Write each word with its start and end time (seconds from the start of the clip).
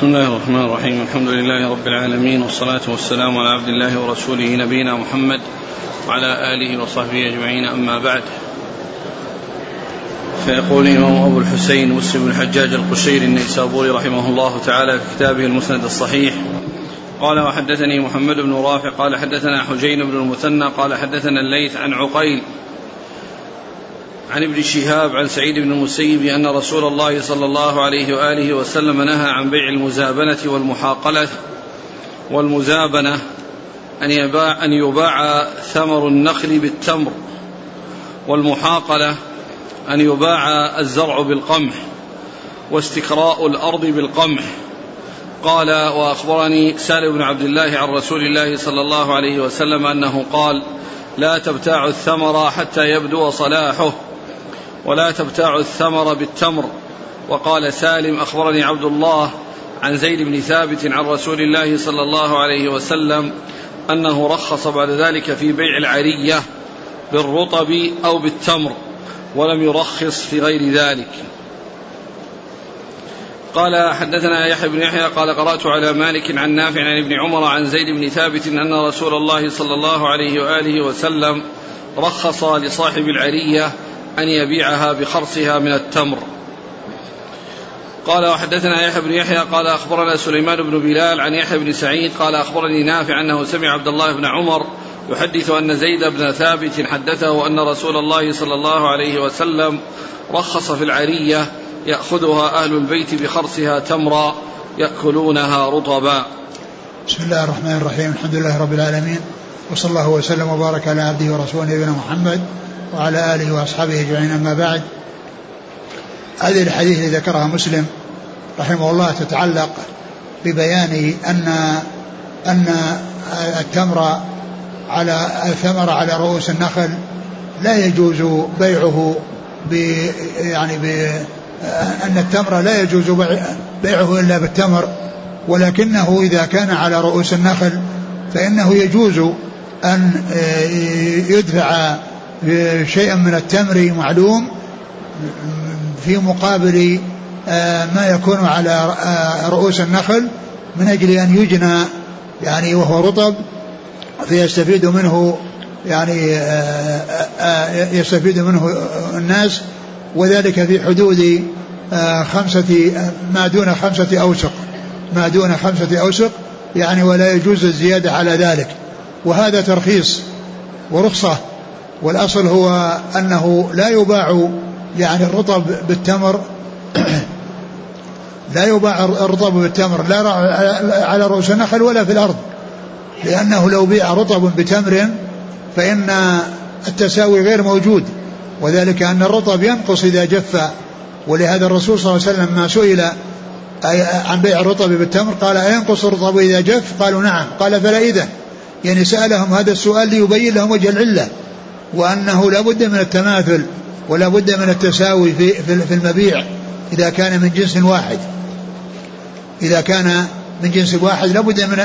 بسم 0.00 0.08
الله 0.08 0.36
الرحمن 0.36 0.64
الرحيم. 0.64 1.02
الحمد 1.02 1.28
لله 1.28 1.70
رب 1.70 1.86
العالمين 1.86 2.42
والصلاة 2.42 2.80
والسلام 2.88 3.38
على 3.38 3.48
عبد 3.48 3.68
الله 3.68 4.00
ورسوله 4.00 4.56
نبينا 4.56 4.96
محمد 4.96 5.40
وعلى 6.08 6.54
آله 6.54 6.82
وصحبه 6.82 7.28
أجمعين. 7.28 7.64
أما 7.64 7.98
بعد 7.98 8.22
فيقول 10.44 10.86
الإمام 10.86 11.22
أبو 11.22 11.38
الحسين 11.40 11.92
مسلم 11.92 12.24
بن 12.24 12.30
الحجاج 12.30 12.72
القشيري 12.74 13.24
النيسابوري 13.24 13.90
رحمه 13.90 14.28
الله 14.28 14.58
تعالى 14.66 14.98
في 14.98 15.16
كتابه 15.16 15.44
المسند 15.44 15.84
الصحيح 15.84 16.34
قال 17.20 17.40
وحدثني 17.40 18.00
محمد 18.00 18.36
بن 18.36 18.52
رافع 18.52 18.88
قال 18.88 19.16
حدثنا 19.16 19.62
حجين 19.62 20.04
بن 20.04 20.16
المثنى 20.16 20.68
قال 20.68 20.94
حدثنا 20.94 21.40
الليث 21.40 21.76
عن 21.76 21.92
عقيل 21.92 22.42
عن 24.30 24.42
ابن 24.42 24.62
شهاب 24.62 25.16
عن 25.16 25.28
سعيد 25.28 25.58
بن 25.58 25.72
المسيب 25.72 26.26
أن 26.26 26.46
رسول 26.46 26.84
الله 26.84 27.20
صلى 27.20 27.46
الله 27.46 27.80
عليه 27.80 28.14
وآله 28.14 28.52
وسلم 28.52 29.02
نهى 29.02 29.30
عن 29.30 29.50
بيع 29.50 29.68
المزابنة 29.68 30.38
والمحاقلة 30.46 31.28
والمزابنة 32.30 33.18
أن 34.02 34.10
يباع, 34.10 34.64
أن 34.64 34.72
يباع 34.72 35.44
ثمر 35.44 36.08
النخل 36.08 36.58
بالتمر 36.58 37.12
والمحاقلة 38.28 39.16
أن 39.88 40.00
يباع 40.00 40.48
الزرع 40.80 41.20
بالقمح 41.20 41.74
واستكراء 42.70 43.46
الأرض 43.46 43.86
بالقمح. 43.86 44.42
قال 45.42 45.70
وأخبرني 45.70 46.78
سالم 46.78 47.12
بن 47.12 47.22
عبد 47.22 47.42
الله 47.42 47.78
عن 47.78 47.88
رسول 47.88 48.20
الله 48.20 48.56
صلى 48.56 48.80
الله 48.80 49.14
عليه 49.14 49.40
وسلم 49.40 49.86
أنه 49.86 50.24
قال 50.32 50.62
لا 51.18 51.38
تبتاع 51.38 51.86
الثمر 51.86 52.50
حتى 52.50 52.90
يبدو 52.90 53.30
صلاحه. 53.30 54.09
ولا 54.84 55.10
تبتاع 55.10 55.56
الثمر 55.56 56.14
بالتمر. 56.14 56.64
وقال 57.28 57.72
سالم 57.72 58.20
أخبرني 58.20 58.62
عبد 58.62 58.84
الله 58.84 59.30
عن 59.82 59.96
زيد 59.96 60.22
بن 60.22 60.40
ثابت 60.40 60.86
عن 60.86 61.06
رسول 61.06 61.40
الله 61.40 61.76
صلى 61.76 62.02
الله 62.02 62.38
عليه 62.38 62.68
وسلم 62.68 63.32
أنه 63.90 64.26
رخص 64.26 64.66
بعد 64.66 64.90
ذلك 64.90 65.34
في 65.34 65.52
بيع 65.52 65.78
العرية 65.78 66.42
بالرطب 67.12 67.90
أو 68.04 68.18
بالتمر 68.18 68.72
ولم 69.36 69.62
يرخص 69.62 70.26
في 70.26 70.40
غير 70.40 70.72
ذلك. 70.72 71.08
قال 73.54 73.94
حدثنا 73.94 74.46
يحيى 74.46 74.68
بن 74.68 74.82
يحيى 74.82 75.02
قال 75.02 75.30
قرأت 75.30 75.66
على 75.66 75.92
مالك 75.92 76.38
عن 76.38 76.50
نافع 76.50 76.80
عن 76.80 77.04
ابن 77.04 77.12
عمر 77.12 77.44
عن 77.44 77.66
زيد 77.66 77.86
بن 77.86 78.08
ثابت 78.08 78.46
أن 78.46 78.74
رسول 78.74 79.14
الله 79.14 79.48
صلى 79.48 79.74
الله 79.74 80.08
عليه 80.08 80.42
وآله 80.42 80.84
وسلم 80.86 81.42
رخص 81.98 82.44
لصاحب 82.44 83.04
العرية 83.08 83.72
أن 84.18 84.28
يبيعها 84.28 84.92
بخرصها 84.92 85.58
من 85.58 85.72
التمر. 85.72 86.18
قال 88.06 88.26
وحدثنا 88.26 88.86
يحيى 88.86 89.00
بن 89.00 89.12
يحيى 89.12 89.38
قال 89.38 89.66
أخبرنا 89.66 90.16
سليمان 90.16 90.62
بن 90.62 90.78
بلال 90.78 91.20
عن 91.20 91.34
يحيى 91.34 91.58
بن 91.58 91.72
سعيد 91.72 92.12
قال 92.18 92.34
أخبرني 92.34 92.82
نافع 92.82 93.20
أنه 93.20 93.44
سمع 93.44 93.72
عبد 93.72 93.88
الله 93.88 94.12
بن 94.12 94.24
عمر 94.24 94.66
يحدث 95.10 95.50
أن 95.50 95.76
زيد 95.76 96.04
بن 96.04 96.32
ثابت 96.32 96.86
حدثه 96.86 97.46
أن 97.46 97.60
رسول 97.60 97.96
الله 97.96 98.32
صلى 98.32 98.54
الله 98.54 98.88
عليه 98.88 99.22
وسلم 99.22 99.80
رخص 100.32 100.72
في 100.72 100.84
العرية 100.84 101.46
يأخذها 101.86 102.64
أهل 102.64 102.72
البيت 102.72 103.22
بخرصها 103.22 103.78
تمرا 103.78 104.34
يأكلونها 104.78 105.68
رطبا. 105.70 106.26
بسم 107.08 107.22
الله 107.22 107.44
الرحمن 107.44 107.76
الرحيم 107.76 108.10
الحمد 108.10 108.34
لله 108.34 108.62
رب 108.62 108.72
العالمين 108.72 109.20
وصلى 109.70 109.90
الله 109.90 110.08
وسلم 110.08 110.48
وبارك 110.48 110.88
على 110.88 111.02
عبده 111.02 111.32
ورسوله 111.32 111.64
نبينا 111.64 111.90
محمد 111.92 112.40
وعلى 112.94 113.34
آله 113.34 113.52
وأصحابه 113.52 114.00
أجمعين. 114.00 114.30
أما 114.30 114.54
بعد 114.54 114.82
هذه 116.40 116.62
الحديث 116.62 116.98
التي 116.98 117.16
ذكرها 117.16 117.46
مسلم 117.46 117.86
رحمه 118.58 118.90
الله 118.90 119.12
تتعلق 119.12 119.70
ببيان 120.44 121.14
أن 121.26 121.48
أن 122.46 122.66
التمر 123.60 124.20
على 124.90 125.26
الثمر 125.46 125.90
على 125.90 126.16
رؤوس 126.16 126.50
النخل 126.50 126.88
لا 127.62 127.86
يجوز 127.86 128.46
بيعه 128.60 129.16
ب 129.70 129.72
يعني 130.40 130.78
ب 130.78 130.84
أن 132.04 132.18
التمر 132.18 132.60
لا 132.60 132.82
يجوز 132.82 133.10
بيعه 133.82 134.20
إلا 134.20 134.38
بالتمر 134.38 134.88
ولكنه 135.48 136.20
إذا 136.22 136.46
كان 136.46 136.70
على 136.70 137.00
رؤوس 137.00 137.32
النخل 137.32 137.80
فإنه 138.34 138.74
يجوز 138.74 139.18
أن 139.84 140.22
يدفع 141.28 141.96
شيئا 142.86 143.14
من 143.14 143.34
التمر 143.34 143.92
معلوم 143.96 144.48
في 146.04 146.16
مقابل 146.16 147.00
ما 147.94 148.06
يكون 148.10 148.46
على 148.46 148.94
رؤوس 149.48 149.80
النخل 149.80 150.28
من 150.76 150.88
أجل 150.88 151.10
أن 151.10 151.36
يجنى 151.36 151.84
يعني 152.42 152.74
وهو 152.74 153.08
رطب 153.08 153.34
فيستفيد 154.28 154.86
منه 154.86 155.38
يعني 155.86 156.38
يستفيد 157.92 158.38
منه 158.38 158.76
الناس 159.14 159.60
وذلك 160.16 160.64
في 160.64 160.84
حدود 160.84 161.44
خمسة 162.32 162.92
ما 163.34 163.46
دون 163.46 163.74
خمسة 163.74 164.20
أوسق 164.20 164.52
ما 165.14 165.28
دون 165.28 165.56
خمسة 165.56 166.00
أوسق 166.00 166.30
يعني 166.76 167.02
ولا 167.02 167.32
يجوز 167.32 167.64
الزيادة 167.64 168.12
على 168.12 168.30
ذلك. 168.30 168.68
وهذا 169.24 169.60
ترخيص 169.60 170.20
ورخصة. 170.90 171.36
والأصل 172.02 172.46
هو 172.46 172.98
أنه 173.16 173.70
لا 173.74 173.88
يباع 173.88 174.48
يعني 174.98 175.24
الرطب 175.24 175.64
بالتمر 175.88 176.40
لا 178.54 178.64
يباع 178.64 179.04
الرطب 179.04 179.52
بالتمر 179.52 180.06
لا 180.08 180.30
على 181.04 181.26
رؤوس 181.26 181.50
النخل 181.50 181.82
ولا 181.82 182.04
في 182.04 182.12
الأرض 182.12 182.36
لأنه 183.24 183.70
لو 183.70 183.86
بيع 183.86 184.14
رطب 184.14 184.56
بتمر 184.56 185.08
فإن 185.76 186.38
التساوي 186.88 187.40
غير 187.40 187.62
موجود 187.62 188.04
وذلك 188.60 189.02
أن 189.02 189.22
الرطب 189.22 189.62
ينقص 189.62 190.04
إذا 190.04 190.24
جف 190.24 190.70
ولهذا 191.26 191.66
الرسول 191.66 191.98
صلى 191.98 192.16
الله 192.16 192.28
عليه 192.28 192.38
وسلم 192.38 192.54
ما 192.56 192.68
سئل 192.68 193.00
عن 194.28 194.40
بيع 194.42 194.60
الرطب 194.60 194.88
بالتمر 194.88 195.32
قال 195.32 195.56
أينقص 195.56 196.04
الرطب 196.04 196.38
إذا 196.38 196.60
جف؟ 196.60 197.02
قالوا 197.02 197.22
نعم 197.22 197.46
قال 197.60 197.80
فلا 197.80 197.98
إذا 197.98 198.28
يعني 198.84 199.04
سألهم 199.04 199.54
هذا 199.54 199.72
السؤال 199.72 200.08
ليبين 200.08 200.54
لهم 200.54 200.70
وجه 200.70 200.88
العلة. 200.88 201.28
وأنه 201.94 202.50
لا 202.50 202.60
بد 202.60 202.82
من 202.82 202.98
التماثل 202.98 203.64
ولا 204.08 204.28
بد 204.28 204.50
من 204.50 204.68
التساوي 204.68 205.32
في, 205.32 205.52
في 205.62 205.94
المبيع 205.94 206.44
إذا 206.92 207.10
كان 207.10 207.40
من 207.40 207.50
جنس 207.54 207.76
واحد. 207.76 208.18
إذا 209.62 209.80
كان 209.80 210.26
من 210.62 210.70
جنس 210.70 210.94
واحد 210.94 211.28
لا 211.28 211.40
بد 211.40 211.60
من, 211.60 211.76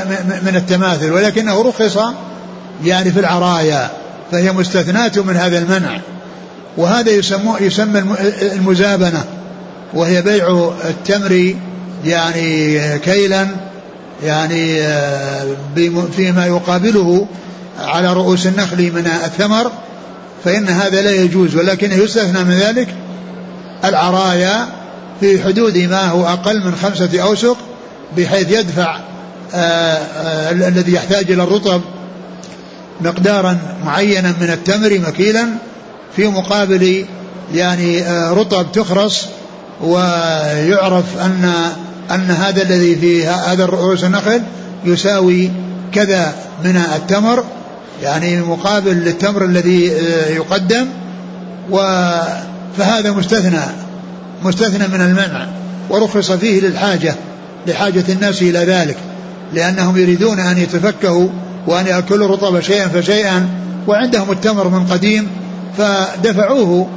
من 0.45 0.55
التماثل 0.55 1.11
ولكنه 1.11 1.61
رخص 1.61 1.97
يعني 2.83 3.11
في 3.11 3.19
العرايا 3.19 3.89
فهي 4.31 4.51
مستثناة 4.51 5.11
من 5.15 5.37
هذا 5.37 5.57
المنع. 5.57 5.99
وهذا 6.77 7.11
يسمى, 7.11 7.53
يسمى 7.59 8.03
المزابنة 8.41 9.23
وهي 9.93 10.21
بيع 10.21 10.73
التمر 10.89 11.55
يعني 12.05 12.99
كيلا 12.99 13.47
يعني 14.23 14.83
فيما 16.15 16.45
يقابله 16.45 17.27
على 17.79 18.13
رؤوس 18.13 18.47
النخل 18.47 18.91
من 18.91 19.07
الثمر 19.25 19.71
فإن 20.45 20.69
هذا 20.69 21.01
لا 21.01 21.11
يجوز 21.11 21.55
ولكن 21.55 21.91
يستثنى 21.91 22.43
من 22.43 22.53
ذلك 22.53 22.87
العرايا 23.85 24.67
في 25.19 25.43
حدود 25.43 25.77
ما 25.77 26.07
هو 26.07 26.25
أقل 26.25 26.65
من 26.65 26.75
خمسة 26.75 27.21
أوسق 27.21 27.57
بحيث 28.17 28.51
يدفع 28.51 28.99
آآ 29.53 29.97
آآ 30.17 30.51
الذي 30.51 30.93
يحتاج 30.93 31.31
إلى 31.31 31.43
الرطب 31.43 31.81
مقدارا 33.01 33.57
معينا 33.85 34.33
من 34.41 34.49
التمر 34.49 34.99
مكيلا 35.07 35.47
في 36.15 36.27
مقابل 36.27 37.05
يعني 37.53 38.03
رطب 38.29 38.71
تخرص 38.71 39.25
ويعرف 39.81 41.05
أن 41.21 41.53
أن 42.11 42.31
هذا 42.31 42.61
الذي 42.61 42.95
في 42.95 43.27
هذا 43.27 43.65
رؤوس 43.65 44.03
النخل 44.03 44.41
يساوي 44.85 45.51
كذا 45.93 46.35
من 46.63 46.77
التمر. 46.95 47.43
يعني 48.03 48.41
مقابل 48.41 48.91
للتمر 48.91 49.45
الذي 49.45 49.85
يقدم 50.29 50.87
و 51.71 51.77
فهذا 52.77 53.11
مستثنى 53.11 53.61
مستثنى 54.43 54.87
من 54.87 55.01
المنع 55.01 55.47
ورخص 55.89 56.31
فيه 56.31 56.61
للحاجة 56.61 57.15
لحاجة 57.67 58.03
الناس 58.09 58.41
إلى 58.41 58.59
ذلك 58.59 58.97
لأنهم 59.53 59.97
يريدون 59.97 60.39
أن 60.39 60.57
يتفكهوا 60.57 61.27
وأن 61.67 61.87
يأكلوا 61.87 62.25
الرطب 62.25 62.59
شيئا 62.59 62.87
فشيئا 62.87 63.49
وعندهم 63.87 64.31
التمر 64.31 64.67
من 64.67 64.85
قديم 64.87 65.27
فدفعوه 65.77 66.87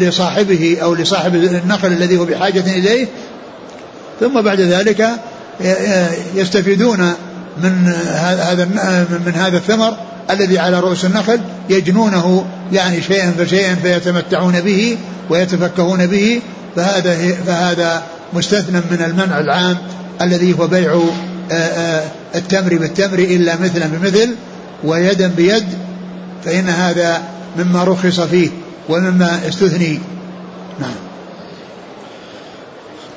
لصاحبه 0.00 0.76
أو 0.82 0.94
لصاحب 0.94 1.34
النخل 1.34 1.88
الذي 1.88 2.18
هو 2.18 2.24
بحاجة 2.24 2.64
إليه 2.66 3.06
ثم 4.20 4.40
بعد 4.40 4.60
ذلك 4.60 5.08
يستفيدون 6.34 7.12
من 7.56 7.92
هذا 8.14 8.64
من 9.26 9.32
هذا 9.34 9.56
الثمر 9.56 9.96
الذي 10.30 10.58
على 10.58 10.80
رؤوس 10.80 11.04
النخل 11.04 11.40
يجنونه 11.70 12.44
يعني 12.72 13.02
شيئا 13.02 13.30
فشيئا 13.30 13.74
فيتمتعون 13.74 14.60
به 14.60 14.98
ويتفكهون 15.30 16.06
به. 16.06 16.40
فهذا 16.76 17.34
فهذا 17.46 18.02
مستثنى 18.34 18.80
من 18.90 19.02
المنع 19.06 19.40
العام 19.40 19.76
الذي 20.22 20.58
هو 20.58 20.66
بيع 20.66 21.02
آه، 21.52 21.54
آه، 21.54 22.04
التمر 22.34 22.78
بالتمر 22.78 23.18
إلا 23.18 23.56
مثلا 23.56 23.86
بمثل 23.86 24.34
ويدا 24.84 25.26
بيد 25.36 25.64
فإن 26.44 26.68
هذا 26.68 27.22
مما 27.58 27.84
رخص 27.84 28.20
فيه 28.20 28.50
ومما 28.88 29.40
استثني. 29.48 29.98
نعم. 30.80 31.11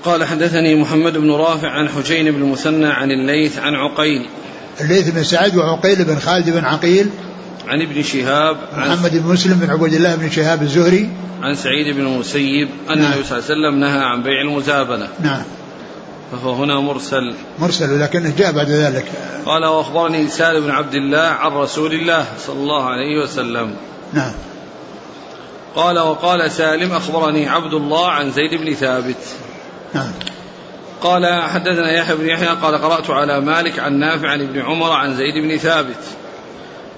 قال 0.06 0.24
حدثني 0.24 0.76
محمد 0.76 1.18
بن 1.18 1.32
رافع 1.32 1.70
عن 1.70 1.90
حجين 1.90 2.32
بن 2.32 2.42
المثنى 2.42 2.88
عن 2.88 3.12
الليث 3.12 3.60
عن 3.60 3.74
عقيل. 3.76 4.26
الليث 4.82 5.10
بن 5.10 5.24
سعد 5.24 5.56
وعقيل 5.56 6.06
بن 6.06 6.20
خالد 6.20 6.50
بن 6.50 6.66
عقيل. 6.66 7.10
عن 7.68 7.82
ابن 7.82 8.04
شهاب 8.04 8.58
عن 8.74 8.90
محمد 8.90 9.12
بن 9.12 9.34
مسلم 9.34 9.60
بن 9.60 9.70
عبد 9.70 9.94
الله 9.94 10.16
بن 10.16 10.30
شهاب 10.30 10.62
الزهري. 10.62 11.10
عن 11.42 11.56
سعيد 11.56 11.96
بن 11.96 12.02
المسيب 12.02 12.70
أن 12.90 12.98
نعم. 12.98 13.12
النبي 13.12 13.28
صلى 13.28 13.40
الله 13.40 13.50
عليه 13.50 13.56
وسلم 13.56 13.80
نهى 13.80 14.06
عن 14.06 14.24
بيع 14.24 14.42
المزابنة. 14.42 15.08
نعم. 15.22 15.44
فهو 16.32 16.54
هنا 16.54 16.80
مرسل. 16.80 17.36
مرسل 17.60 18.02
لكنه 18.02 18.34
جاء 18.38 18.52
بعد 18.52 18.70
ذلك. 18.70 19.06
قال 19.46 19.66
وأخبرني 19.66 20.28
سالم 20.28 20.66
بن 20.66 20.72
عبد 20.72 20.94
الله 20.94 21.20
عن 21.20 21.52
رسول 21.52 21.94
الله 21.94 22.26
صلى 22.48 22.60
الله 22.60 22.84
عليه 22.84 23.24
وسلم. 23.24 23.76
نعم. 24.14 24.34
قال 25.76 26.00
وقال 26.00 26.52
سالم 26.52 26.92
أخبرني 26.92 27.50
عبد 27.50 27.74
الله 27.74 28.08
عن 28.08 28.32
زيد 28.32 28.62
بن 28.62 28.74
ثابت. 28.74 29.45
نعم. 29.94 30.12
قال 31.02 31.42
حدثنا 31.44 31.92
يحيى 31.92 32.16
بن 32.16 32.28
يحيى 32.28 32.48
قال 32.48 32.78
قرأت 32.78 33.10
على 33.10 33.42
مالك 33.42 33.80
عن 33.80 33.94
نافع 33.94 34.30
عن 34.30 34.42
ابن 34.42 34.62
عمر 34.62 34.92
عن 34.92 35.16
زيد 35.16 35.44
بن 35.44 35.58
ثابت. 35.58 36.04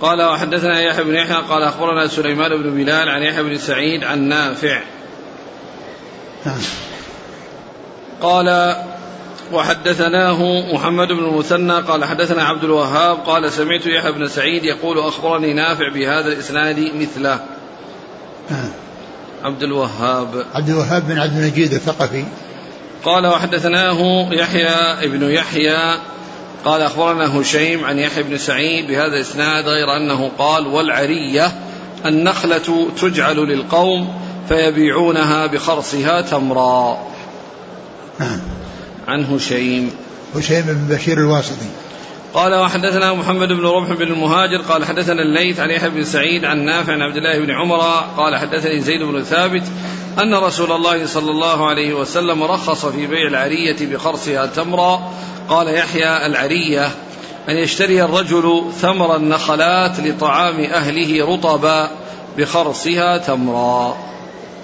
قال 0.01 0.21
وحدثنا 0.21 0.79
يحيى 0.79 1.03
بن 1.03 1.15
يحيى 1.15 1.35
قال 1.35 1.63
أخبرنا 1.63 2.07
سليمان 2.07 2.63
بن 2.63 2.75
بلال 2.75 3.09
عن 3.09 3.23
يحيى 3.23 3.43
بن 3.43 3.57
سعيد 3.57 4.03
عن 4.03 4.19
نافع. 4.19 4.81
نعم. 6.45 6.59
قال 8.21 8.75
وحدثناه 9.53 10.43
محمد 10.73 11.07
بن 11.07 11.25
المثنى 11.25 11.73
قال 11.73 12.05
حدثنا 12.05 12.43
عبد 12.43 12.63
الوهاب 12.63 13.17
قال 13.17 13.51
سمعت 13.51 13.85
يحيى 13.85 14.11
بن 14.11 14.27
سعيد 14.27 14.63
يقول 14.63 14.99
أخبرني 14.99 15.53
نافع 15.53 15.93
بهذا 15.93 16.27
الإسناد 16.27 16.79
مثله. 16.79 17.39
نعم. 18.49 18.69
عبد 19.43 19.63
الوهاب. 19.63 20.45
عبد 20.53 20.69
الوهاب 20.69 21.07
بن 21.07 21.19
عبد 21.19 21.37
المجيد 21.37 21.73
الثقفي. 21.73 22.25
قال 23.07 23.27
وحدثناه 23.27 24.27
يحيى 24.31 25.05
ابن 25.05 25.31
يحيى 25.31 25.99
قال 26.65 26.81
أخبرنا 26.81 27.41
هشيم 27.41 27.85
عن 27.85 27.99
يحيى 27.99 28.23
بن 28.23 28.37
سعيد 28.37 28.87
بهذا 28.87 29.15
الإسناد 29.15 29.67
غير 29.67 29.97
أنه 29.97 30.31
قال 30.37 30.67
والعرية 30.67 31.51
النخلة 32.05 32.87
تجعل 33.01 33.35
للقوم 33.35 34.13
فيبيعونها 34.47 35.45
بخرصها 35.45 36.21
تمرا. 36.21 36.97
نعم. 38.19 38.39
عن 39.07 39.23
هشيم 39.23 39.91
هشيم 40.35 40.61
بن 40.61 40.95
بشير 40.95 41.17
الواسطي 41.17 41.65
قال 42.33 42.55
وحدثنا 42.55 43.13
محمد 43.13 43.47
بن 43.47 43.65
رمح 43.65 43.89
بن 43.89 44.07
المهاجر 44.07 44.57
قال 44.57 44.85
حدثنا 44.85 45.21
الليث 45.21 45.59
عن 45.59 45.69
يحيى 45.69 45.89
بن 45.89 46.03
سعيد 46.03 46.45
عن 46.45 46.65
نافع 46.65 46.93
عن 46.93 47.01
عبد 47.01 47.17
الله 47.17 47.39
بن 47.39 47.51
عمر 47.51 47.79
قال 48.17 48.35
حدثني 48.35 48.81
زيد 48.81 49.03
بن 49.03 49.23
ثابت 49.23 49.63
أن 50.19 50.35
رسول 50.35 50.71
الله 50.71 51.05
صلى 51.05 51.31
الله 51.31 51.67
عليه 51.67 51.93
وسلم 51.93 52.43
رخص 52.43 52.85
في 52.85 53.07
بيع 53.07 53.27
العرية 53.27 53.77
بخرصها 53.81 54.45
تمرا. 54.45 55.11
قال 55.49 55.67
يحيى 55.67 56.25
العرية 56.25 56.91
أن 57.49 57.57
يشتري 57.57 58.03
الرجل 58.03 58.63
ثمر 58.81 59.15
النخلات 59.15 59.99
لطعام 59.99 60.59
أهله 60.59 61.33
رطبا 61.33 61.89
بخرصها 62.37 63.17
تمرا. 63.17 63.97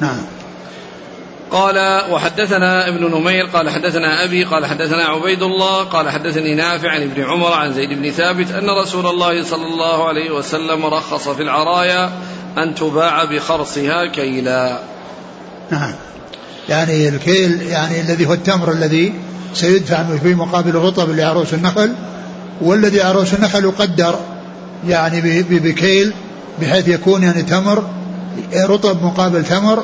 نعم. 0.02 0.22
قال 1.52 2.02
وحدثنا 2.12 2.88
ابن 2.88 3.06
نمير 3.06 3.46
قال 3.46 3.70
حدثنا 3.70 4.24
أبي 4.24 4.44
قال 4.44 4.66
حدثنا 4.66 5.06
عبيد 5.06 5.44
الله 5.44 5.84
قال 5.84 6.10
حدثني 6.10 6.56
نافع 6.56 6.90
عن 6.90 7.02
ابن 7.02 7.24
عمر 7.24 7.54
عن 7.54 7.74
زيد 7.74 7.90
بن 7.90 8.12
ثابت 8.12 8.52
أن 8.52 8.70
رسول 8.70 9.08
الله 9.08 9.44
صلى 9.44 9.66
الله 9.66 10.08
عليه 10.08 10.32
وسلم 10.32 10.86
رخص 10.86 11.30
في 11.30 11.44
العرايا 11.44 12.12
أن 12.58 12.76
تباع 12.76 13.24
بخرصها 13.24 14.06
كيلا. 14.06 14.93
نعم. 15.72 15.94
يعني 16.70 17.10
الكيل 17.10 17.62
يعني 17.62 18.02
الذي 18.02 18.26
هو 18.26 18.34
التمر 18.34 18.72
الذي 18.72 19.14
سيدفع 19.54 20.04
في 20.24 20.36
مقابل 20.36 20.70
الرطب 20.70 21.10
لعروس 21.10 21.54
النخل 21.54 21.94
والذي 22.62 23.02
عروس 23.02 23.34
النخل 23.34 23.64
يقدر 23.64 24.20
يعني 24.88 25.42
بكيل 25.44 26.14
بحيث 26.62 26.88
يكون 26.88 27.24
يعني 27.24 27.42
تمر 27.42 27.84
رطب 28.56 29.04
مقابل 29.04 29.44
تمر 29.44 29.84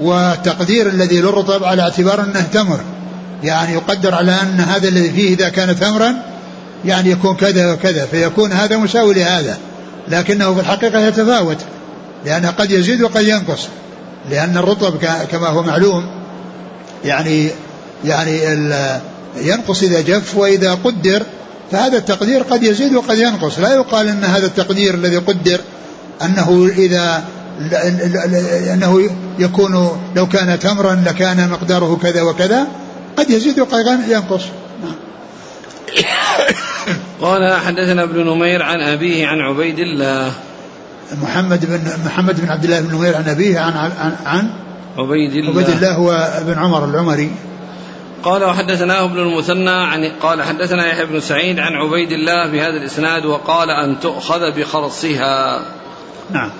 والتقدير 0.00 0.88
الذي 0.88 1.20
للرطب 1.20 1.64
على 1.64 1.82
اعتبار 1.82 2.20
أنه 2.20 2.42
تمر. 2.52 2.80
يعني 3.44 3.72
يقدر 3.72 4.14
على 4.14 4.32
أن 4.32 4.60
هذا 4.60 4.88
الذي 4.88 5.10
فيه 5.10 5.34
إذا 5.34 5.48
كان 5.48 5.80
تمرا 5.80 6.14
يعني 6.84 7.10
يكون 7.10 7.36
كذا 7.36 7.72
وكذا 7.72 8.06
فيكون 8.06 8.52
هذا 8.52 8.76
مساوي 8.76 9.14
لهذا 9.14 9.58
لكنه 10.08 10.54
في 10.54 10.60
الحقيقة 10.60 10.98
يتفاوت 10.98 11.56
لأنه 12.24 12.50
قد 12.50 12.70
يزيد 12.70 13.02
وقد 13.02 13.22
ينقص. 13.22 13.68
لأن 14.30 14.56
الرطب 14.56 14.96
كما 15.30 15.48
هو 15.48 15.62
معلوم 15.62 16.06
يعني 17.04 17.50
يعني 18.04 18.40
ينقص 19.36 19.82
إذا 19.82 20.00
جف 20.00 20.36
وإذا 20.36 20.74
قدر 20.74 21.22
فهذا 21.72 21.98
التقدير 21.98 22.42
قد 22.42 22.62
يزيد 22.62 22.94
وقد 22.94 23.18
ينقص 23.18 23.58
لا 23.58 23.74
يقال 23.74 24.08
إن 24.08 24.24
هذا 24.24 24.46
التقدير 24.46 24.94
الذي 24.94 25.16
قدر 25.16 25.60
أنه 26.22 26.70
إذا 26.78 27.24
أنه 28.74 29.10
يكون 29.38 30.00
لو 30.16 30.28
كان 30.28 30.58
تمرا 30.58 31.02
لكان 31.06 31.48
مقداره 31.48 31.98
كذا 32.02 32.22
وكذا 32.22 32.66
قد 33.16 33.30
يزيد 33.30 33.60
وقد 33.60 34.00
ينقص. 34.08 34.42
قال 37.22 37.56
حدثنا 37.66 38.02
ابن 38.02 38.26
نمير 38.26 38.62
عن 38.62 38.80
أبيه 38.80 39.26
عن 39.26 39.38
عبيد 39.38 39.78
الله 39.78 40.32
محمد 41.22 41.66
بن 41.66 41.80
محمد 42.06 42.40
بن 42.40 42.50
عبد 42.50 42.64
الله 42.64 42.80
بن 42.80 42.94
نمير 42.94 43.16
عن 43.16 43.28
أبيه 43.28 43.60
عن 43.60 43.72
عن, 43.72 44.16
عن 44.26 44.50
عبيد 44.98 45.32
الله. 45.32 45.50
عبيد 45.50 45.68
الله 45.68 45.92
هو 45.92 46.12
ابن 46.12 46.58
عمر 46.58 46.84
العمري. 46.84 47.30
قال 48.22 48.44
وحدثناه 48.44 49.04
ابن 49.04 49.18
المثنى 49.18 49.70
عن 49.70 50.10
قال 50.22 50.42
حدثنا 50.42 50.86
يحيى 50.86 51.06
بن 51.06 51.20
سعيد 51.20 51.58
عن 51.58 51.72
عبيد 51.72 52.12
الله 52.12 52.52
بهذا 52.52 52.76
الإسناد 52.76 53.24
وقال 53.24 53.70
أن 53.70 54.00
تؤخذ 54.00 54.58
بخرصها. 54.58 55.60
نعم. 56.30 56.50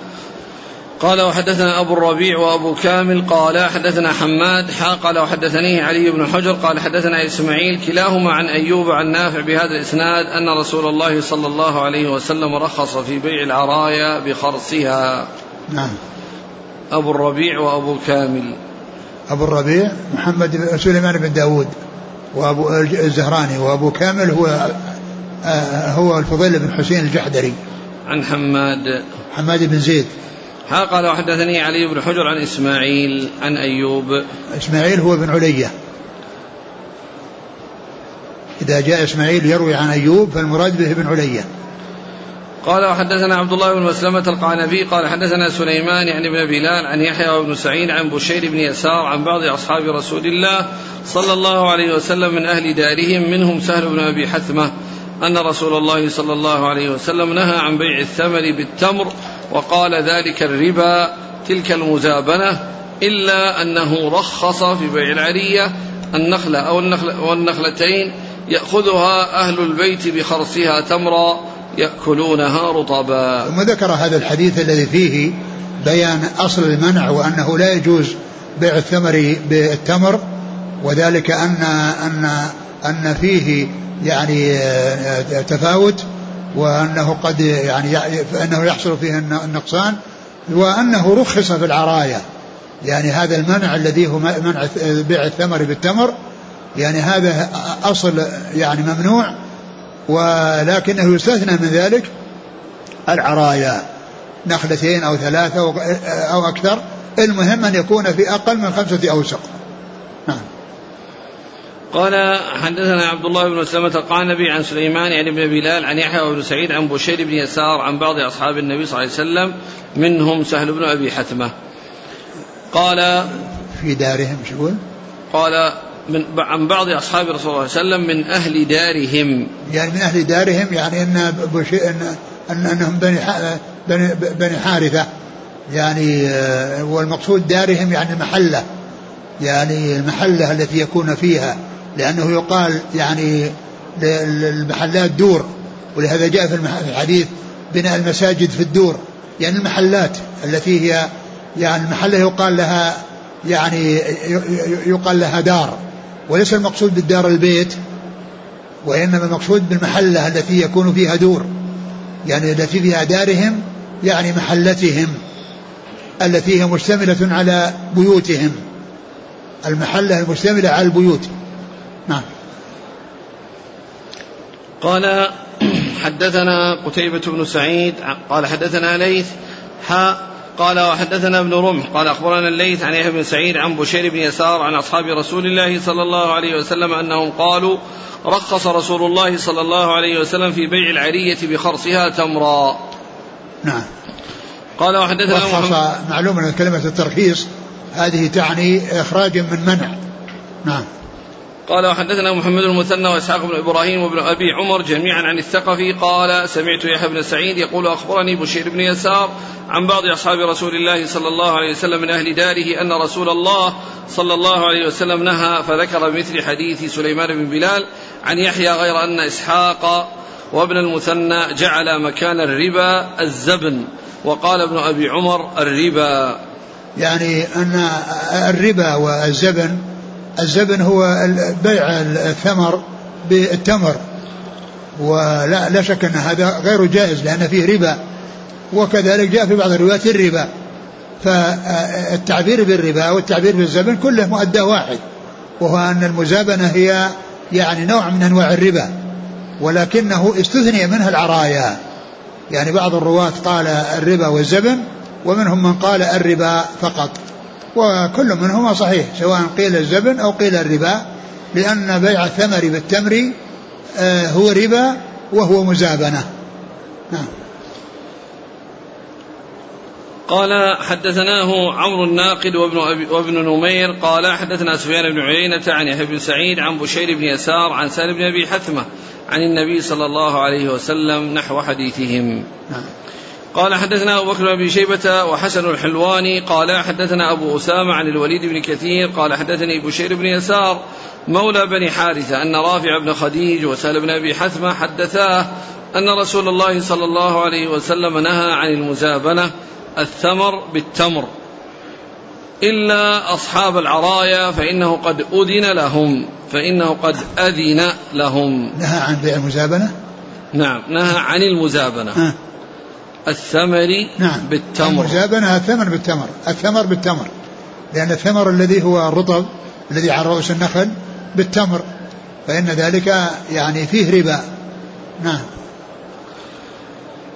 قال 0.99 1.21
وحدثنا 1.21 1.79
أبو 1.79 1.93
الربيع 1.93 2.37
وأبو 2.37 2.75
كامل 2.75 3.21
قال 3.27 3.59
حدثنا 3.59 4.11
حماد 4.11 4.71
حا 4.71 4.93
قال 4.93 5.19
وحدثنيه 5.19 5.83
علي 5.83 6.11
بن 6.11 6.27
حجر 6.27 6.51
قال 6.51 6.79
حدثنا 6.79 7.25
إسماعيل 7.25 7.79
كلاهما 7.87 8.31
عن 8.31 8.45
أيوب 8.45 8.91
عن 8.91 9.11
نافع 9.11 9.41
بهذا 9.41 9.75
الإسناد 9.75 10.25
أن 10.25 10.59
رسول 10.59 10.87
الله 10.87 11.21
صلى 11.21 11.47
الله 11.47 11.81
عليه 11.81 12.11
وسلم 12.11 12.55
رخص 12.55 12.97
في 12.97 13.19
بيع 13.19 13.43
العرايا 13.43 14.19
بخرصها. 14.19 15.27
نعم. 15.69 15.89
أبو 16.91 17.11
الربيع 17.11 17.59
وأبو 17.59 17.97
كامل. 18.07 18.55
أبو 19.29 19.43
الربيع 19.43 19.91
محمد 20.13 20.69
سليمان 20.75 21.17
بن 21.17 21.33
داود 21.33 21.67
وأبو 22.35 22.69
الزهراني 22.79 23.57
وأبو 23.57 23.91
كامل 23.91 24.31
هو 24.31 24.69
آه، 25.45 25.91
هو 25.91 26.19
الفضيل 26.19 26.59
بن 26.59 26.73
حسين 26.73 26.99
الجحدري. 26.99 27.53
عن 28.07 28.23
حماد. 28.23 29.03
حماد 29.35 29.63
بن 29.63 29.79
زيد. 29.79 30.05
ها 30.69 30.85
قال 30.85 31.05
وحدثني 31.05 31.61
علي 31.61 31.87
بن 31.87 32.01
حجر 32.01 32.27
عن 32.27 32.37
إسماعيل 32.37 33.29
عن 33.41 33.57
أيوب. 33.57 34.23
إسماعيل 34.57 34.99
هو 34.99 35.17
بن 35.17 35.29
علية. 35.29 35.71
إذا 38.61 38.79
جاء 38.81 39.03
إسماعيل 39.03 39.45
يروي 39.45 39.73
عن 39.73 39.89
أيوب 39.89 40.29
فالمراد 40.29 40.77
به 40.77 40.91
ابن 40.91 41.07
علية. 41.07 41.45
قال 42.65 42.85
وحدثنا 42.85 43.35
عبد 43.35 43.53
الله 43.53 43.73
بن 43.73 43.81
مسلمة 43.81 44.23
القعنبي 44.27 44.83
قال 44.83 45.07
حدثنا 45.07 45.49
سليمان 45.49 46.07
يعني 46.07 46.27
ابن 46.27 46.51
بلال 46.51 46.85
عن 46.85 47.01
يحيى 47.01 47.29
وابن 47.29 47.55
سعيد 47.55 47.89
عن 47.89 48.09
بشير 48.09 48.51
بن 48.51 48.57
يسار 48.57 49.05
عن 49.05 49.23
بعض 49.23 49.43
أصحاب 49.43 49.83
رسول 49.83 50.27
الله 50.27 50.67
صلى 51.05 51.33
الله 51.33 51.71
عليه 51.71 51.95
وسلم 51.95 52.35
من 52.35 52.45
أهل 52.45 52.73
دارهم 52.73 53.31
منهم 53.31 53.59
سهل 53.61 53.87
بن 53.87 53.99
أبي 53.99 54.27
حثمة 54.27 54.71
أن 55.23 55.37
رسول 55.37 55.77
الله 55.77 56.09
صلى 56.09 56.33
الله 56.33 56.67
عليه 56.67 56.89
وسلم 56.89 57.33
نهى 57.33 57.57
عن 57.57 57.77
بيع 57.77 57.99
الثمر 57.99 58.41
بالتمر 58.57 59.13
وقال 59.51 59.95
ذلك 59.95 60.43
الربا 60.43 61.09
تلك 61.47 61.71
المزابنة 61.71 62.59
إلا 63.03 63.61
أنه 63.61 64.09
رخص 64.09 64.63
في 64.63 64.87
بيع 64.87 65.11
العرية 65.11 65.71
النخلة 66.15 66.59
أو 66.59 66.79
النخلة 66.79 67.21
والنخلتين 67.21 68.11
يأخذها 68.49 69.41
أهل 69.41 69.59
البيت 69.59 70.07
بخرصها 70.07 70.81
تمرا 70.81 71.39
يأكلونها 71.77 72.71
رطبا. 72.71 73.45
ثم 73.49 73.61
ذكر 73.61 73.91
هذا 73.91 74.17
الحديث 74.17 74.59
الذي 74.59 74.85
فيه 74.85 75.31
بيان 75.85 76.21
أصل 76.39 76.63
المنع 76.63 77.09
وأنه 77.09 77.57
لا 77.57 77.73
يجوز 77.73 78.15
بيع 78.61 78.77
الثمر 78.77 79.35
بالتمر 79.49 80.19
وذلك 80.83 81.31
أن 81.31 81.63
أن 82.03 82.49
أن 82.85 83.15
فيه 83.21 83.67
يعني 84.03 84.59
تفاوت 85.47 86.03
وأنه 86.55 87.17
قد 87.23 87.39
يعني 87.39 87.97
فإنه 88.33 88.63
يحصل 88.63 88.97
فيه 88.97 89.17
النقصان 89.17 89.95
وأنه 90.49 91.15
رخص 91.21 91.51
في 91.51 91.65
العرايا 91.65 92.21
يعني 92.85 93.11
هذا 93.11 93.35
المنع 93.35 93.75
الذي 93.75 94.07
هو 94.07 94.19
منع 94.19 94.67
بيع 94.83 95.25
الثمر 95.25 95.63
بالتمر 95.63 96.13
يعني 96.77 96.99
هذا 96.99 97.49
أصل 97.83 98.23
يعني 98.55 98.81
ممنوع 98.81 99.33
ولكنه 100.09 101.15
يستثنى 101.15 101.51
من 101.51 101.69
ذلك 101.71 102.03
العرايا 103.09 103.81
نخلتين 104.47 105.03
أو 105.03 105.15
ثلاثة 105.17 105.59
أو 106.31 106.47
أكثر 106.47 106.81
المهم 107.19 107.65
أن 107.65 107.75
يكون 107.75 108.11
في 108.11 108.31
أقل 108.31 108.57
من 108.57 108.73
خمسة 108.73 109.11
أوسق. 109.11 109.39
نعم. 110.27 110.37
قال 111.93 112.39
حدثنا 112.61 113.05
عبد 113.05 113.25
الله 113.25 113.49
بن 113.49 113.65
سلمة 113.65 113.91
القعنبي 113.95 114.51
عن 114.51 114.63
سليمان 114.63 115.11
يعني 115.11 115.31
بن 115.31 115.47
بلال 115.47 115.85
عن 115.85 115.97
يحيى 115.99 116.21
بن 116.21 116.41
سعيد 116.41 116.71
عن 116.71 116.87
بشير 116.87 117.23
بن 117.23 117.33
يسار 117.33 117.81
عن 117.81 117.99
بعض 117.99 118.19
أصحاب 118.19 118.57
النبي 118.57 118.85
صلى 118.85 119.03
الله 119.03 119.13
عليه 119.13 119.13
وسلم 119.13 119.53
منهم 119.95 120.43
سهل 120.43 120.71
بن 120.71 120.83
أبي 120.83 121.11
حتمة. 121.11 121.51
قال 122.71 123.25
في 123.81 123.95
دارهم 123.95 124.37
شو 124.49 124.69
قال 125.33 125.73
من 126.09 126.25
عن 126.37 126.67
بعض 126.67 126.89
أصحاب 126.89 127.29
رسول 127.29 127.55
الله 127.55 127.67
صلى 127.67 127.81
الله 127.81 127.95
عليه 127.95 128.05
وسلم 128.05 128.17
من 128.17 128.31
أهل 128.31 128.67
دارهم. 128.67 129.47
يعني 129.73 129.91
من 129.91 130.01
أهل 130.01 130.27
دارهم 130.27 130.67
يعني 130.71 131.03
إن 131.03 131.17
إن, 131.73 132.15
أن 132.49 132.65
إنهم 132.65 132.99
بني 132.99 133.19
بني 133.87 134.15
بني 134.39 134.57
حارثة. 134.57 135.05
يعني 135.73 136.27
آه، 136.27 136.83
والمقصود 136.83 137.47
دارهم 137.47 137.93
يعني 137.93 138.13
المحله 138.13 138.63
يعني 139.41 139.95
المحلة 139.95 140.51
التي 140.51 140.79
يكون 140.79 141.15
فيها. 141.15 141.57
لأنه 141.99 142.31
يقال 142.31 142.79
يعني 142.95 143.51
المحلات 144.03 145.11
دور 145.11 145.45
ولهذا 145.95 146.27
جاء 146.27 146.47
في 146.47 146.55
الحديث 146.89 147.27
بناء 147.73 147.95
المساجد 147.95 148.49
في 148.49 148.63
الدور 148.63 148.99
يعني 149.39 149.57
المحلات 149.57 150.17
التي 150.43 150.79
هي 150.79 151.07
يعني 151.57 151.83
المحلة 151.83 152.17
يقال 152.17 152.57
لها 152.57 152.97
يعني 153.47 154.01
يقال 154.85 155.19
لها 155.19 155.41
دار 155.41 155.77
وليس 156.29 156.53
المقصود 156.53 156.95
بالدار 156.95 157.27
البيت 157.27 157.73
وإنما 158.85 159.25
المقصود 159.25 159.69
بالمحلة 159.69 160.27
التي 160.27 160.61
يكون 160.61 160.93
فيها 160.93 161.15
دور 161.15 161.45
يعني 162.27 162.51
التي 162.51 162.79
فيها 162.79 163.03
دارهم 163.03 163.61
يعني 164.03 164.31
محلتهم 164.31 165.07
التي 166.21 166.61
هي 166.61 166.65
مشتملة 166.65 167.35
على 167.35 167.73
بيوتهم 167.95 168.51
المحلة 169.65 170.19
المشتملة 170.19 170.69
على 170.69 170.85
البيوت. 170.85 171.29
نعم 172.09 172.21
قال 174.81 175.29
حدثنا 176.03 176.85
قتيبة 176.85 177.21
بن 177.27 177.45
سعيد 177.45 177.93
قال 178.29 178.45
حدثنا 178.45 178.97
ليث 178.97 179.27
ها 179.87 180.29
قال 180.57 180.79
وحدثنا 180.79 181.39
ابن 181.39 181.53
رمح 181.53 181.85
قال 181.85 182.07
أخبرنا 182.07 182.47
الليث 182.47 182.83
عن 182.83 182.93
يحيى 182.93 183.11
بن 183.11 183.23
سعيد 183.23 183.57
عن 183.57 183.75
بشير 183.75 184.11
بن 184.11 184.17
يسار 184.17 184.61
عن 184.61 184.75
أصحاب 184.75 185.05
رسول 185.05 185.45
الله 185.45 185.79
صلى 185.79 186.01
الله 186.01 186.33
عليه 186.33 186.55
وسلم 186.55 186.93
أنهم 186.93 187.31
قالوا 187.31 187.77
رخص 188.25 188.67
رسول 188.67 189.01
الله 189.01 189.37
صلى 189.37 189.61
الله 189.61 189.95
عليه 189.95 190.19
وسلم 190.19 190.51
في 190.51 190.67
بيع 190.67 190.89
العرية 190.89 191.37
بخرصها 191.43 192.09
تمرا. 192.09 192.79
نعم. 193.63 193.83
قال 194.79 194.97
وحدثنا 194.97 195.35
رخص 195.35 195.71
معلوم 196.09 196.39
أن 196.39 196.51
كلمة 196.51 196.85
الترخيص 196.85 197.47
هذه 197.93 198.27
تعني 198.27 199.01
إخراج 199.01 199.37
من 199.37 199.65
منع. 199.65 199.95
نعم. 200.65 200.83
قال 201.69 201.85
وحدثنا 201.85 202.33
محمد 202.33 202.63
المثنى 202.63 203.07
وإسحاق 203.07 203.45
بن 203.45 203.55
إبراهيم 203.55 204.03
وابن 204.03 204.19
أبي 204.19 204.51
عمر 204.51 204.81
جميعا 204.81 205.21
عن 205.21 205.37
الثقفي 205.37 205.93
قال 205.93 206.49
سمعت 206.49 206.85
يحيى 206.85 207.09
بن 207.09 207.21
سعيد 207.21 207.57
يقول 207.57 207.87
أخبرني 207.87 208.35
بشير 208.35 208.69
بن 208.69 208.79
يسار 208.79 209.29
عن 209.69 209.87
بعض 209.87 210.05
أصحاب 210.05 210.39
رسول 210.39 210.75
الله 210.75 211.05
صلى 211.05 211.27
الله 211.27 211.51
عليه 211.51 211.71
وسلم 211.71 212.01
من 212.01 212.09
أهل 212.09 212.35
داره 212.35 212.81
أن 212.81 212.91
رسول 212.91 213.29
الله 213.29 213.73
صلى 214.09 214.33
الله 214.33 214.67
عليه 214.67 214.87
وسلم 214.87 215.23
نهى 215.23 215.63
فذكر 215.63 216.09
بمثل 216.09 216.41
حديث 216.41 216.95
سليمان 216.95 217.27
بن 217.27 217.45
بلال 217.45 217.85
عن 218.23 218.37
يحيى 218.37 218.71
غير 218.71 219.03
أن 219.03 219.19
إسحاق 219.19 220.11
وابن 220.53 220.77
المثنى 220.77 221.53
جعل 221.53 222.01
مكان 222.01 222.39
الربا 222.39 223.21
الزبن 223.21 223.83
وقال 224.23 224.61
ابن 224.61 224.77
أبي 224.77 225.09
عمر 225.09 225.51
الربا. 225.57 226.39
يعني 226.97 227.43
أن 227.43 227.89
الربا 228.49 228.95
والزبن 228.95 229.77
الزبن 230.39 230.81
هو 230.81 231.27
بيع 231.63 231.89
الثمر 232.01 232.83
بالتمر 233.29 233.95
ولا 234.99 235.69
لا 235.69 235.81
شك 235.81 236.05
أن 236.05 236.15
هذا 236.15 236.59
غير 236.63 236.85
جائز 236.85 237.23
لأن 237.23 237.47
فيه 237.47 237.75
ربا 237.75 237.97
وكذلك 238.73 239.29
جاء 239.29 239.45
في 239.45 239.55
بعض 239.55 239.71
الروايات 239.71 240.05
الربا. 240.05 240.47
فالتعبير 241.23 242.63
بالربا 242.63 243.09
والتعبير 243.09 243.55
بالزبن 243.55 243.95
كله 243.95 244.27
مؤدى 244.27 244.61
واحد 244.61 244.99
وهو 245.61 245.77
أن 245.77 246.03
المزابنة 246.03 246.67
هي 246.67 247.07
يعني 247.51 247.85
نوع 247.85 248.09
من 248.09 248.23
أنواع 248.23 248.53
الربا 248.53 248.89
ولكنه 249.61 250.33
استثني 250.39 250.87
منها 250.87 251.09
العرايا. 251.09 251.77
يعني 252.51 252.71
بعض 252.71 252.95
الرواة 252.95 253.31
قال 253.45 253.67
الربا 253.67 254.27
والزبن 254.27 254.77
ومنهم 255.25 255.63
من 255.63 255.73
قال 255.73 256.01
الربا 256.01 256.65
فقط. 256.81 257.09
وكل 257.75 258.35
منهما 258.35 258.73
صحيح 258.73 259.05
سواء 259.19 259.41
قيل 259.57 259.75
الزبن 259.75 260.19
أو 260.19 260.31
قيل 260.31 260.55
الربا 260.55 261.01
لأن 261.55 261.99
بيع 261.99 262.25
الثمر 262.25 262.69
بالتمر 262.69 263.31
آه، 263.97 264.27
هو 264.27 264.49
ربا 264.49 264.97
وهو 265.33 265.63
مزابنة 265.63 266.23
نعم 267.11 267.25
قال 270.29 270.77
حدثناه 270.77 271.73
عمرو 271.73 272.03
الناقد 272.03 272.55
وابن 272.55 272.77
أبي 272.77 273.05
وابن 273.05 273.33
نمير 273.33 273.91
قال 274.01 274.37
حدثنا 274.37 274.77
سفيان 274.77 275.13
بن 275.13 275.19
عيينة 275.19 275.63
عن 275.67 275.87
يحيى 275.87 276.05
بن 276.05 276.19
سعيد 276.19 276.59
عن 276.59 276.77
بشير 276.77 277.17
بن 277.17 277.23
يسار 277.23 277.71
عن 277.71 277.89
سالم 277.89 278.13
بن 278.13 278.23
أبي 278.23 278.47
حثمة 278.47 278.85
عن 279.29 279.41
النبي 279.41 279.81
صلى 279.81 280.05
الله 280.05 280.39
عليه 280.39 280.69
وسلم 280.69 281.33
نحو 281.33 281.61
حديثهم. 281.61 282.43
نعم. 282.71 282.83
قال 283.59 283.75
حدثنا 283.75 284.19
أبو 284.19 284.31
بكر 284.31 284.55
بن 284.55 284.69
شيبة 284.69 285.23
وحسن 285.23 285.69
الحلواني 285.69 286.39
قال 286.39 286.77
حدثنا 286.77 287.31
أبو 287.31 287.57
أسامة 287.57 287.93
عن 287.93 288.07
الوليد 288.07 288.45
بن 288.45 288.61
كثير 288.61 289.07
قال 289.07 289.33
حدثني 289.33 289.79
بشير 289.79 290.15
بن 290.15 290.25
يسار 290.25 290.83
مولى 291.27 291.65
بني 291.65 291.91
حارثة 291.91 292.41
أن 292.41 292.55
رافع 292.55 292.99
بن 292.99 293.13
خديج 293.13 293.65
وسهل 293.65 294.01
بن 294.01 294.09
أبي 294.09 294.35
حثمة 294.35 294.73
حدثاه 294.73 295.45
أن 295.95 296.09
رسول 296.21 296.47
الله 296.47 296.79
صلى 296.79 297.05
الله 297.05 297.41
عليه 297.41 297.67
وسلم 297.67 298.17
نهى 298.17 298.51
عن 298.51 298.67
المزابنة 298.73 299.51
الثمر 299.97 300.65
بالتمر 300.73 301.27
إلا 302.63 303.33
أصحاب 303.33 303.77
العرايا 303.77 304.51
فإنه 304.51 304.95
قد 304.95 305.25
أذن 305.33 305.71
لهم 305.71 306.25
فإنه 306.51 306.97
قد 307.03 307.17
أذن 307.39 307.91
لهم. 308.13 308.71
نهى 308.79 308.99
عن 308.99 309.15
بيع 309.15 309.35
المزابنة؟ 309.35 309.91
نعم 310.53 310.81
نهى 310.89 311.17
عن 311.17 311.41
المزابنة. 311.41 312.11
أه. 312.11 312.33
الثمر 313.27 314.07
نعم. 314.19 314.39
بالتمر. 314.49 315.05
المزابنة 315.05 315.55
الثمن 315.55 315.89
بالتمر. 315.89 316.27
الثمر 316.47 316.85
بالتمر. 316.85 317.27
لأن 317.93 318.11
الثمر 318.11 318.49
الذي 318.49 318.83
هو 318.83 319.07
الرطب 319.07 319.45
الذي 319.91 320.11
على 320.11 320.29
رؤوس 320.29 320.51
النخل 320.51 320.89
بالتمر. 321.35 321.81
فإن 322.47 322.65
ذلك 322.65 323.29
يعني 323.51 323.87
فيه 323.87 324.19
ربا. 324.19 324.43
نعم. 325.23 325.41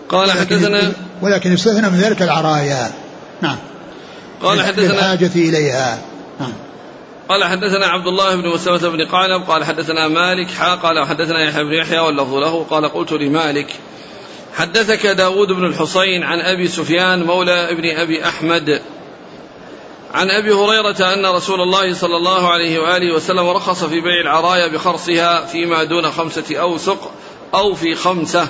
قال 0.09 0.31
حدثنا 0.31 0.91
ولكن 1.21 1.53
يستثنى 1.53 1.89
من 1.89 1.97
ذلك 1.97 2.21
العرايا. 2.21 2.91
نعم. 3.41 3.57
قال 4.41 4.61
حدثنا 4.61 4.93
الحاجة 4.93 5.31
إليها. 5.35 5.97
نعم. 6.39 6.53
قال 7.29 7.43
حدثنا 7.43 7.85
عبد 7.85 8.07
الله 8.07 8.35
بن 8.35 8.49
مسلمة 8.49 8.89
بن 8.89 9.05
قعنب 9.05 9.43
قال 9.47 9.63
حدثنا 9.63 10.07
مالك 10.07 10.51
حا 10.51 10.75
قال 10.75 11.07
حدثنا 11.07 11.43
يحيى 11.43 11.63
بن 11.63 11.73
يحيى 11.73 11.99
واللفظ 11.99 12.33
له 12.33 12.63
قال 12.63 12.85
قلت 12.85 13.11
لمالك 13.11 13.67
حدثك 14.53 15.07
داود 15.07 15.47
بن 15.47 15.65
الحصين 15.65 16.23
عن 16.23 16.39
أبي 16.39 16.67
سفيان 16.67 17.23
مولى 17.23 17.71
ابن 17.71 17.97
أبي 17.97 18.25
أحمد 18.25 18.81
عن 20.13 20.29
أبي 20.29 20.53
هريرة 20.53 21.13
أن 21.13 21.25
رسول 21.25 21.61
الله 21.61 21.93
صلى 21.93 22.17
الله 22.17 22.51
عليه 22.51 22.79
وآله 22.79 23.15
وسلم 23.15 23.47
رخص 23.47 23.83
في 23.83 24.01
بيع 24.01 24.21
العرايا 24.21 24.73
بخرصها 24.73 25.45
فيما 25.45 25.83
دون 25.83 26.11
خمسة 26.11 26.57
أوسق 26.59 27.11
أو 27.53 27.73
في 27.73 27.95
خمسة. 27.95 28.47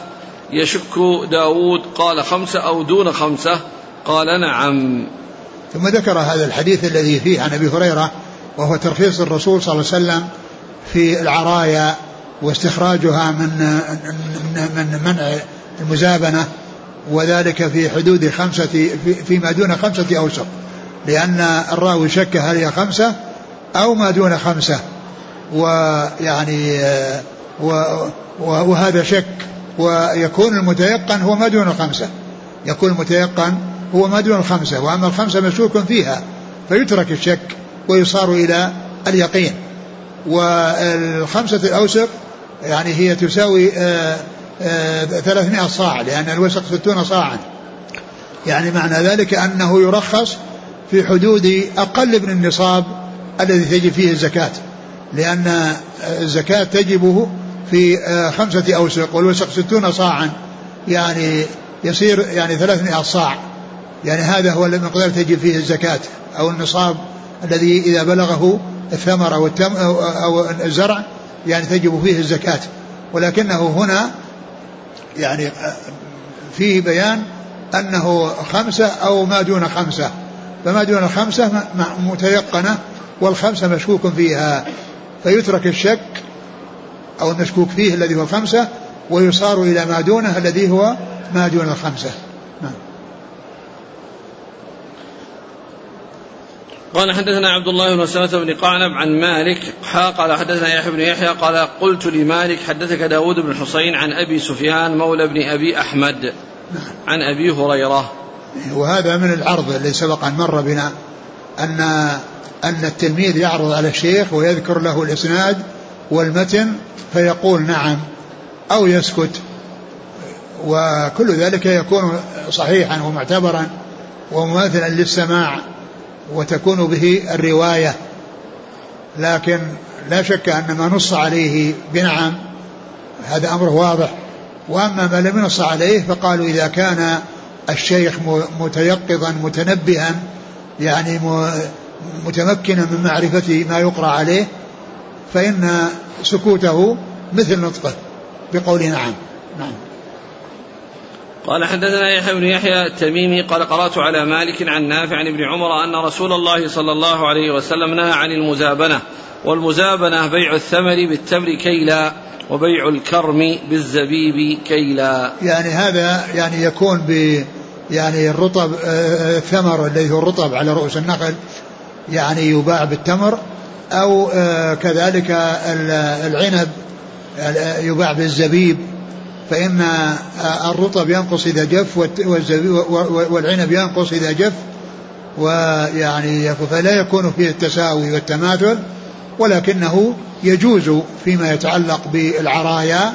يشك 0.52 0.98
داود 1.32 1.82
قال 1.96 2.24
خمسة 2.24 2.60
أو 2.60 2.84
دون 2.84 3.12
خمسة. 3.12 3.60
قال 4.06 4.42
نعم. 4.42 5.08
ثم 5.74 5.88
ذكر 5.88 6.20
هذا 6.20 6.46
الحديث 6.46 6.84
الذي 6.84 7.20
فيه 7.20 7.42
عن 7.42 7.54
أبي 7.54 7.68
هريرة 7.68 8.12
وهو 8.58 8.76
ترخيص 8.76 9.20
الرسول 9.20 9.62
صلى 9.62 9.74
الله 9.74 9.86
عليه 9.94 10.04
وسلم 10.04 10.28
في 10.94 11.22
العرايا 11.22 11.96
واستخراجها 12.42 13.32
من 13.32 13.80
من 14.76 15.00
منع 15.06 15.36
المزابنة 15.82 16.48
وذلك 17.12 17.68
في 17.68 17.90
حدود 17.90 18.30
خمسة 18.30 18.90
في 19.06 19.14
فيما 19.28 19.52
دون 19.52 19.76
خمسة 19.76 20.18
أوسق. 20.18 20.46
لأن 21.08 21.64
الراوي 21.72 22.10
شك 22.10 22.38
هل 22.38 22.58
هي 22.58 22.72
خمسة 22.72 23.16
أو 23.76 23.96
ما 23.96 24.12
دون 24.12 24.38
خمسة. 24.38 24.80
ويعني 25.54 26.80
وهذا 28.40 29.04
شك. 29.04 29.26
ويكون 29.78 30.58
المتيقن 30.58 31.22
هو 31.22 31.36
ما 31.36 31.48
دون 31.48 31.68
الخمسة 31.68 32.10
يكون 32.66 32.90
المتيقن 32.90 33.54
هو 33.96 34.08
ما 34.08 34.22
دون 34.22 34.40
الخمسة 34.40 34.80
وأما 34.80 35.08
الخمسة 35.08 35.40
مشكوك 35.40 35.78
فيها 35.78 36.22
فيترك 36.70 37.12
الشك 37.12 37.56
ويصار 37.88 38.32
إلى 38.32 38.72
اليقين. 39.08 39.54
والخمسة 40.28 41.58
الأوسق 41.58 42.10
يعني 42.64 42.94
هي 42.94 43.16
تساوي 43.16 43.72
آآ 43.78 44.18
300 44.64 45.68
صاع 45.68 46.02
لأن 46.02 46.30
الوسق 46.30 46.64
60 46.82 47.04
صاعا 47.04 47.38
يعني 48.48 48.72
معنى 48.72 48.94
ذلك 48.94 49.34
أنه 49.34 49.82
يرخص 49.82 50.38
في 50.92 51.08
حدود 51.08 51.64
أقل 51.78 52.22
من 52.22 52.30
النصاب 52.30 52.86
الذي 53.42 53.80
تجب 53.80 53.92
فيه 53.92 54.12
الزكاة 54.12 54.52
لأن 55.14 55.76
الزكاة 56.22 56.64
تجب 56.64 57.28
في 57.72 57.98
خمسة 58.38 58.76
أوسق 58.76 59.16
والوسق 59.16 59.50
ستون 59.50 59.92
صاعا 59.92 60.30
يعني 60.88 61.46
يصير 61.84 62.26
يعني 62.34 62.56
ثلاثمائة 62.56 63.02
صاع. 63.02 63.38
يعني 64.06 64.22
هذا 64.22 64.54
هو 64.54 64.66
المقدار 64.66 65.10
تجب 65.10 65.40
فيه 65.40 65.58
الزكاة 65.58 66.00
أو 66.40 66.50
النصاب 66.50 66.98
الذي 67.44 67.82
إذا 67.82 68.04
بلغه 68.04 68.60
الثمر 68.94 69.34
أو, 69.36 69.48
التم 69.48 69.76
أو 69.76 70.50
الزرع 70.66 71.04
يعني 71.48 71.66
تجب 71.66 72.02
فيه 72.04 72.20
الزكاة. 72.20 72.60
ولكنه 73.14 73.68
هنا 73.68 74.12
يعني 75.18 75.52
فيه 76.58 76.82
بيان 76.82 77.24
أنه 77.76 78.28
خمسة 78.28 78.86
أو 78.86 79.26
ما 79.26 79.42
دون 79.42 79.70
خمسة. 79.70 80.12
فما 80.66 80.84
دون 80.84 81.04
الخمسة 81.04 81.52
متيقنة 82.00 82.78
والخمسة 83.22 83.68
مشكوك 83.68 84.08
فيها. 84.08 84.66
فيترك 85.24 85.68
الشك 85.68 86.00
أو 87.22 87.32
المشكوك 87.32 87.70
فيه 87.70 87.94
الذي 87.94 88.16
هو 88.16 88.22
الخمسة 88.22 88.68
ويصار 89.10 89.64
إلى 89.64 89.86
ما 89.86 90.02
دونه 90.02 90.38
الذي 90.38 90.70
هو 90.70 90.96
ما 91.36 91.48
دون 91.48 91.70
الخمسة. 91.70 92.12
نعم. 92.62 92.72
قال 96.94 97.12
حدثنا 97.12 97.50
عبد 97.50 97.68
الله 97.68 97.96
بن 97.96 98.06
سلمة 98.06 98.44
بن 98.44 98.54
قعنب 98.54 98.92
عن 98.92 99.20
مالك 99.20 99.74
قال 100.18 100.34
حدثنا 100.34 100.74
يحيى 100.74 100.92
بن 100.92 101.00
يحيى 101.00 101.28
قال 101.28 101.68
قلت 101.82 102.06
لمالك 102.06 102.60
حدثك 102.68 103.00
داود 103.00 103.36
بن 103.36 103.56
حسين 103.56 103.96
عن 103.96 104.12
أبي 104.12 104.40
سفيان 104.40 104.98
مولى 104.98 105.28
بن 105.28 105.42
أبي 105.42 105.80
أحمد. 105.80 106.34
عن 107.08 107.20
أبي 107.22 107.52
هريرة 107.52 108.12
وهذا 108.74 109.18
من 109.18 109.34
العرض 109.34 109.72
اللي 109.72 109.94
سبق 109.94 110.26
أن 110.26 110.34
مر 110.34 110.62
بنا 110.62 110.92
أن 111.60 111.80
أن 112.64 112.86
التلميذ 112.86 113.38
يعرض 113.38 113.72
على 113.72 113.88
الشيخ 113.88 114.34
ويذكر 114.34 114.80
له 114.80 115.04
الإسناد 115.04 115.58
والمتن 116.12 116.74
فيقول 117.14 117.62
نعم 117.62 117.98
أو 118.72 118.88
يسكت 118.88 119.42
وكل 120.66 121.32
ذلك 121.32 121.66
يكون 121.66 122.20
صحيحا 122.50 123.02
ومعتبرا 123.02 123.68
ومماثلا 124.32 124.90
للسماع 124.90 125.60
وتكون 126.34 126.88
به 126.88 127.24
الرواية. 127.32 127.96
لكن 129.20 129.60
لا 130.10 130.22
شك 130.22 130.50
أن 130.50 130.76
ما 130.78 130.88
نص 130.88 131.14
عليه 131.14 131.74
بنعم 131.94 132.34
هذا 133.26 133.54
أمر 133.54 133.70
واضح. 133.70 134.14
وأما 134.70 135.08
ما 135.08 135.22
لم 135.22 135.40
ينص 135.40 135.62
عليه 135.62 136.04
فقالوا 136.08 136.46
إذا 136.46 136.68
كان 136.68 137.20
الشيخ 137.70 138.20
متيقظا 138.60 139.32
متنبها 139.44 140.16
يعني 140.80 141.20
متمكنا 142.26 142.86
من 142.92 143.04
معرفة 143.04 143.66
ما 143.70 143.80
يقرأ 143.80 144.08
عليه 144.08 144.48
فإن 145.34 145.88
سكوته 146.24 146.98
مثل 147.34 147.60
نطقه 147.60 147.94
بقول 148.54 148.84
نعم. 148.84 149.14
نعم. 149.60 149.72
قال 151.48 151.66
حدثنا 151.66 152.10
يحيى 152.10 152.34
بن 152.34 152.44
يحيى 152.44 152.86
التميمي 152.86 153.42
قال 153.42 153.64
قرأت 153.64 153.98
على 153.98 154.26
مالك 154.26 154.70
عن 154.70 154.88
نافع 154.88 155.16
عن 155.16 155.28
ابن 155.28 155.44
عمر 155.44 155.84
أن 155.84 155.96
رسول 155.96 156.34
الله 156.34 156.68
صلى 156.68 156.92
الله 156.92 157.28
عليه 157.28 157.52
وسلم 157.52 157.94
نهى 157.94 158.12
عن 158.12 158.32
المزابنة 158.32 159.00
والمزابنة 159.46 160.28
بيع 160.28 160.56
الثمر 160.56 160.96
بالتمر 161.10 161.56
كيلا 161.56 162.14
وبيع 162.50 162.90
الكرم 162.90 163.58
بالزبيب 163.70 164.60
كيلا. 164.66 165.32
يعني 165.42 165.70
هذا 165.70 166.24
يعني 166.36 166.64
يكون 166.64 166.98
ب 167.08 167.44
يعني 167.92 168.30
الرطب 168.30 168.74
آه، 168.86 169.38
الثمر 169.38 169.88
الذي 169.88 170.12
هو 170.12 170.20
الرطب 170.20 170.54
على 170.54 170.74
رؤوس 170.74 170.98
النخل 170.98 171.34
يعني 172.12 172.42
يباع 172.42 172.84
بالتمر 172.84 173.38
أو 173.92 174.30
آه، 174.34 174.74
كذلك 174.74 175.32
العنب 176.26 176.70
يباع 177.80 178.14
بالزبيب. 178.14 178.93
فإن 179.50 179.82
الرطب 180.66 181.10
ينقص 181.10 181.46
إذا 181.46 181.64
جف 181.64 181.98
والعنب 183.32 183.72
ينقص 183.72 184.14
إذا 184.14 184.32
جف 184.32 184.54
ويعني 185.38 186.56
فلا 186.56 187.00
يكون 187.00 187.34
فيه 187.38 187.50
التساوي 187.50 188.12
والتماثل 188.12 188.80
ولكنه 189.40 190.18
يجوز 190.44 190.92
فيما 191.26 191.54
يتعلق 191.54 192.08
بالعرايا 192.14 193.14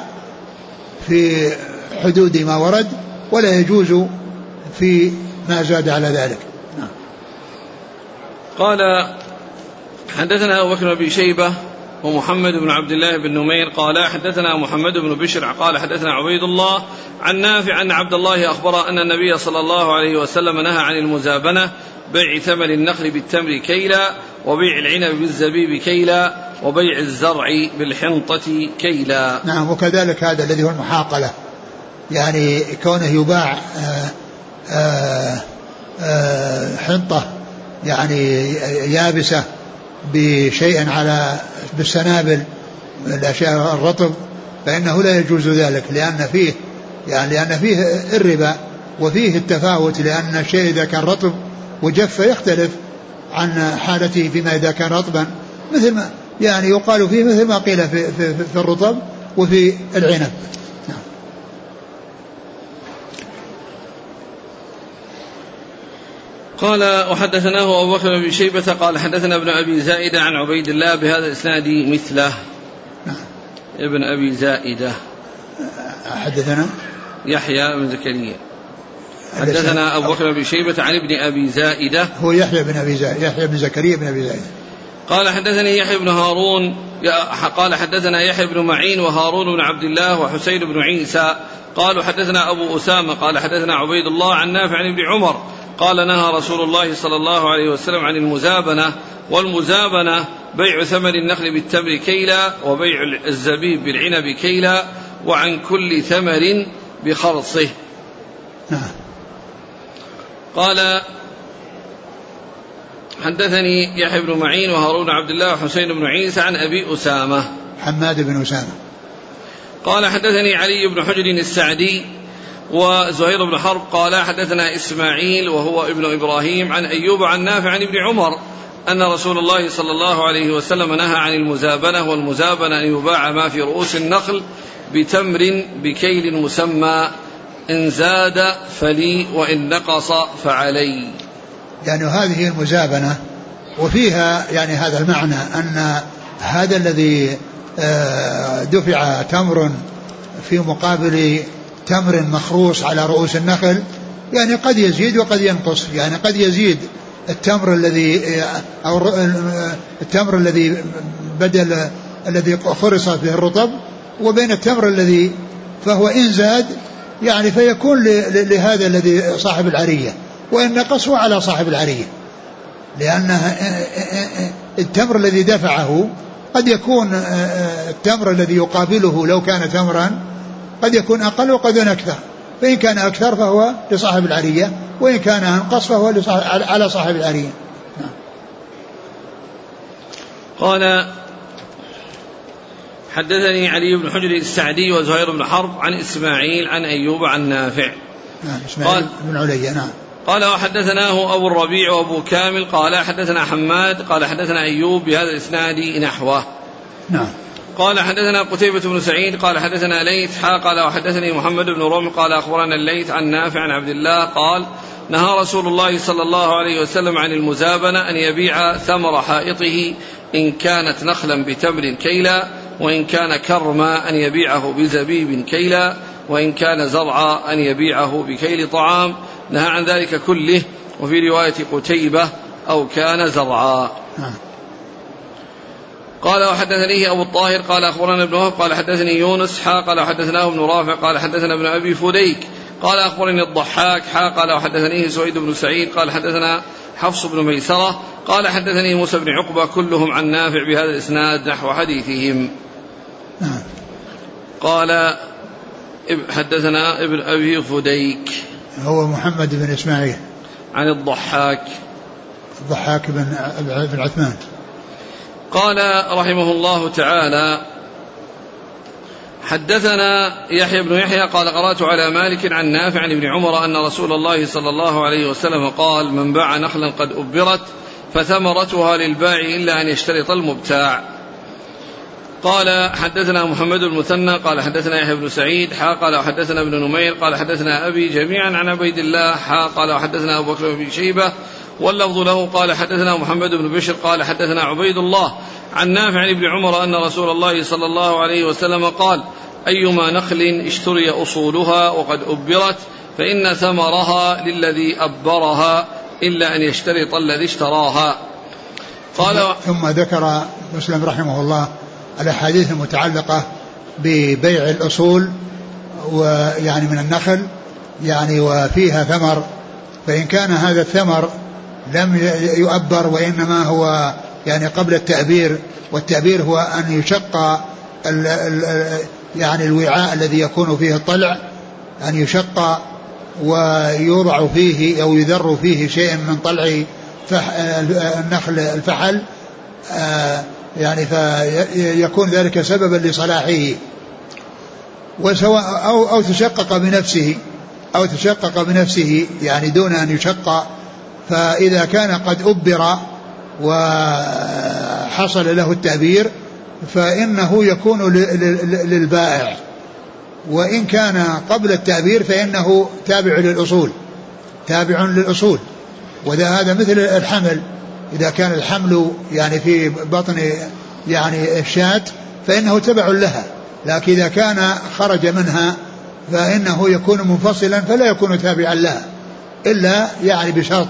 في 1.07 1.51
حدود 2.03 2.37
ما 2.37 2.55
ورد 2.55 2.87
ولا 3.31 3.59
يجوز 3.59 4.05
في 4.79 5.11
ما 5.49 5.63
زاد 5.63 5.89
على 5.89 6.07
ذلك. 6.07 6.37
قال 8.57 8.79
حدثنا 10.17 10.61
أبو 10.61 10.75
بكر 10.75 10.93
بن 10.93 11.09
شيبة 11.09 11.53
ومحمد 12.03 12.53
بن 12.53 12.69
عبد 12.69 12.91
الله 12.91 13.17
بن 13.17 13.33
نمير 13.33 13.69
قال 13.69 14.05
حدثنا 14.05 14.57
محمد 14.57 14.93
بن 14.93 15.15
بشر 15.15 15.45
قال 15.45 15.77
حدثنا 15.77 16.13
عبيد 16.13 16.43
الله 16.43 16.83
عن 17.21 17.35
نافع 17.41 17.81
أن 17.81 17.91
عبد 17.91 18.13
الله 18.13 18.51
أخبر 18.51 18.89
أن 18.89 18.99
النبي 18.99 19.37
صلى 19.37 19.59
الله 19.59 19.93
عليه 19.93 20.17
وسلم 20.17 20.61
نهى 20.61 20.77
عن 20.77 20.93
المزابنة 20.93 21.71
بيع 22.13 22.39
ثمن 22.39 22.71
النخل 22.71 23.11
بالتمر 23.11 23.57
كيلا 23.57 24.11
وبيع 24.45 24.79
العنب 24.79 25.19
بالزبيب 25.19 25.81
كيلا 25.81 26.35
وبيع 26.63 26.99
الزرع 26.99 27.47
بالحنطة 27.79 28.69
كيلا. 28.79 29.41
نعم 29.45 29.71
وكذلك 29.71 30.23
هذا 30.23 30.43
الذي 30.43 30.63
هو 30.63 30.69
المحاقلة. 30.69 31.31
يعني 32.11 32.63
كونه 32.83 33.05
يباع 33.05 33.53
آآ 33.53 34.09
آه، 34.71 34.71
آآ 34.71 35.33
آه، 35.33 35.41
آآ 36.01 36.77
حنطة 36.77 37.27
يعني 37.85 38.53
يابسة 38.93 39.43
بشيء 40.13 40.89
على 40.89 41.39
بالسنابل 41.77 42.43
الأشياء 43.07 43.73
الرطب 43.73 44.11
فإنه 44.65 45.03
لا 45.03 45.19
يجوز 45.19 45.47
ذلك 45.47 45.83
لأن 45.91 46.27
فيه 46.31 46.53
يعني 47.07 47.33
لأن 47.33 47.59
فيه 47.59 47.83
الربا 48.13 48.55
وفيه 48.99 49.37
التفاوت 49.37 50.01
لأن 50.01 50.35
الشيء 50.35 50.69
إذا 50.69 50.85
كان 50.85 51.01
رطب 51.01 51.33
وجف 51.81 52.19
يختلف 52.19 52.69
عن 53.33 53.77
حالته 53.77 54.29
فيما 54.33 54.55
إذا 54.55 54.71
كان 54.71 54.89
رطبا 54.89 55.25
مثل 55.75 55.91
ما 55.91 56.09
يعني 56.41 56.69
يقال 56.69 57.09
فيه 57.09 57.23
مثل 57.23 57.45
ما 57.45 57.57
قيل 57.57 57.89
في, 57.89 58.11
في, 58.11 58.33
في 58.53 58.55
الرطب 58.55 58.95
وفي 59.37 59.73
العنب. 59.95 60.31
قال 66.61 67.09
وحدثناه 67.11 67.83
أبو 67.83 67.93
بكر 67.93 68.19
بن 68.19 68.31
شيبة 68.31 68.73
قال 68.73 68.97
حدثنا 68.97 69.35
ابن 69.35 69.49
أبي 69.49 69.79
زائدة 69.79 70.21
عن 70.21 70.33
عبيد 70.33 70.67
الله 70.67 70.95
بهذا 70.95 71.25
الإسناد 71.25 71.67
مثله. 71.67 72.33
نعم. 73.05 73.15
ابن 73.79 74.03
أبي 74.03 74.31
زائدة. 74.31 74.91
حدثنا؟ 76.05 76.69
يحيى 77.25 77.75
بن 77.75 77.89
زكريا. 77.89 78.35
حدثنا. 79.39 79.97
أبو 79.97 80.13
بكر 80.13 80.31
بن 80.31 80.43
شيبة 80.43 80.83
عن 80.83 80.95
ابن 80.95 81.19
أبي 81.19 81.49
زائدة. 81.49 82.07
هو 82.21 82.31
يحيى 82.31 82.63
بن 82.63 82.77
أبي 82.77 82.95
زائدة 82.95 83.27
يحيى 83.27 83.47
بن 83.47 83.57
زكريا 83.57 83.95
بن 83.95 84.07
أبي 84.07 84.23
زائدة. 84.23 84.45
قال 85.09 85.29
حدثني 85.29 85.77
يحيى 85.77 85.97
بن 85.97 86.07
هارون 86.07 86.75
قال 87.57 87.75
حدثنا 87.75 88.21
يحيى 88.21 88.47
بن 88.47 88.59
معين 88.59 88.99
وهارون 88.99 89.55
بن 89.55 89.61
عبد 89.61 89.83
الله 89.83 90.19
وحسين 90.19 90.59
بن 90.59 90.79
عيسى. 90.79 91.35
قالوا 91.75 92.03
حدثنا 92.03 92.51
أبو 92.51 92.75
أسامة 92.77 93.13
قال 93.13 93.39
حدثنا 93.39 93.75
عبيد 93.75 94.05
الله 94.05 94.33
عن 94.33 94.53
نافع 94.53 94.75
عن 94.75 94.93
ابن 94.93 94.99
عمر 95.13 95.43
قال 95.79 96.07
نهى 96.07 96.31
رسول 96.33 96.61
الله 96.61 96.93
صلى 96.93 97.15
الله 97.15 97.49
عليه 97.49 97.69
وسلم 97.69 98.05
عن 98.05 98.15
المزابنة 98.15 98.93
والمزابنة 99.29 100.25
بيع 100.55 100.83
ثمن 100.83 101.15
النخل 101.15 101.53
بالتمر 101.53 101.95
كيلا 101.95 102.53
وبيع 102.65 102.99
الزبيب 103.27 103.83
بالعنب 103.83 104.35
كيلا 104.35 104.85
وعن 105.25 105.59
كل 105.59 106.01
ثمر 106.01 106.65
بخرصه. 107.05 107.69
نعم. 108.69 108.91
قال 110.55 111.01
حدثني 113.23 114.01
يحيى 114.01 114.21
بن 114.21 114.37
معين 114.37 114.69
وهارون 114.69 115.09
عبد 115.09 115.29
الله 115.29 115.53
وحسين 115.53 115.93
بن 115.93 116.05
عيسى 116.05 116.41
عن 116.41 116.55
أبي 116.55 116.93
أسامة. 116.93 117.51
حماد 117.81 118.21
بن 118.21 118.41
أسامة. 118.41 118.73
قال 119.85 120.05
حدثني 120.05 120.55
علي 120.55 120.87
بن 120.87 121.03
حجر 121.03 121.25
السعدي 121.25 122.18
وزهير 122.71 123.45
بن 123.45 123.57
حرب 123.57 123.81
قال 123.91 124.15
حدثنا 124.15 124.75
إسماعيل 124.75 125.49
وهو 125.49 125.85
ابن 125.85 126.13
إبراهيم 126.13 126.71
عن 126.71 126.85
أيوب 126.85 127.23
عن 127.23 127.43
نافع 127.43 127.69
عن 127.69 127.81
ابن 127.81 127.97
عمر 128.07 128.39
أن 128.89 129.03
رسول 129.03 129.37
الله 129.37 129.69
صلى 129.69 129.91
الله 129.91 130.27
عليه 130.27 130.51
وسلم 130.51 130.93
نهى 130.93 131.15
عن 131.15 131.33
المزابنة 131.33 132.09
والمزابنة 132.09 132.79
أن 132.79 132.85
يباع 132.85 133.31
ما 133.31 133.49
في 133.49 133.61
رؤوس 133.61 133.95
النخل 133.95 134.41
بتمر 134.93 135.63
بكيل 135.83 136.41
مسمى 136.41 137.09
إن 137.69 137.89
زاد 137.89 138.55
فلي 138.79 139.25
وإن 139.33 139.69
نقص 139.69 140.11
فعلي. 140.43 141.07
يعني 141.85 142.05
هذه 142.05 142.47
المزابنة 142.47 143.17
وفيها 143.79 144.45
يعني 144.51 144.73
هذا 144.73 144.99
المعنى 144.99 145.35
أن 145.35 146.01
هذا 146.39 146.77
الذي 146.77 147.37
آه، 147.79 148.63
دفع 148.63 149.21
تمر 149.21 149.71
في 150.49 150.59
مقابل 150.59 151.43
تمر 151.89 152.23
مخروص 152.31 152.83
على 152.83 153.05
رؤوس 153.05 153.35
النخل 153.35 153.83
يعني 154.33 154.55
قد 154.55 154.77
يزيد 154.77 155.17
وقد 155.17 155.41
ينقص 155.41 155.85
يعني 155.93 156.15
قد 156.15 156.35
يزيد 156.35 156.77
التمر 157.29 157.73
الذي 157.73 158.43
أو 158.85 159.11
التمر 160.01 160.37
الذي 160.37 160.83
بدل 161.39 161.89
الذي 162.27 162.57
خرص 162.57 163.09
فيه 163.09 163.33
الرطب 163.33 163.69
وبين 164.21 164.51
التمر 164.51 164.87
الذي 164.87 165.31
فهو 165.85 166.07
إن 166.07 166.33
زاد 166.33 166.65
يعني 167.23 167.51
فيكون 167.51 168.03
لهذا 168.33 168.87
الذي 168.87 169.37
صاحب 169.37 169.67
العرية 169.67 170.13
وإن 170.51 170.73
نقص 170.73 171.09
على 171.09 171.41
صاحب 171.41 171.67
العرية. 171.67 172.05
لأن 172.99 173.37
التمر 174.79 175.15
الذي 175.15 175.43
دفعه 175.43 176.09
قد 176.53 176.67
يكون 176.67 177.13
التمر 177.89 178.31
الذي 178.31 178.55
يقابله 178.55 179.27
لو 179.27 179.41
كان 179.41 179.69
تمرا 179.69 180.11
قد 180.83 180.95
يكون 180.95 181.21
أقل 181.21 181.51
وقد 181.51 181.75
يكون 181.75 181.87
أكثر. 181.87 182.15
فإن 182.61 182.75
كان 182.75 182.97
أكثر 182.97 183.35
فهو 183.35 183.73
لصاحب 183.91 184.25
العرية 184.25 184.71
وإن 185.01 185.17
كان 185.17 185.43
أنقص 185.43 185.87
فهو 185.87 186.13
على 186.67 186.89
صاحب 186.89 187.15
العرية 187.15 187.49
قال 190.59 191.05
حدثني 193.13 193.67
علي 193.67 193.95
بن 193.95 194.09
حجر 194.09 194.31
السعدي 194.35 194.91
وزهير 194.91 195.31
بن 195.31 195.43
حرب 195.43 195.79
عن 195.79 195.93
إسماعيل 195.93 196.67
عن 196.67 196.85
أيوب 196.85 197.25
عن 197.25 197.49
نافع. 197.49 197.91
نعم 198.43 198.59
إسماعيل 198.69 199.05
بن 199.21 199.37
علي 199.37 199.69
نعم. 199.69 199.89
قال 200.27 200.45
وحدثناه 200.45 201.35
أبو 201.35 201.47
الربيع 201.47 201.91
وأبو 201.91 202.23
كامل 202.23 202.65
قال 202.65 202.95
حدثنا 202.95 203.45
حماد 203.45 204.01
قال 204.01 204.25
حدثنا 204.25 204.63
أيوب 204.63 205.05
بهذا 205.05 205.29
الإسناد 205.29 205.79
نحوه. 205.79 206.43
نعم. 207.09 207.27
قال 207.79 207.99
حدثنا 207.99 208.41
قتيبة 208.41 208.79
بن 208.79 208.99
سعيد 208.99 209.41
قال 209.41 209.59
حدثنا 209.59 210.03
ليث 210.03 210.37
حا 210.37 210.57
قال 210.57 210.79
وحدثني 210.79 211.31
محمد 211.31 211.65
بن 211.65 211.81
رمح 211.81 212.13
قال 212.13 212.33
أخبرنا 212.33 212.75
الليث 212.75 213.11
عن 213.11 213.27
نافع 213.27 213.59
عن 213.59 213.71
عبد 213.71 213.89
الله 213.89 214.25
قال 214.25 214.65
نهى 215.09 215.39
رسول 215.39 215.67
الله 215.67 215.97
صلى 215.97 216.23
الله 216.23 216.55
عليه 216.55 216.81
وسلم 216.81 217.17
عن 217.17 217.31
المزابنة 217.31 218.09
أن 218.09 218.15
يبيع 218.15 218.77
ثمر 218.77 219.21
حائطه 219.21 219.93
إن 220.35 220.51
كانت 220.51 221.03
نخلا 221.03 221.43
بتمر 221.43 221.93
كيلا 221.93 222.47
وإن 222.79 223.05
كان 223.05 223.35
كرما 223.37 224.09
أن 224.09 224.15
يبيعه 224.15 224.73
بزبيب 224.77 225.45
كيلا 225.45 225.95
وإن 226.29 226.53
كان 226.53 226.87
زرعا 226.87 227.53
أن 227.53 227.59
يبيعه 227.59 228.25
بكيل 228.27 228.69
طعام 228.69 229.15
نهى 229.49 229.67
عن 229.67 229.83
ذلك 229.83 230.21
كله 230.21 230.61
وفي 230.99 231.29
رواية 231.29 231.53
قتيبة 231.71 232.29
أو 232.69 232.87
كان 232.87 233.27
زرعا 233.27 233.91
نعم. 234.17 234.48
قال 236.21 236.43
وحدثني 236.43 237.11
أبو 237.11 237.21
الطاهر 237.21 237.61
قال 237.61 237.83
أخبرنا 237.83 238.23
ابن 238.23 238.33
وهب 238.33 238.51
قال 238.51 238.73
حدثني 238.73 239.17
يونس 239.17 239.59
حا 239.59 239.81
قال 239.81 240.01
حدثناه 240.01 240.47
ابن 240.47 240.59
رافع 240.59 240.95
قال 240.95 241.19
حدثنا 241.19 241.53
ابن 241.53 241.65
أبي 241.65 241.93
فديك 241.93 242.47
قال 242.81 242.99
أخبرني 242.99 243.43
الضحاك 243.43 244.03
حا 244.03 244.29
قال 244.29 244.51
وحدثنيه 244.51 245.07
سويد 245.07 245.37
بن 245.37 245.53
سعيد 245.53 245.89
قال 245.89 246.11
حدثنا 246.11 246.61
حفص 246.97 247.25
بن 247.25 247.43
ميسرة 247.43 248.01
قال 248.27 248.47
حدثني 248.47 248.95
موسى 248.95 249.19
بن 249.19 249.29
عقبة 249.29 249.65
كلهم 249.65 250.11
عن 250.11 250.25
نافع 250.25 250.63
بهذا 250.67 250.89
الإسناد 250.89 251.47
نحو 251.47 251.73
حديثهم. 251.73 252.49
نعم. 253.41 253.61
قال 254.61 255.17
حدثنا 256.29 257.03
ابن 257.03 257.21
أبي 257.21 257.61
فديك. 257.61 258.31
هو 258.83 259.07
محمد 259.07 259.55
بن 259.55 259.73
إسماعيل. 259.73 260.15
عن 260.73 260.87
الضحاك. 260.87 261.63
الضحاك 262.61 263.11
بن 263.11 263.25
بن 263.91 263.99
عثمان 263.99 264.33
قال 265.51 266.03
رحمه 266.11 266.51
الله 266.51 266.89
تعالى 266.89 267.61
حدثنا 269.43 270.33
يحيى 270.51 270.81
بن 270.81 270.95
يحيى 270.95 271.21
قال 271.21 271.47
قرأت 271.47 271.81
على 271.81 272.09
مالك 272.09 272.51
عن 272.51 272.65
نافع 272.65 272.99
عن 272.99 273.11
ابن 273.11 273.25
عمر 273.25 273.65
أن 273.65 273.77
رسول 273.77 274.13
الله 274.13 274.45
صلى 274.45 274.69
الله 274.69 275.05
عليه 275.05 275.29
وسلم 275.29 275.69
قال 275.69 276.13
من 276.13 276.33
باع 276.33 276.57
نخلا 276.57 276.89
قد 276.89 277.11
أبرت 277.11 277.61
فثمرتها 278.13 278.97
للبائع 278.97 279.55
إلا 279.55 279.81
أن 279.81 279.87
يشترط 279.87 280.31
المبتاع. 280.31 281.03
قال 282.43 282.91
حدثنا 282.95 283.45
محمد 283.45 283.83
المثنى 283.83 284.37
قال 284.37 284.61
حدثنا 284.61 284.99
يحيى 284.99 285.15
بن 285.15 285.29
سعيد 285.29 285.73
حا 285.73 285.93
قال 285.93 286.15
وحدثنا 286.15 286.61
ابن 286.61 286.75
نمير 286.75 287.13
قال 287.13 287.35
حدثنا 287.35 287.87
أبي 287.87 288.07
جميعا 288.07 288.57
عن 288.57 288.69
عبيد 288.69 288.97
الله 288.97 289.35
حا 289.35 289.67
قال 289.67 289.91
وحدثنا 289.91 290.39
أبو 290.39 290.53
بكر 290.53 290.71
بن 290.71 290.89
شيبة 290.89 291.33
واللفظ 291.81 292.17
له 292.17 292.45
قال 292.53 292.73
حدثنا 292.73 293.17
محمد 293.17 293.49
بن 293.49 293.71
بشر 293.71 293.93
قال 293.93 294.23
حدثنا 294.23 294.61
عبيد 294.61 294.97
الله 294.97 295.33
عن 295.73 295.89
نافع 295.89 296.19
عن 296.19 296.29
ابن 296.29 296.45
عمر 296.45 296.83
أن 296.83 296.95
رسول 296.95 297.29
الله 297.29 297.63
صلى 297.63 297.85
الله 297.85 298.19
عليه 298.19 298.43
وسلم 298.43 298.85
قال 298.85 299.23
أيما 299.67 300.11
نخل 300.11 300.63
اشتري 300.65 301.09
أصولها 301.09 301.89
وقد 301.89 302.19
أبرت 302.27 302.75
فإن 303.17 303.53
ثمرها 303.53 304.45
للذي 304.45 304.95
أبرها 304.99 305.87
إلا 306.23 306.55
أن 306.55 306.61
يشترط 306.61 307.13
الذي 307.13 307.45
اشتراها. 307.45 308.15
قال 309.17 309.55
ثم 309.65 309.87
ذكر 309.87 310.43
مسلم 310.77 311.05
رحمه 311.05 311.41
الله 311.41 311.67
الأحاديث 312.21 312.71
المتعلقة 312.71 313.43
ببيع 313.99 314.69
الأصول 314.69 315.29
ويعني 316.11 316.87
من 316.87 316.99
النخل 316.99 317.45
يعني 318.03 318.39
وفيها 318.39 319.03
ثمر. 319.03 319.43
فإن 320.07 320.23
كان 320.23 320.51
هذا 320.51 320.81
الثمر 320.81 321.29
لم 321.93 322.19
يؤبر 322.57 323.07
وإنما 323.07 323.63
هو 323.63 324.13
يعني 324.45 324.67
قبل 324.67 324.93
التأبير 324.93 325.59
والتأبير 325.91 326.41
هو 326.41 326.57
أن 326.57 326.99
يشق 326.99 327.37
ال 328.05 328.27
ال 328.27 328.87
يعني 329.35 329.65
الوعاء 329.65 330.13
الذي 330.13 330.39
يكون 330.39 330.77
فيه 330.77 330.95
الطلع 330.95 331.37
أن 332.07 332.15
يشق 332.15 332.81
ويوضع 333.43 334.47
فيه 334.47 335.03
أو 335.03 335.15
يذر 335.15 335.57
فيه 335.61 335.87
شيء 335.87 336.13
من 336.13 336.37
طلع 336.43 336.83
النخل 338.19 338.59
الفحل 338.59 339.21
آه، 339.91 340.43
يعني 340.77 341.05
فيكون 341.05 342.29
ذلك 342.29 342.61
سببا 342.61 342.95
لصلاحه. 342.95 343.73
وسواء 345.19 345.81
أو 345.85 346.09
أو 346.09 346.21
تشقق 346.21 346.77
بنفسه 346.77 347.35
أو 347.95 348.05
تشقق 348.05 348.61
بنفسه 348.61 349.27
يعني 349.41 349.69
دون 349.69 349.95
أن 349.95 350.09
يشق 350.09 350.67
فإذا 351.29 351.85
كان 351.85 352.11
قد 352.11 352.41
أبر 352.41 352.97
وحصل 353.61 355.55
له 355.55 355.71
التأبير 355.71 356.31
فإنه 356.93 357.65
يكون 357.65 358.13
للبائع. 358.83 359.57
وإن 360.49 360.85
كان 360.85 361.23
قبل 361.49 361.71
التأبير 361.71 362.23
فإنه 362.23 362.89
تابع 363.05 363.37
للأصول 363.37 363.91
تابع 364.67 365.01
للأصول. 365.01 365.59
وذا 366.25 366.49
هذا 366.49 366.73
مثل 366.73 366.99
الحمل. 366.99 367.61
إذا 368.13 368.29
كان 368.29 368.51
الحمل 368.51 369.11
يعني 369.31 369.59
في 369.59 369.89
بطن 369.89 370.35
يعني 371.07 371.59
الشاة 371.59 372.01
فإنه 372.47 372.79
تبع 372.79 373.07
لها. 373.07 373.43
لكن 373.85 374.11
إذا 374.11 374.27
كان 374.27 374.73
خرج 374.97 375.27
منها 375.27 375.75
فإنه 376.31 376.89
يكون 376.89 377.27
منفصلا 377.27 377.81
فلا 377.81 378.05
يكون 378.05 378.41
تابعا 378.41 378.75
لها. 378.75 379.05
إلا 379.65 380.07
يعني 380.23 380.51
بشرط 380.51 380.87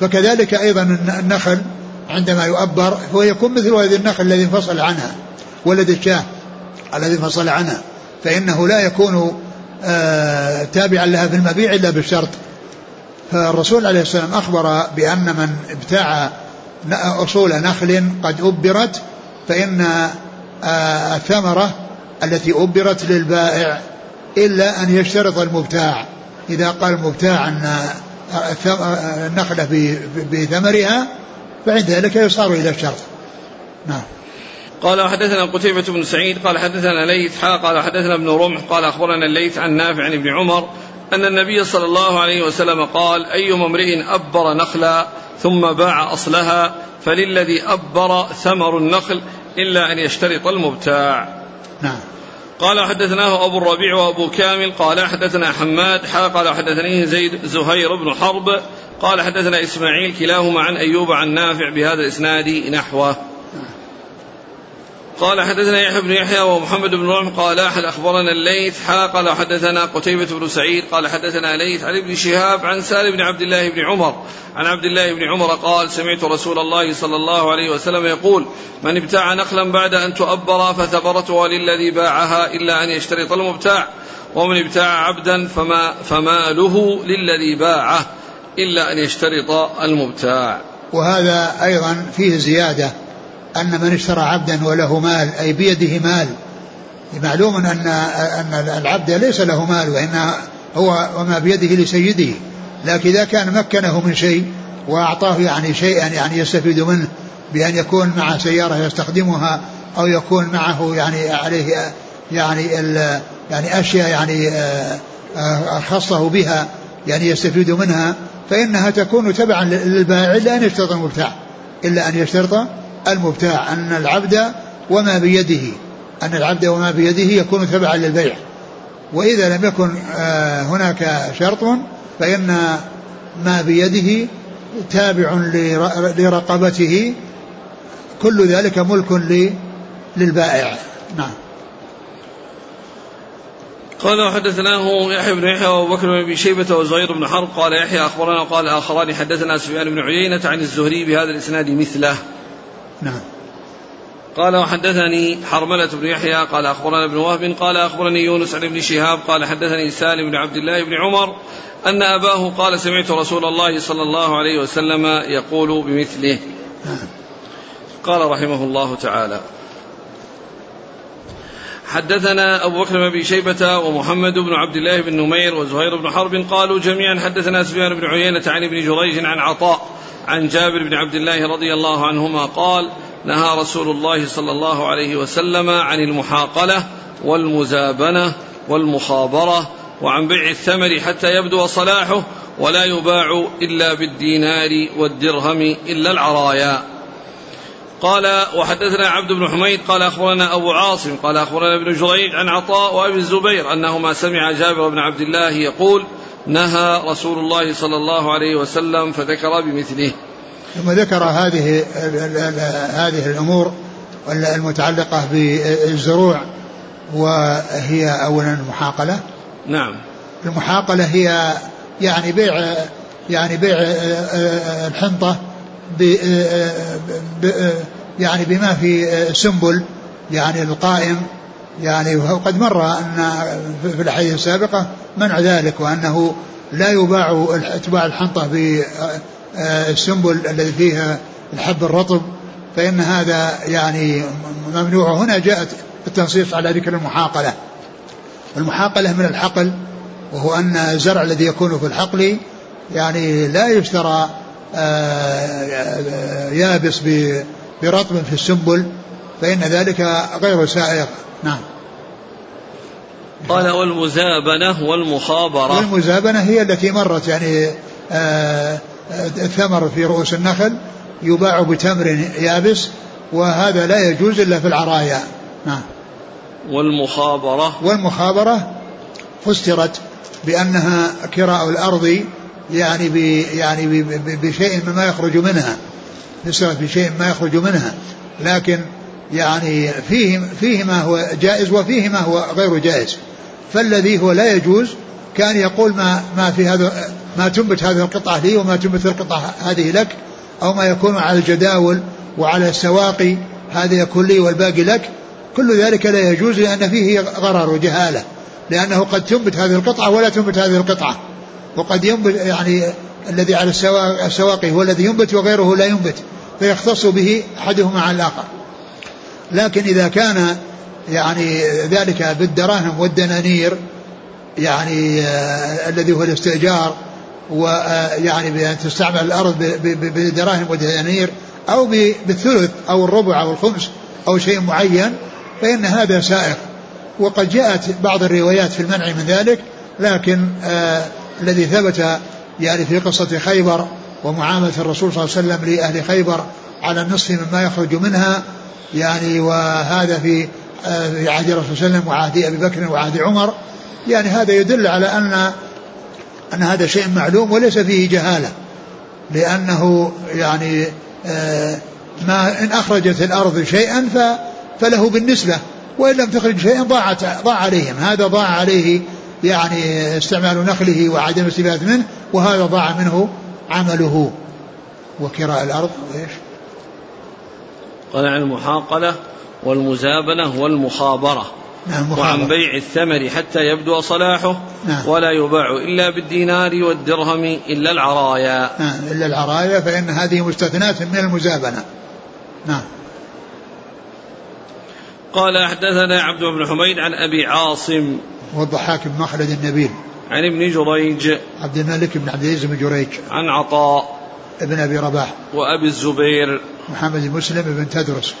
فكذلك 0.00 0.54
أيضا 0.54 0.82
النخل 1.18 1.58
عندما 2.10 2.44
يؤبر 2.44 2.98
هو 3.14 3.22
يكون 3.22 3.54
مثل 3.54 3.74
هذه 3.74 3.96
النخل 3.96 4.22
الذي 4.22 4.44
انفصل 4.44 4.80
عنها 4.80 5.14
ولد 5.66 5.90
الشاه 5.90 6.22
الذي 6.94 7.16
انفصل 7.16 7.48
عنها 7.48 7.80
فإنه 8.24 8.68
لا 8.68 8.80
يكون 8.80 9.40
آه 9.84 10.64
تابعا 10.64 11.06
لها 11.06 11.28
في 11.28 11.36
المبيع 11.36 11.74
إلا 11.74 11.90
بالشرط. 11.90 12.28
فالرسول 13.32 13.86
عليه 13.86 14.00
السلام 14.00 14.34
أخبر 14.34 14.86
بأن 14.96 15.24
من 15.24 15.56
ابتاع 15.70 16.30
أصول 16.92 17.50
نخل 17.62 18.04
قد 18.22 18.40
أبرت 18.40 19.02
فإن 19.48 19.80
آه 20.64 21.16
الثمرة 21.16 21.74
التي 22.22 22.52
أبرت 22.52 23.04
للبائع 23.04 23.80
إلا 24.38 24.82
أن 24.82 24.96
يشترط 24.96 25.38
المبتاع. 25.38 26.06
إذا 26.50 26.70
قال 26.70 26.94
المبتاع 26.94 27.48
أن 27.48 27.78
النخلة 29.26 29.98
بثمرها 30.32 31.06
فعند 31.66 31.90
ذلك 31.90 32.16
يصار 32.16 32.52
إلى 32.52 32.70
الشرط. 32.70 32.98
نعم. 33.86 34.02
قال 34.82 35.00
وحدثنا 35.00 35.44
قتيبة 35.44 35.82
بن 35.82 36.02
سعيد 36.02 36.38
قال 36.46 36.58
حدثنا 36.58 37.06
ليث 37.06 37.44
قال 37.44 37.82
حدثنا 37.82 38.14
ابن 38.14 38.28
رمح 38.28 38.60
قال 38.70 38.84
أخبرنا 38.84 39.26
الليث 39.26 39.58
عن 39.58 39.72
نافع 39.76 40.04
عن 40.04 40.12
ابن 40.12 40.28
عمر 40.28 40.68
أن 41.12 41.24
النبي 41.24 41.64
صلى 41.64 41.84
الله 41.84 42.20
عليه 42.20 42.42
وسلم 42.42 42.84
قال 42.84 43.26
أيما 43.26 43.66
امرئ 43.66 44.02
أبر 44.14 44.54
نخلا 44.54 45.06
ثم 45.38 45.60
باع 45.60 46.12
أصلها 46.12 46.74
فللذي 47.04 47.62
أبر 47.62 48.26
ثمر 48.26 48.78
النخل 48.78 49.20
إلا 49.58 49.92
أن 49.92 49.98
يشترط 49.98 50.46
المبتاع. 50.46 51.28
نعم. 51.82 52.00
قال 52.58 52.80
حدثناه 52.80 53.46
أبو 53.46 53.58
الربيع 53.58 53.94
وأبو 53.94 54.30
كامل 54.30 54.72
قال 54.72 55.00
حدثنا 55.00 55.52
حماد 55.52 56.06
حا 56.06 56.28
قال 56.28 56.48
حدثنيه 56.48 57.04
زيد 57.04 57.44
زهير 57.44 57.96
بن 57.96 58.14
حرب 58.14 58.60
قال 59.02 59.22
حدثنا 59.22 59.62
إسماعيل 59.62 60.14
كلاهما 60.18 60.60
عن 60.60 60.76
أيوب 60.76 61.12
عن 61.12 61.34
نافع 61.34 61.70
بهذا 61.70 62.00
الإسناد 62.00 62.48
نحوه. 62.48 63.16
قال 65.20 65.40
حدثنا 65.40 65.80
يحيى 65.80 66.00
بن 66.00 66.10
يحيى 66.10 66.40
ومحمد 66.40 66.90
بن 66.90 67.08
رمح 67.08 67.32
قال 67.36 67.60
أحد 67.60 67.84
أخبرنا 67.84 68.32
الليث 68.32 68.82
حا 68.82 69.06
قال 69.06 69.30
حدثنا 69.30 69.84
قتيبة 69.84 70.24
بن 70.24 70.48
سعيد 70.48 70.84
قال 70.90 71.08
حدثنا 71.08 71.56
ليث 71.56 71.84
عن 71.84 71.96
ابن 71.96 72.14
شهاب 72.14 72.66
عن 72.66 72.82
سالم 72.82 73.12
بن 73.12 73.20
عبد 73.20 73.40
الله 73.40 73.68
بن 73.68 73.80
عمر 73.80 74.22
عن 74.56 74.66
عبد 74.66 74.84
الله 74.84 75.14
بن 75.14 75.22
عمر 75.22 75.46
قال 75.46 75.90
سمعت 75.90 76.24
رسول 76.24 76.58
الله 76.58 76.92
صلى 76.92 77.16
الله 77.16 77.52
عليه 77.52 77.70
وسلم 77.70 78.06
يقول 78.06 78.46
من 78.82 78.96
ابتاع 78.96 79.34
نخلا 79.34 79.72
بعد 79.72 79.94
أن 79.94 80.14
تؤبر 80.14 80.74
فثمرتها 80.74 81.48
للذي 81.48 81.90
باعها 81.90 82.54
إلا 82.54 82.84
أن 82.84 82.90
يشترط 82.90 83.32
المبتاع 83.32 83.88
ومن 84.34 84.58
ابتاع 84.58 85.06
عبدا 85.06 85.48
فما 85.48 85.94
فماله 86.04 87.04
للذي 87.04 87.54
باعه 87.54 88.06
إلا 88.58 88.92
أن 88.92 88.98
يشترط 88.98 89.50
المبتاع. 89.82 90.60
وهذا 90.92 91.56
أيضا 91.62 92.06
فيه 92.16 92.36
زيادة 92.36 93.03
أن 93.56 93.80
من 93.80 93.94
اشترى 93.94 94.20
عبدا 94.20 94.66
وله 94.66 95.00
مال 95.00 95.28
أي 95.40 95.52
بيده 95.52 96.08
مال. 96.08 96.28
معلوم 97.22 97.56
أن 97.56 97.66
أن 97.66 98.78
العبد 98.78 99.10
ليس 99.10 99.40
له 99.40 99.64
مال 99.64 99.90
وإن 99.90 100.30
هو 100.76 101.08
وما 101.18 101.38
بيده 101.38 101.82
لسيده. 101.82 102.32
لكن 102.84 103.08
إذا 103.08 103.24
كان 103.24 103.52
مكنه 103.52 104.00
من 104.06 104.14
شيء 104.14 104.46
وأعطاه 104.88 105.36
يعني 105.40 105.74
شيئا 105.74 106.06
يعني 106.06 106.38
يستفيد 106.38 106.80
منه 106.80 107.06
بأن 107.54 107.76
يكون 107.76 108.12
مع 108.16 108.38
سيارة 108.38 108.76
يستخدمها 108.76 109.60
أو 109.98 110.06
يكون 110.06 110.44
معه 110.44 110.94
يعني 110.94 111.30
عليه 111.30 111.92
يعني 112.32 112.62
يعني 113.50 113.80
أشياء 113.80 114.08
يعني 114.08 114.48
آه، 115.36 115.80
خصه 115.90 116.28
بها 116.28 116.66
يعني 117.06 117.28
يستفيد 117.28 117.70
منها 117.70 118.14
فإنها 118.50 118.90
تكون 118.90 119.34
تبعا 119.34 119.64
للبائع 119.64 120.36
إلا 120.36 120.56
أن 120.56 120.62
يشترط 120.62 120.92
المبتاع 120.92 121.32
إلا 121.84 122.08
أن 122.08 122.18
يشترط 122.18 122.66
المبتاع 123.08 123.72
أن 123.72 123.92
العبد 123.92 124.52
وما 124.90 125.18
بيده 125.18 125.72
أن 126.22 126.34
العبد 126.34 126.66
وما 126.66 126.90
بيده 126.90 127.22
يكون 127.22 127.70
تبعا 127.70 127.96
للبيع. 127.96 128.34
وإذا 129.12 129.56
لم 129.56 129.64
يكن 129.64 129.90
آه، 130.16 130.62
هناك 130.62 131.32
شرط 131.38 131.64
فإن 132.18 132.46
ما 133.44 133.62
بيده 133.62 134.28
تابع 134.90 135.32
لرقبته. 136.18 137.14
كل 138.22 138.46
ذلك 138.46 138.78
ملك 138.78 139.12
للبائع. 140.16 140.78
نعم. 141.16 141.30
قال 143.98 144.20
وحدثناه 144.20 145.12
يحيى 145.12 145.34
بن 145.34 145.48
يحيى 145.48 145.66
وأبو 145.66 145.96
بكر 145.96 146.06
بن 146.06 146.22
ابي 146.22 146.36
شيبة 146.36 146.76
وزهير 146.76 147.12
بن 147.12 147.26
حرب. 147.26 147.48
قال 147.56 147.72
يحيى 147.72 148.00
أخبرنا 148.00 148.40
وقال 148.40 148.68
آخران 148.68 149.14
حدثنا 149.14 149.58
سفيان 149.58 149.90
بن 149.90 149.98
عيينة 149.98 150.40
عن 150.44 150.60
الزهري 150.60 151.04
بهذا 151.04 151.30
الإسناد 151.30 151.70
مثله. 151.70 152.16
نعم. 153.04 153.20
قال 154.36 154.56
وحدثني 154.56 155.38
حرملة 155.50 155.86
بن 155.86 156.06
يحيى 156.06 156.34
قال 156.34 156.66
أخبرنا 156.66 157.04
ابن 157.04 157.16
وهب 157.16 157.56
قال 157.60 157.76
أخبرني 157.76 158.24
يونس 158.24 158.54
عن 158.54 158.64
ابن 158.64 158.80
شهاب 158.80 159.18
قال 159.28 159.44
حدثني 159.44 159.90
سالم 159.90 160.30
بن 160.30 160.36
عبد 160.36 160.56
الله 160.56 160.84
بن 160.84 160.94
عمر 160.94 161.36
أن 161.86 162.02
أباه 162.02 162.50
قال 162.50 162.80
سمعت 162.80 163.10
رسول 163.10 163.44
الله 163.44 163.78
صلى 163.78 164.02
الله 164.02 164.38
عليه 164.38 164.58
وسلم 164.58 165.06
يقول 165.06 165.82
بمثله. 165.82 166.38
قال 168.04 168.30
رحمه 168.30 168.64
الله 168.64 168.94
تعالى 168.94 169.40
حدثنا 171.86 172.66
أبو 172.66 172.82
بكر 172.84 173.08
بن 173.10 173.22
شيبة 173.22 173.78
ومحمد 173.78 174.34
بن 174.34 174.52
عبد 174.52 174.76
الله 174.76 175.00
بن 175.00 175.16
نمير 175.16 175.54
وزهير 175.54 175.96
بن 175.96 176.10
حرب 176.10 176.46
قالوا 176.50 176.78
جميعا 176.78 177.20
حدثنا 177.20 177.62
سفيان 177.62 177.94
بن 177.94 178.04
عيينة 178.04 178.42
عن 178.46 178.64
ابن 178.64 178.80
جريج 178.80 179.24
عن 179.24 179.38
عطاء 179.38 179.94
عن 180.28 180.48
جابر 180.48 180.82
بن 180.82 180.94
عبد 180.94 181.14
الله 181.14 181.48
رضي 181.48 181.74
الله 181.74 182.06
عنهما 182.06 182.44
قال 182.44 182.90
نهى 183.24 183.60
رسول 183.60 183.88
الله 183.88 184.26
صلى 184.26 184.50
الله 184.50 184.86
عليه 184.86 185.16
وسلم 185.16 185.70
عن 185.70 186.00
المحاقلة 186.00 186.86
والمزابنة 187.24 188.32
والمخابرة 188.68 189.70
وعن 190.02 190.28
بيع 190.28 190.50
الثمر 190.50 191.00
حتى 191.00 191.34
يبدو 191.34 191.66
صلاحه 191.66 192.22
ولا 192.58 192.84
يباع 192.84 193.48
إلا 193.62 193.94
بالدينار 193.94 194.70
والدرهم 194.96 195.76
إلا 195.86 196.10
العرايا. 196.10 196.82
قال 198.02 198.46
وحدثنا 198.56 199.08
عبد 199.08 199.32
بن 199.32 199.48
حميد 199.48 199.80
قال 199.88 200.02
أخبرنا 200.02 200.54
أبو 200.54 200.72
عاصم 200.72 201.16
قال 201.16 201.36
أخبرنا 201.36 201.76
ابن 201.76 201.92
جريج 201.92 202.34
عن 202.34 202.48
عطاء 202.48 202.94
وأبي 202.94 203.18
الزبير 203.18 203.72
أنهما 203.72 204.12
سمع 204.12 204.52
جابر 204.52 204.88
بن 204.88 204.98
عبد 204.98 205.20
الله 205.20 205.50
يقول 205.50 206.04
نهى 206.46 207.02
رسول 207.08 207.38
الله 207.38 207.74
صلى 207.74 207.96
الله 207.96 208.32
عليه 208.34 208.56
وسلم 208.56 209.12
فذكر 209.12 209.60
بمثله. 209.60 210.12
ثم 210.74 210.90
ذكر 210.90 211.24
هذه 211.24 211.84
هذه 212.94 213.26
الأمور 213.26 213.72
المتعلقة 214.28 215.28
بالزروع 215.32 216.40
وهي 217.14 218.08
اولا 218.24 218.54
المحاقلة. 218.54 219.20
نعم. 219.66 219.94
المحاقلة 220.44 221.04
هي 221.04 221.52
يعني 222.00 222.32
بيع 222.32 222.74
يعني 223.30 223.56
بيع 223.56 223.76
الحنطة 224.86 225.36
ب 225.98 226.16
يعني 228.20 228.44
بما 228.44 228.74
في 228.74 229.06
سنبل 229.34 229.82
يعني 230.30 230.62
القائم 230.62 231.22
يعني 231.82 232.16
وقد 232.16 232.58
مر 232.58 232.86
أن 232.98 233.30
في 233.82 234.02
الأحاديث 234.02 234.34
السابقة 234.34 234.86
منع 235.16 235.40
ذلك 235.40 235.80
وأنه 235.80 236.34
لا 236.72 236.90
يباع 236.90 237.46
اتباع 237.74 238.06
الحنطة 238.06 238.46
بالسنبل 239.56 240.40
الذي 240.50 240.72
فيها 240.72 241.18
الحب 241.52 241.84
الرطب 241.84 242.22
فإن 242.76 243.00
هذا 243.00 243.58
يعني 243.66 244.22
ممنوع. 244.74 245.16
هنا 245.16 245.38
جاءت 245.38 245.68
التنصيص 246.06 246.54
على 246.54 246.70
ذكر 246.72 246.94
المحاقلة. 246.94 247.52
المحاقلة 248.56 249.12
من 249.12 249.24
الحقل 249.24 249.72
وهو 250.32 250.54
أن 250.54 250.76
الزرع 250.76 251.22
الذي 251.22 251.46
يكون 251.46 251.78
في 251.78 251.86
الحقل 251.86 252.36
يعني 252.94 253.48
لا 253.48 253.68
يشترى 253.68 254.30
آه، 254.74 256.50
يابس 256.50 257.00
برطب 257.82 258.22
في 258.28 258.32
السنبل 258.32 258.86
فإن 259.40 259.60
ذلك 259.60 260.00
غير 260.42 260.66
سائغ 260.66 261.06
نعم. 261.44 261.58
قال 263.48 263.70
والمزابنة 263.70 264.82
والمخابرة. 264.82 265.76
والمزابنة 265.76 266.40
هي 266.40 266.62
التي 266.62 266.90
مرت 266.90 267.28
يعني 267.28 267.70
آه 268.12 268.78
الثمر 269.36 269.88
في 269.94 270.04
رؤوس 270.04 270.34
النخل 270.34 270.76
يباع 271.22 271.60
بتمر 271.60 272.06
يابس 272.38 272.88
وهذا 273.32 273.86
لا 273.86 274.08
يجوز 274.08 274.40
إلا 274.40 274.60
في 274.60 274.68
العرايا. 274.68 275.20
نعم. 275.66 275.80
والمخابرة. 276.70 277.76
والمخابرة 277.82 278.70
فسرت 279.44 280.00
بأنها 280.44 281.10
كراء 281.34 281.68
الأرض 281.68 282.24
يعني 282.72 283.08
ب 283.08 283.16
يعني 283.54 284.02
بشيء 284.42 284.82
مما 284.86 285.04
يخرج 285.04 285.36
منها. 285.36 285.76
فسرت 286.44 286.80
بشيء 286.80 287.10
ما 287.18 287.30
يخرج 287.30 287.56
منها. 287.56 287.94
لكن 288.40 288.80
يعني 289.32 289.92
فيه 290.08 290.40
فيه 290.60 290.84
ما 290.84 291.02
هو 291.02 291.26
جائز 291.40 291.72
وفيه 291.72 292.08
ما 292.08 292.18
هو 292.18 292.44
غير 292.56 292.78
جائز. 292.78 293.16
فالذي 293.72 294.18
هو 294.18 294.32
لا 294.32 294.54
يجوز 294.54 294.94
كان 295.36 295.56
يقول 295.56 295.94
ما 295.94 296.22
ما 296.36 296.50
في 296.50 296.68
هذا 296.68 297.14
ما 297.38 297.48
تنبت 297.48 297.82
هذه 297.82 297.98
القطعة 297.98 298.38
لي 298.38 298.56
وما 298.56 298.76
تنبت 298.76 299.06
القطعة 299.06 299.54
هذه 299.60 299.90
لك 299.90 300.08
أو 300.62 300.74
ما 300.74 300.84
يكون 300.84 301.16
على 301.16 301.38
الجداول 301.38 302.00
وعلى 302.38 302.68
السواقي 302.68 303.36
هذا 303.72 303.94
يكون 303.94 304.26
لي 304.26 304.38
والباقي 304.38 304.84
لك. 304.84 305.10
كل 305.56 305.78
ذلك 305.80 306.06
لا 306.06 306.30
يجوز 306.30 306.58
لأن 306.58 306.90
فيه 306.90 307.20
غرر 307.20 307.70
وجهالة 307.70 308.24
لأنه 308.70 309.00
قد 309.00 309.24
تنبت 309.24 309.56
هذه 309.56 309.74
القطعة 309.74 310.10
ولا 310.10 310.28
تنبت 310.28 310.58
هذه 310.58 310.76
القطعة. 310.76 311.20
وقد 311.76 312.04
ينبت 312.04 312.34
يعني 312.34 312.82
الذي 313.30 313.54
على 313.54 313.70
السواقي 314.26 314.70
هو 314.70 314.82
الذي 314.82 315.04
ينبت 315.04 315.34
وغيره 315.34 315.76
لا 315.76 315.86
ينبت 315.86 316.14
فيختص 316.58 317.06
به 317.06 317.42
أحدهما 317.58 318.00
عن 318.00 318.14
الآخر. 318.14 318.44
لكن 319.52 319.82
إذا 319.82 320.08
كان 320.08 320.56
يعني 321.08 321.62
ذلك 321.68 322.36
بالدراهم 322.38 323.00
والدنانير 323.00 323.76
يعني 324.58 325.20
آه 325.20 325.88
الذي 325.88 326.12
هو 326.12 326.22
الاستئجار 326.22 326.96
ويعني 327.50 328.50
بأن 328.50 328.76
تستعمل 328.84 329.20
الأرض 329.20 329.58
بالدراهم 330.14 330.66
والدنانير 330.70 331.30
أو 331.68 331.86
بالثلث 332.26 332.70
أو 332.88 333.04
الربع 333.04 333.40
أو 333.40 333.52
الخمس 333.52 333.90
أو 334.28 334.38
شيء 334.38 334.60
معين 334.60 335.12
فإن 335.60 335.84
هذا 335.84 336.20
سائق. 336.20 336.56
وقد 337.20 337.48
جاءت 337.48 337.80
بعض 338.02 338.22
الروايات 338.22 338.72
في 338.72 338.80
المنع 338.80 339.06
من 339.06 339.24
ذلك 339.26 339.58
لكن 340.00 340.48
آه 340.64 341.04
الذي 341.42 341.66
ثبت 341.66 342.18
يعني 342.60 342.84
في 342.84 342.98
قصة 342.98 343.38
خيبر 343.38 343.86
ومعاملة 344.24 344.72
الرسول 344.78 345.12
صلى 345.12 345.24
الله 345.24 345.36
عليه 345.36 345.48
وسلم 345.48 345.74
لأهل 345.74 346.04
خيبر 346.04 346.44
على 346.82 347.02
النصف 347.02 347.30
مما 347.30 347.62
يخرج 347.62 347.94
منها 347.94 348.42
يعني 348.94 349.40
وهذا 349.40 350.18
في 350.18 350.48
آه، 350.86 351.10
في 351.10 351.28
عهد 351.28 351.50
الرسول 351.50 351.76
صلى 351.76 351.86
الله 351.86 351.96
عليه 351.96 351.98
وسلم 351.98 352.08
وعهد 352.08 352.38
أبي 352.38 352.56
بكر 352.56 352.92
وعهد 352.92 353.18
عمر. 353.18 353.54
يعني 354.08 354.28
هذا 354.28 354.52
يدل 354.52 354.86
على 354.86 355.06
أن 355.06 355.52
أن 356.54 356.62
هذا 356.62 356.86
شيء 356.86 357.08
معلوم 357.16 357.52
وليس 357.52 357.78
فيه 357.78 358.08
جهالة 358.08 358.48
لأنه 359.30 360.12
يعني 360.34 360.86
آه، 361.26 361.76
ما 362.28 362.62
إن 362.62 362.72
أخرجت 362.72 363.22
الأرض 363.22 363.64
شيئا 363.64 364.08
فله 364.80 365.10
بالنسبة 365.10 365.58
وإن 365.98 366.16
لم 366.16 366.26
تخرج 366.26 366.58
شيئا 366.58 366.82
ضاعت 366.82 367.44
ضاع 367.44 367.56
عليهم. 367.56 367.96
هذا 367.96 368.26
ضاع 368.26 368.46
عليه 368.46 369.00
يعني 369.44 370.16
استعمال 370.16 370.64
نخله 370.64 371.08
وعدم 371.08 371.42
الاستفادة 371.42 371.86
منه 371.86 372.04
وهذا 372.32 372.66
ضاع 372.66 372.92
منه 372.98 373.28
عمله. 373.70 374.30
وكراء 375.20 375.62
الأرض 375.62 375.90
وإيش 376.14 376.30
قال 378.14 378.26
عن 378.26 378.42
المحاقلة 378.42 379.14
والمزابنة 379.62 380.60
والمخابرة 380.60 381.52
نعم 381.86 382.18
وعن 382.18 382.48
بيع 382.48 382.74
الثمر 382.74 383.28
حتى 383.28 383.60
يبدو 383.60 384.00
صلاحه 384.00 384.60
نعم. 384.86 385.08
ولا 385.08 385.30
يباع 385.30 385.70
إلا 385.70 386.10
بالدينار 386.10 386.74
والدرهم 386.74 387.44
إلا 387.44 387.90
العرايا. 387.90 388.70
نعم 388.78 388.98
إلا 389.10 389.26
العرايا 389.26 389.80
فإن 389.80 390.10
هذه 390.10 390.40
مستثناة 390.40 390.94
من 391.12 391.18
المزابنة. 391.18 391.84
نعم. 392.66 392.82
قال 395.32 395.66
حدثنا 395.66 396.22
عبد 396.22 396.40
بن 396.40 396.66
حميد 396.66 396.98
عن 396.98 397.14
أبي 397.14 397.46
عاصم 397.46 398.18
والضحاك 398.54 399.08
بن 399.08 399.22
مخلد 399.22 399.50
النبيل. 399.50 399.90
عن 400.30 400.44
ابن 400.44 400.70
جريج 400.70 401.38
عبد 401.60 401.76
الملك 401.76 402.18
بن 402.18 402.28
عبد 402.28 402.42
العزيز 402.42 402.64
بن 402.64 402.76
جريج. 402.76 403.08
عن 403.30 403.48
عطاء 403.48 404.23
ابن 404.60 404.78
أبي 404.78 404.98
رباح. 404.98 405.34
وأبي 405.54 405.86
الزبير. 405.86 406.60
محمد 406.88 407.24
المسلم 407.24 407.62
بن 407.62 407.88
تدرس. 407.90 408.34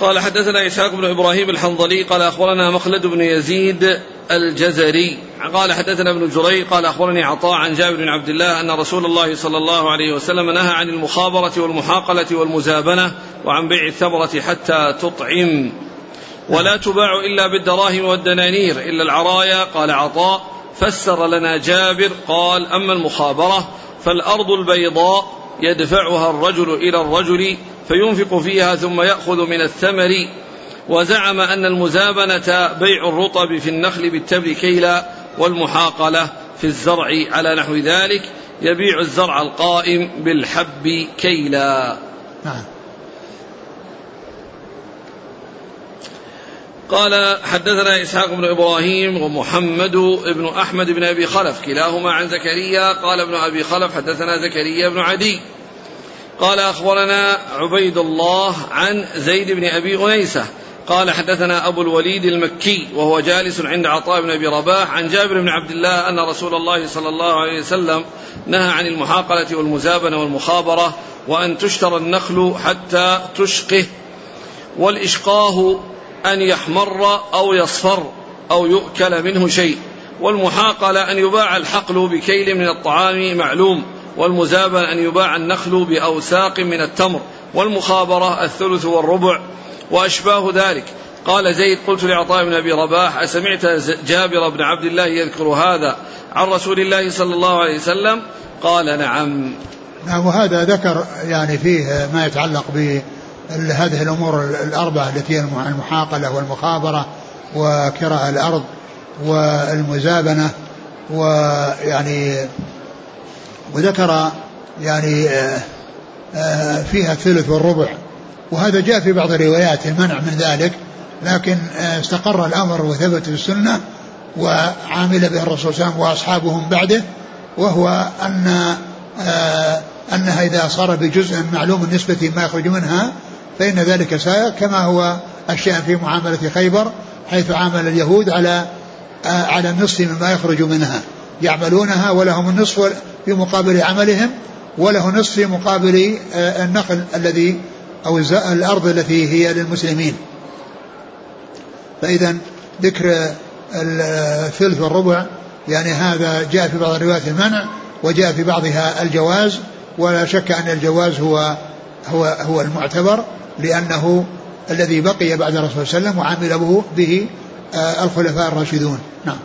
قال 0.00 0.18
حدثنا 0.18 0.66
إسحاق 0.66 0.94
بن 0.94 1.04
إبراهيم 1.04 1.50
الحنظلي 1.50 2.02
قال 2.02 2.22
أخبرنا 2.22 2.70
مخلد 2.70 3.06
بن 3.06 3.20
يزيد 3.20 4.00
الجزري. 4.30 5.18
قال 5.54 5.72
حدثنا 5.72 6.10
ابن 6.10 6.28
جريج 6.28 6.66
قال 6.66 6.86
أخبرني 6.86 7.22
عطاء 7.22 7.52
عن 7.52 7.74
جابر 7.74 7.96
بن 7.96 8.08
عبد 8.08 8.28
الله 8.28 8.60
أن 8.60 8.70
رسول 8.70 9.04
الله 9.04 9.34
صلى 9.34 9.56
الله 9.56 9.90
عليه 9.90 10.12
وسلم 10.12 10.50
نهى 10.50 10.72
عن 10.72 10.88
المخابرة 10.88 11.52
والمحاقلة 11.56 12.26
والمزابنة 12.36 13.14
وعن 13.44 13.68
بيع 13.68 13.86
الثمرة 13.86 14.40
حتى 14.40 14.94
تطعم. 15.02 15.72
ولا 16.48 16.76
تباع 16.76 17.20
إلا 17.26 17.46
بالدراهم 17.46 18.04
والدنانير 18.04 18.78
إلا 18.78 19.02
العرايا 19.02 19.64
قال 19.64 19.90
عطاء. 19.90 20.56
فسر 20.80 21.26
لنا 21.26 21.56
جابر 21.56 22.10
قال 22.28 22.66
أما 22.66 22.92
المخابرة 22.92 23.68
فالأرض 24.06 24.50
البيضاء 24.50 25.32
يدفعها 25.60 26.30
الرجل 26.30 26.74
إلى 26.74 27.00
الرجل 27.00 27.56
فينفق 27.88 28.38
فيها 28.38 28.76
ثم 28.76 29.00
يأخذ 29.00 29.46
من 29.46 29.60
الثمر. 29.60 30.28
وزعم 30.88 31.40
أن 31.40 31.64
المزابنة 31.64 32.72
بيع 32.80 33.08
الرطب 33.08 33.58
في 33.58 33.70
النخل 33.70 34.10
بالتبر 34.10 34.52
كيلا 34.52 35.10
والمحاقلة 35.38 36.28
في 36.58 36.64
الزرع. 36.64 37.08
على 37.30 37.54
نحو 37.54 37.74
ذلك 37.74 38.22
يبيع 38.62 39.00
الزرع 39.00 39.42
القائم 39.42 40.10
بالحب 40.24 41.06
كيلا. 41.18 41.96
نعم. 42.44 42.75
قال 46.90 47.38
حدثنا 47.44 48.02
إسحاق 48.02 48.34
بن 48.34 48.44
إبراهيم 48.44 49.22
ومحمد 49.22 49.96
بن 50.36 50.52
أحمد 50.58 50.90
بن 50.90 51.04
أبي 51.04 51.26
خلف 51.26 51.60
كلاهما 51.60 52.12
عن 52.12 52.28
زكريا. 52.28 52.92
قال 52.92 53.20
ابن 53.20 53.34
أبي 53.34 53.64
خلف 53.64 53.94
حدثنا 53.94 54.36
زكريا 54.38 54.88
بن 54.88 54.98
عدي. 54.98 55.40
قال 56.40 56.58
أخبرنا 56.58 57.38
عبيد 57.56 57.98
الله 57.98 58.56
عن 58.70 59.04
زيد 59.16 59.52
بن 59.52 59.64
أبي 59.64 60.04
أنيسة. 60.04 60.46
قال 60.86 61.10
حدثنا 61.10 61.68
أبو 61.68 61.82
الوليد 61.82 62.24
المكي 62.24 62.88
وهو 62.94 63.20
جالس 63.20 63.60
عند 63.60 63.86
عطاء 63.86 64.22
بن 64.22 64.30
أبي 64.30 64.46
رباح 64.46 64.90
عن 64.90 65.08
جابر 65.08 65.40
بن 65.40 65.48
عبد 65.48 65.70
الله 65.70 66.08
أن 66.08 66.20
رسول 66.20 66.54
الله 66.54 66.86
صلى 66.86 67.08
الله 67.08 67.40
عليه 67.40 67.60
وسلم 67.60 68.04
نهى 68.46 68.70
عن 68.70 68.86
المحاقلة 68.86 69.56
والمزابنة 69.56 70.20
والمخابرة 70.20 70.98
وأن 71.28 71.58
تشترى 71.58 71.96
النخل 71.96 72.54
حتى 72.64 73.20
تشقه. 73.38 73.84
والإشقاه 74.78 75.80
أن 76.32 76.42
يحمر 76.42 77.20
أو 77.34 77.54
يصفر 77.54 78.02
أو 78.50 78.66
يؤكل 78.66 79.22
منه 79.22 79.48
شيء. 79.48 79.78
والمحاقلة 80.20 81.10
أن 81.12 81.18
يباع 81.18 81.56
الحقل 81.56 82.08
بكيل 82.08 82.58
من 82.58 82.68
الطعام 82.68 83.36
معلوم 83.36 83.82
والمزابن 84.16 84.84
أن 84.84 84.98
يباع 84.98 85.36
النخل 85.36 85.84
بأوساق 85.84 86.60
من 86.60 86.80
التمر 86.80 87.20
والمخابرة 87.54 88.44
الثلث 88.44 88.84
والربع 88.84 89.40
وأشباه 89.90 90.50
ذلك. 90.54 90.84
قال 91.26 91.54
زيد 91.54 91.78
قلت 91.86 92.04
لعطاء 92.04 92.44
بن 92.44 92.54
أبي 92.54 92.72
رباح 92.72 93.18
أسمعت 93.18 93.66
جابر 94.06 94.48
بن 94.48 94.62
عبد 94.62 94.84
الله 94.84 95.06
يذكر 95.06 95.44
هذا 95.44 95.96
عن 96.32 96.48
رسول 96.48 96.80
الله 96.80 97.10
صلى 97.10 97.34
الله 97.34 97.60
عليه 97.60 97.76
وسلم؟ 97.76 98.22
قال 98.62 98.98
نعم. 98.98 99.54
نعم 100.06 100.26
وهذا 100.26 100.64
ذكر 100.64 101.04
يعني 101.24 101.58
فيه 101.58 102.08
ما 102.14 102.26
يتعلق 102.26 102.64
ب 102.74 103.02
هذه 103.50 104.02
الأمور 104.02 104.44
الأربعة 104.44 105.08
التي 105.08 105.36
هي 105.36 105.40
المحاقلة 105.40 106.30
والمخابرة 106.30 107.06
وكراء 107.56 108.28
الأرض 108.28 108.62
والمزابنة 109.24 110.50
ويعني 111.10 112.36
وذكر 113.74 114.30
يعني 114.80 115.28
آه، 115.28 115.60
آه، 116.34 116.82
فيها 116.82 117.12
الثلث 117.12 117.48
والربع. 117.48 117.86
وهذا 118.50 118.80
جاء 118.80 119.00
في 119.00 119.12
بعض 119.12 119.32
الروايات 119.32 119.86
المنع 119.86 120.20
من 120.20 120.36
ذلك 120.38 120.72
لكن 121.22 121.56
آه، 121.78 122.00
استقر 122.00 122.46
الأمر 122.46 122.84
وثبت 122.84 123.24
في 123.24 123.30
السنة 123.30 123.80
وعامل 124.36 125.28
به 125.28 125.42
الرسول 125.42 125.74
صلى 125.74 125.84
الله 125.84 125.84
عليه 125.84 125.94
وسلم 125.94 126.00
وأصحابهم 126.00 126.68
بعده 126.68 127.02
وهو 127.58 128.08
أن 128.22 128.76
أنها 130.12 130.42
إذا 130.42 130.68
صار 130.68 130.96
بجزء 130.96 131.44
معلوم 131.52 131.84
النسبة 131.84 132.32
ما 132.36 132.44
يخرج 132.44 132.68
منها 132.68 133.12
فإن 133.58 133.78
ذلك 133.78 134.16
سائر 134.16 134.50
كما 134.50 134.78
هو 134.78 135.16
الشأن 135.50 135.82
في 135.82 135.96
معاملة 135.96 136.50
خيبر 136.54 136.92
حيث 137.30 137.50
عامل 137.50 137.88
اليهود 137.88 138.30
على 138.30 138.66
على 139.24 139.70
النصف 139.70 140.00
مما 140.00 140.32
يخرج 140.32 140.62
منها. 140.62 141.00
يعملونها 141.42 142.10
ولهم 142.10 142.48
النصف 142.48 142.92
في 143.24 143.32
مقابل 143.32 143.82
عملهم 143.82 144.30
وله 144.78 145.10
نصف 145.10 145.32
في 145.32 145.46
مقابل 145.46 146.18
آه، 146.34 146.64
النخل 146.64 147.04
الذي 147.14 147.60
أو 148.06 148.18
الأرض 148.52 148.86
التي 148.86 149.28
هي 149.28 149.54
للمسلمين. 149.54 150.16
فإذا 152.02 152.36
ذكر 152.82 153.34
الثلث 153.74 154.80
والربع 154.80 155.26
يعني 155.68 155.92
هذا 155.92 156.48
جاء 156.52 156.68
في 156.68 156.78
بعض 156.78 156.94
الروايات 156.94 157.28
المنع 157.28 157.64
وجاء 158.02 158.32
في 158.32 158.42
بعضها 158.42 159.02
الجواز 159.02 159.58
ولا 159.98 160.24
شك 160.26 160.52
أن 160.52 160.68
الجواز 160.68 161.20
هو 161.20 161.56
هو 162.08 162.24
هو 162.24 162.60
المعتبر. 162.60 163.24
لأنه 163.58 164.26
الذي 164.70 165.00
بقي 165.00 165.36
بعد 165.36 165.56
الرسول 165.56 165.86
صلى 165.86 165.98
الله 165.98 166.24
عليه 166.24 166.38
وسلم 166.38 166.58
وعمل 166.58 166.82
به, 166.96 167.26
آه، 167.74 168.04
الخلفاء 168.04 168.48
الراشدون. 168.48 168.98
نعم. 169.24 169.38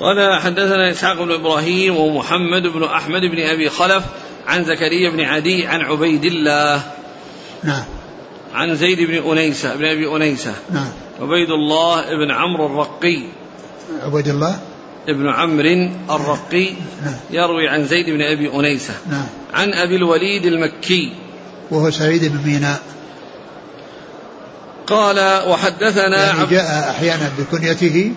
قال 0.00 0.40
حدثنا 0.40 0.90
إسحاق 0.90 1.22
بن 1.22 1.32
إبراهيم 1.32 1.96
ومحمد 1.96 2.62
بن 2.62 2.84
أحمد 2.84 3.20
بن 3.20 3.40
أبي 3.40 3.68
خلف 3.68 4.04
عن 4.46 4.64
زكريا 4.64 5.10
بن 5.10 5.20
عدي 5.20 5.66
عن 5.66 5.80
عبيد 5.80 6.24
الله. 6.24 6.82
نعم. 7.64 7.84
عن 8.54 8.76
زيد 8.76 9.00
بن 9.00 9.30
أنيسة 9.30 9.76
بن 9.76 9.84
أبي 9.84 10.16
أنيسة. 10.16 10.54
نعم. 10.70 10.88
عبيد 11.20 11.50
الله 11.50 12.02
بن 12.02 12.30
عمرو 12.30 12.66
الرقي. 12.66 13.22
عبيد 14.02 14.28
الله. 14.28 14.60
ابن 15.08 15.28
عمرو 15.28 15.90
الرقي 16.10 16.70
نعم. 17.04 17.14
يروي 17.30 17.68
عن 17.68 17.86
زيد 17.86 18.10
بن 18.10 18.22
أبي 18.22 18.54
أنيسة. 18.54 18.94
نعم. 19.10 19.26
عن 19.54 19.72
أبي 19.74 19.96
الوليد 19.96 20.46
المكي. 20.46 21.12
وهو 21.72 21.90
سعيد 21.90 22.24
بن 22.24 22.38
ميناء. 22.44 22.80
قال 24.86 25.48
وحدثنا 25.48 26.26
يعني 26.26 26.46
جاء 26.46 26.90
أحيانا 26.90 27.30
بكنيته 27.38 28.12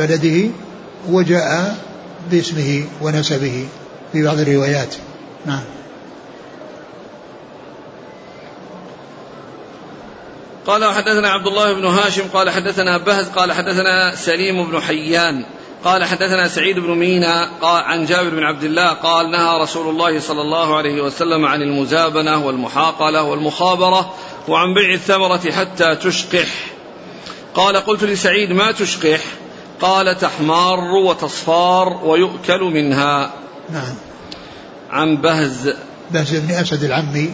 وبلده 0.00 0.50
وجاء 1.08 1.76
باسمه 2.30 2.84
ونسبه 3.02 3.66
في 4.12 4.22
بعض 4.22 4.38
الروايات. 4.38 4.94
نعم. 5.46 5.62
قال 10.66 10.84
وحدثنا 10.84 11.28
عبد 11.28 11.46
الله 11.46 11.72
بن 11.72 11.84
هاشم 11.84 12.22
قال 12.32 12.50
حدثنا 12.50 12.98
بهز 12.98 13.26
قال 13.28 13.52
حدثنا 13.52 14.14
سليم 14.16 14.70
بن 14.70 14.80
حيان. 14.80 15.44
قال 15.84 16.04
حدثنا 16.04 16.48
سعيد 16.48 16.78
بن 16.78 16.90
مينا 16.90 17.50
قال 17.60 17.84
عن 17.84 18.04
جابر 18.04 18.30
بن 18.30 18.42
عبد 18.42 18.64
الله 18.64 18.92
قال 18.92 19.30
نهى 19.30 19.58
رسول 19.60 19.88
الله 19.88 20.20
صلى 20.20 20.42
الله 20.42 20.76
عليه 20.76 21.02
وسلم 21.02 21.44
عن 21.44 21.62
المزابنة 21.62 22.46
والمحاقلة 22.46 23.22
والمخابرة 23.22 24.14
وعن 24.48 24.74
بيع 24.74 24.94
الثمرة 24.94 25.50
حتى 25.50 25.94
تشقح. 25.94 26.48
قال 27.54 27.76
قلت 27.76 28.04
لسعيد 28.04 28.52
ما 28.52 28.72
تشقح؟ 28.72 29.20
قال 29.80 30.18
تحمار 30.18 30.80
وتصفار 30.80 32.00
ويؤكل 32.04 32.60
منها. 32.60 33.32
نعم. 33.70 33.94
عن 34.90 35.16
بهز. 35.16 35.74
بهز 36.10 36.34
بن 36.34 36.50
أسد 36.50 36.84
العمي. 36.84 37.30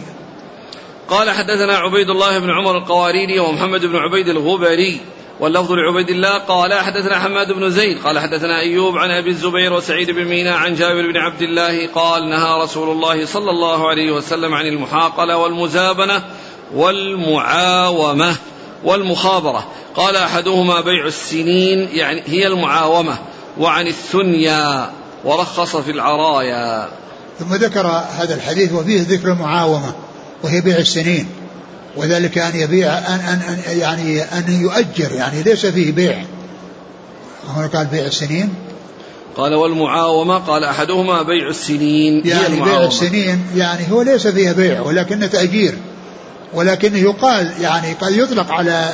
قال 1.09 1.29
حدثنا 1.29 1.77
عبيد 1.77 2.09
الله 2.09 2.39
بن 2.39 2.49
عمر 2.49 2.77
القواريري 2.77 3.39
ومحمد 3.39 3.85
بن 3.85 3.95
عبيد 3.95 4.27
الغبري. 4.27 5.01
واللفظ 5.41 5.71
لعبيد 5.71 6.09
الله 6.09 6.37
قال 6.37 6.73
حدثنا 6.73 7.19
حماد 7.19 7.51
بن 7.51 7.69
زيد 7.69 8.01
قال 8.03 8.19
حدثنا 8.19 8.59
أيوب 8.59 8.97
عن 8.97 9.09
أبي 9.11 9.29
الزبير 9.29 9.73
وسعيد 9.73 10.11
بن 10.11 10.25
مينا 10.25 10.55
عن 10.55 10.75
جابر 10.75 11.11
بن 11.11 11.17
عبد 11.17 11.41
الله 11.41 11.87
قال 11.87 12.29
نهى 12.29 12.63
رسول 12.63 12.89
الله 12.89 13.25
صلى 13.25 13.49
الله 13.49 13.89
عليه 13.89 14.11
وسلم 14.11 14.53
عن 14.53 14.65
المحاقلة 14.65 15.37
والمزابنة 15.37 16.23
والمعاومة 16.73 18.35
والمخابرة. 18.83 19.67
قال 19.95 20.15
أحدهما 20.15 20.81
بيع 20.81 21.05
السنين 21.05 21.89
يعني 21.93 22.23
هي 22.25 22.47
المعاومة 22.47 23.17
وعن 23.57 23.87
الثنيا 23.87 24.91
ورخص 25.25 25.75
في 25.75 25.91
العرايا. 25.91 26.89
ثم 27.39 27.53
ذكر 27.55 27.87
هذا 28.17 28.35
الحديث 28.35 28.73
وفيه 28.73 29.01
ذكر 29.01 29.27
المعاومة 29.27 29.93
وهي 30.43 30.61
بيع 30.61 30.77
السنين. 30.77 31.40
وذلك 31.95 32.37
أن 32.37 32.55
يبيع 32.55 32.97
أن, 32.97 33.19
أن, 33.19 33.41
أن 33.49 33.77
يعني 33.77 34.21
أن 34.21 34.61
يؤجر 34.61 35.11
يعني 35.11 35.43
ليس 35.43 35.65
فيه 35.65 35.91
بيع. 35.91 36.23
هنا 37.49 37.67
قال 37.67 37.85
بيع 37.85 38.05
السنين. 38.05 38.53
قال 39.37 39.53
والمعاومة 39.55 40.37
قال 40.37 40.63
أحدهما 40.63 41.21
بيع 41.21 41.49
السنين. 41.49 42.21
يعني 42.25 42.61
بيع 42.61 42.83
السنين 42.83 43.41
يعني 43.55 43.91
هو 43.91 44.01
ليس 44.01 44.27
فيها 44.27 44.53
بيع 44.53 44.81
ولكن 44.81 45.29
تأجير. 45.29 45.77
ولكنه 46.53 46.97
يقال 46.97 47.51
يعني 47.61 47.93
قد 47.93 48.11
يطلق 48.11 48.51
على 48.51 48.93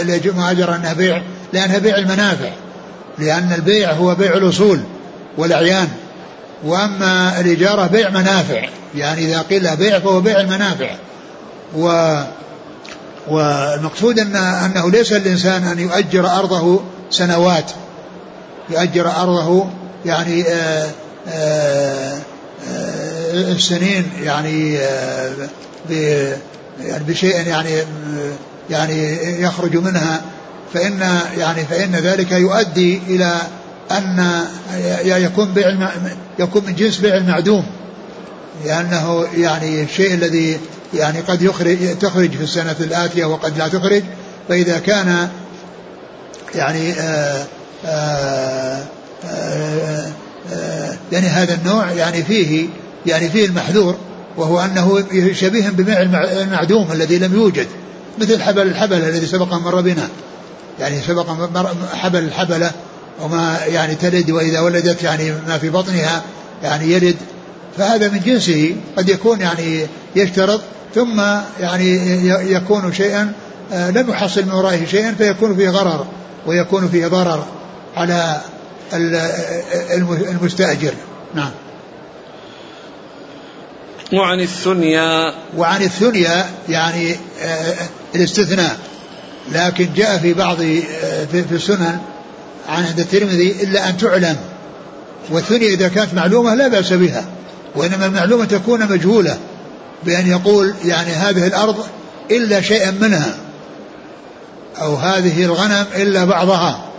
المؤجر 0.00 0.74
أنها 0.74 0.92
بيع 0.92 1.22
لأنها 1.52 1.78
بيع 1.78 1.98
المنافع. 1.98 2.50
لأن 3.18 3.52
البيع 3.52 3.92
هو 3.92 4.14
بيع 4.14 4.36
الأصول 4.36 4.80
والأعيان. 5.38 5.88
وأما 6.64 7.40
الإجارة 7.40 7.86
بيع 7.86 8.10
منافع. 8.10 8.68
يعني 8.94 9.24
إذا 9.24 9.42
قيل 9.42 9.76
بيع 9.76 9.98
فهو 9.98 10.20
بيع 10.20 10.40
المنافع. 10.40 10.90
و 11.76 12.16
والمقصود 13.28 14.18
أن 14.18 14.36
أنه 14.36 14.90
ليس 14.90 15.12
الإنسان 15.12 15.64
أن 15.64 15.78
يؤجر 15.78 16.26
أرضه 16.26 16.80
سنوات. 17.10 17.70
يؤجر 18.70 19.10
أرضه 19.10 19.66
يعني 20.04 20.44
آآ 20.48 20.90
آآ 21.28 22.18
آآ 22.68 23.52
السنين 23.52 24.10
يعني 24.22 24.74
يعني 26.80 27.04
بشيء 27.06 27.46
يعني 27.46 27.82
يعني 28.70 29.18
يخرج 29.42 29.76
منها. 29.76 30.20
فإن 30.74 31.00
يعني 31.38 31.64
فإن 31.64 31.92
ذلك 31.92 32.32
يؤدي 32.32 33.00
إلى 33.08 33.36
أن 33.90 34.44
يكون 35.04 35.52
بيع 35.52 35.90
يكون 36.38 36.64
من 36.66 36.74
جنس 36.74 36.96
بيع 36.96 37.16
المعدوم 37.16 37.66
لأنه 38.64 39.26
يعني 39.36 39.82
الشيء 39.82 40.14
الذي 40.14 40.60
يعني 40.94 41.20
قد 41.20 41.42
يخرج 41.42 41.98
تخرج 41.98 42.30
في 42.30 42.42
السنة 42.42 42.76
الآتية 42.80 43.24
وقد 43.24 43.58
لا 43.58 43.68
تخرج 43.68 44.02
فإذا 44.48 44.78
كان 44.78 45.28
يعني 46.54 46.92
آآ 46.92 47.44
آآ 47.86 48.84
آآ 49.24 50.12
يعني 51.12 51.26
هذا 51.26 51.54
النوع 51.54 51.92
يعني 51.92 52.22
فيه 52.22 52.68
يعني 53.06 53.30
فيه 53.30 53.46
المحذور 53.46 53.96
وهو 54.36 54.60
أنه 54.60 55.04
شبيه 55.32 55.68
ببيع 55.68 56.02
المعدوم 56.42 56.92
الذي 56.92 57.18
لم 57.18 57.34
يوجد 57.34 57.66
مثل 58.18 58.42
حبل 58.42 58.62
الحبل 58.62 58.96
الذي 58.96 59.26
سبق 59.26 59.54
مر 59.54 59.80
بنا. 59.80 60.08
يعني 60.80 61.00
سبق 61.00 61.26
حبل 61.94 62.18
الحبلة 62.18 62.70
وما 63.22 63.58
يعني 63.66 63.94
تلد 63.94 64.30
وإذا 64.30 64.60
ولدت 64.60 65.02
يعني 65.02 65.32
ما 65.48 65.58
في 65.58 65.70
بطنها 65.70 66.22
يعني 66.62 66.92
يلد. 66.92 67.16
فهذا 67.78 68.08
من 68.08 68.20
جنسه 68.20 68.76
قد 68.96 69.08
يكون 69.08 69.40
يعني 69.40 69.86
يشترط 70.16 70.60
ثم 70.94 71.20
يعني 71.60 71.96
يكون 72.52 72.92
شيئا 72.92 73.32
آه، 73.72 73.90
لم 73.90 74.10
يحصل 74.10 74.44
من 74.44 74.52
ورائه 74.52 74.86
شيئا 74.86 75.14
فيكون 75.18 75.56
فيه 75.56 75.68
غرر 75.68 76.06
ويكون 76.46 76.88
فيه 76.88 77.06
ضرر 77.06 77.44
على 77.96 78.40
المستأجر. 80.30 80.92
نعم. 81.34 81.50
وعن 84.12 84.40
الثنيا. 84.40 85.34
وعن 85.56 85.82
الثنيا 85.82 86.46
يعني 86.68 87.16
آه، 87.42 87.74
الاستثناء. 88.14 88.78
لكن 89.52 89.88
جاء 89.96 90.18
في 90.18 90.34
بعض 90.34 90.60
آه، 90.60 91.24
في 91.24 91.52
السنن 91.52 91.98
عن 92.68 92.84
عند 92.84 93.00
الترمذي 93.00 93.62
إلا 93.62 93.88
أن 93.88 93.96
تعلم. 93.96 94.36
والثنيا 95.30 95.68
إذا 95.68 95.88
كانت 95.88 96.14
معلومة 96.14 96.54
لا 96.54 96.68
بأس 96.68 96.92
بها 96.92 97.24
وإنما 97.76 98.06
المعلومة 98.06 98.44
تكون 98.44 98.92
مجهولة. 98.92 99.38
بأن 100.04 100.26
يقول 100.26 100.74
يعني 100.84 101.10
هذه 101.10 101.46
الأرض 101.46 101.84
إلا 102.30 102.60
شيئا 102.60 102.90
منها 102.90 103.34
أو 104.82 104.94
هذه 104.94 105.44
الغنم 105.44 105.86
إلا 105.96 106.24
بعضها 106.24 106.90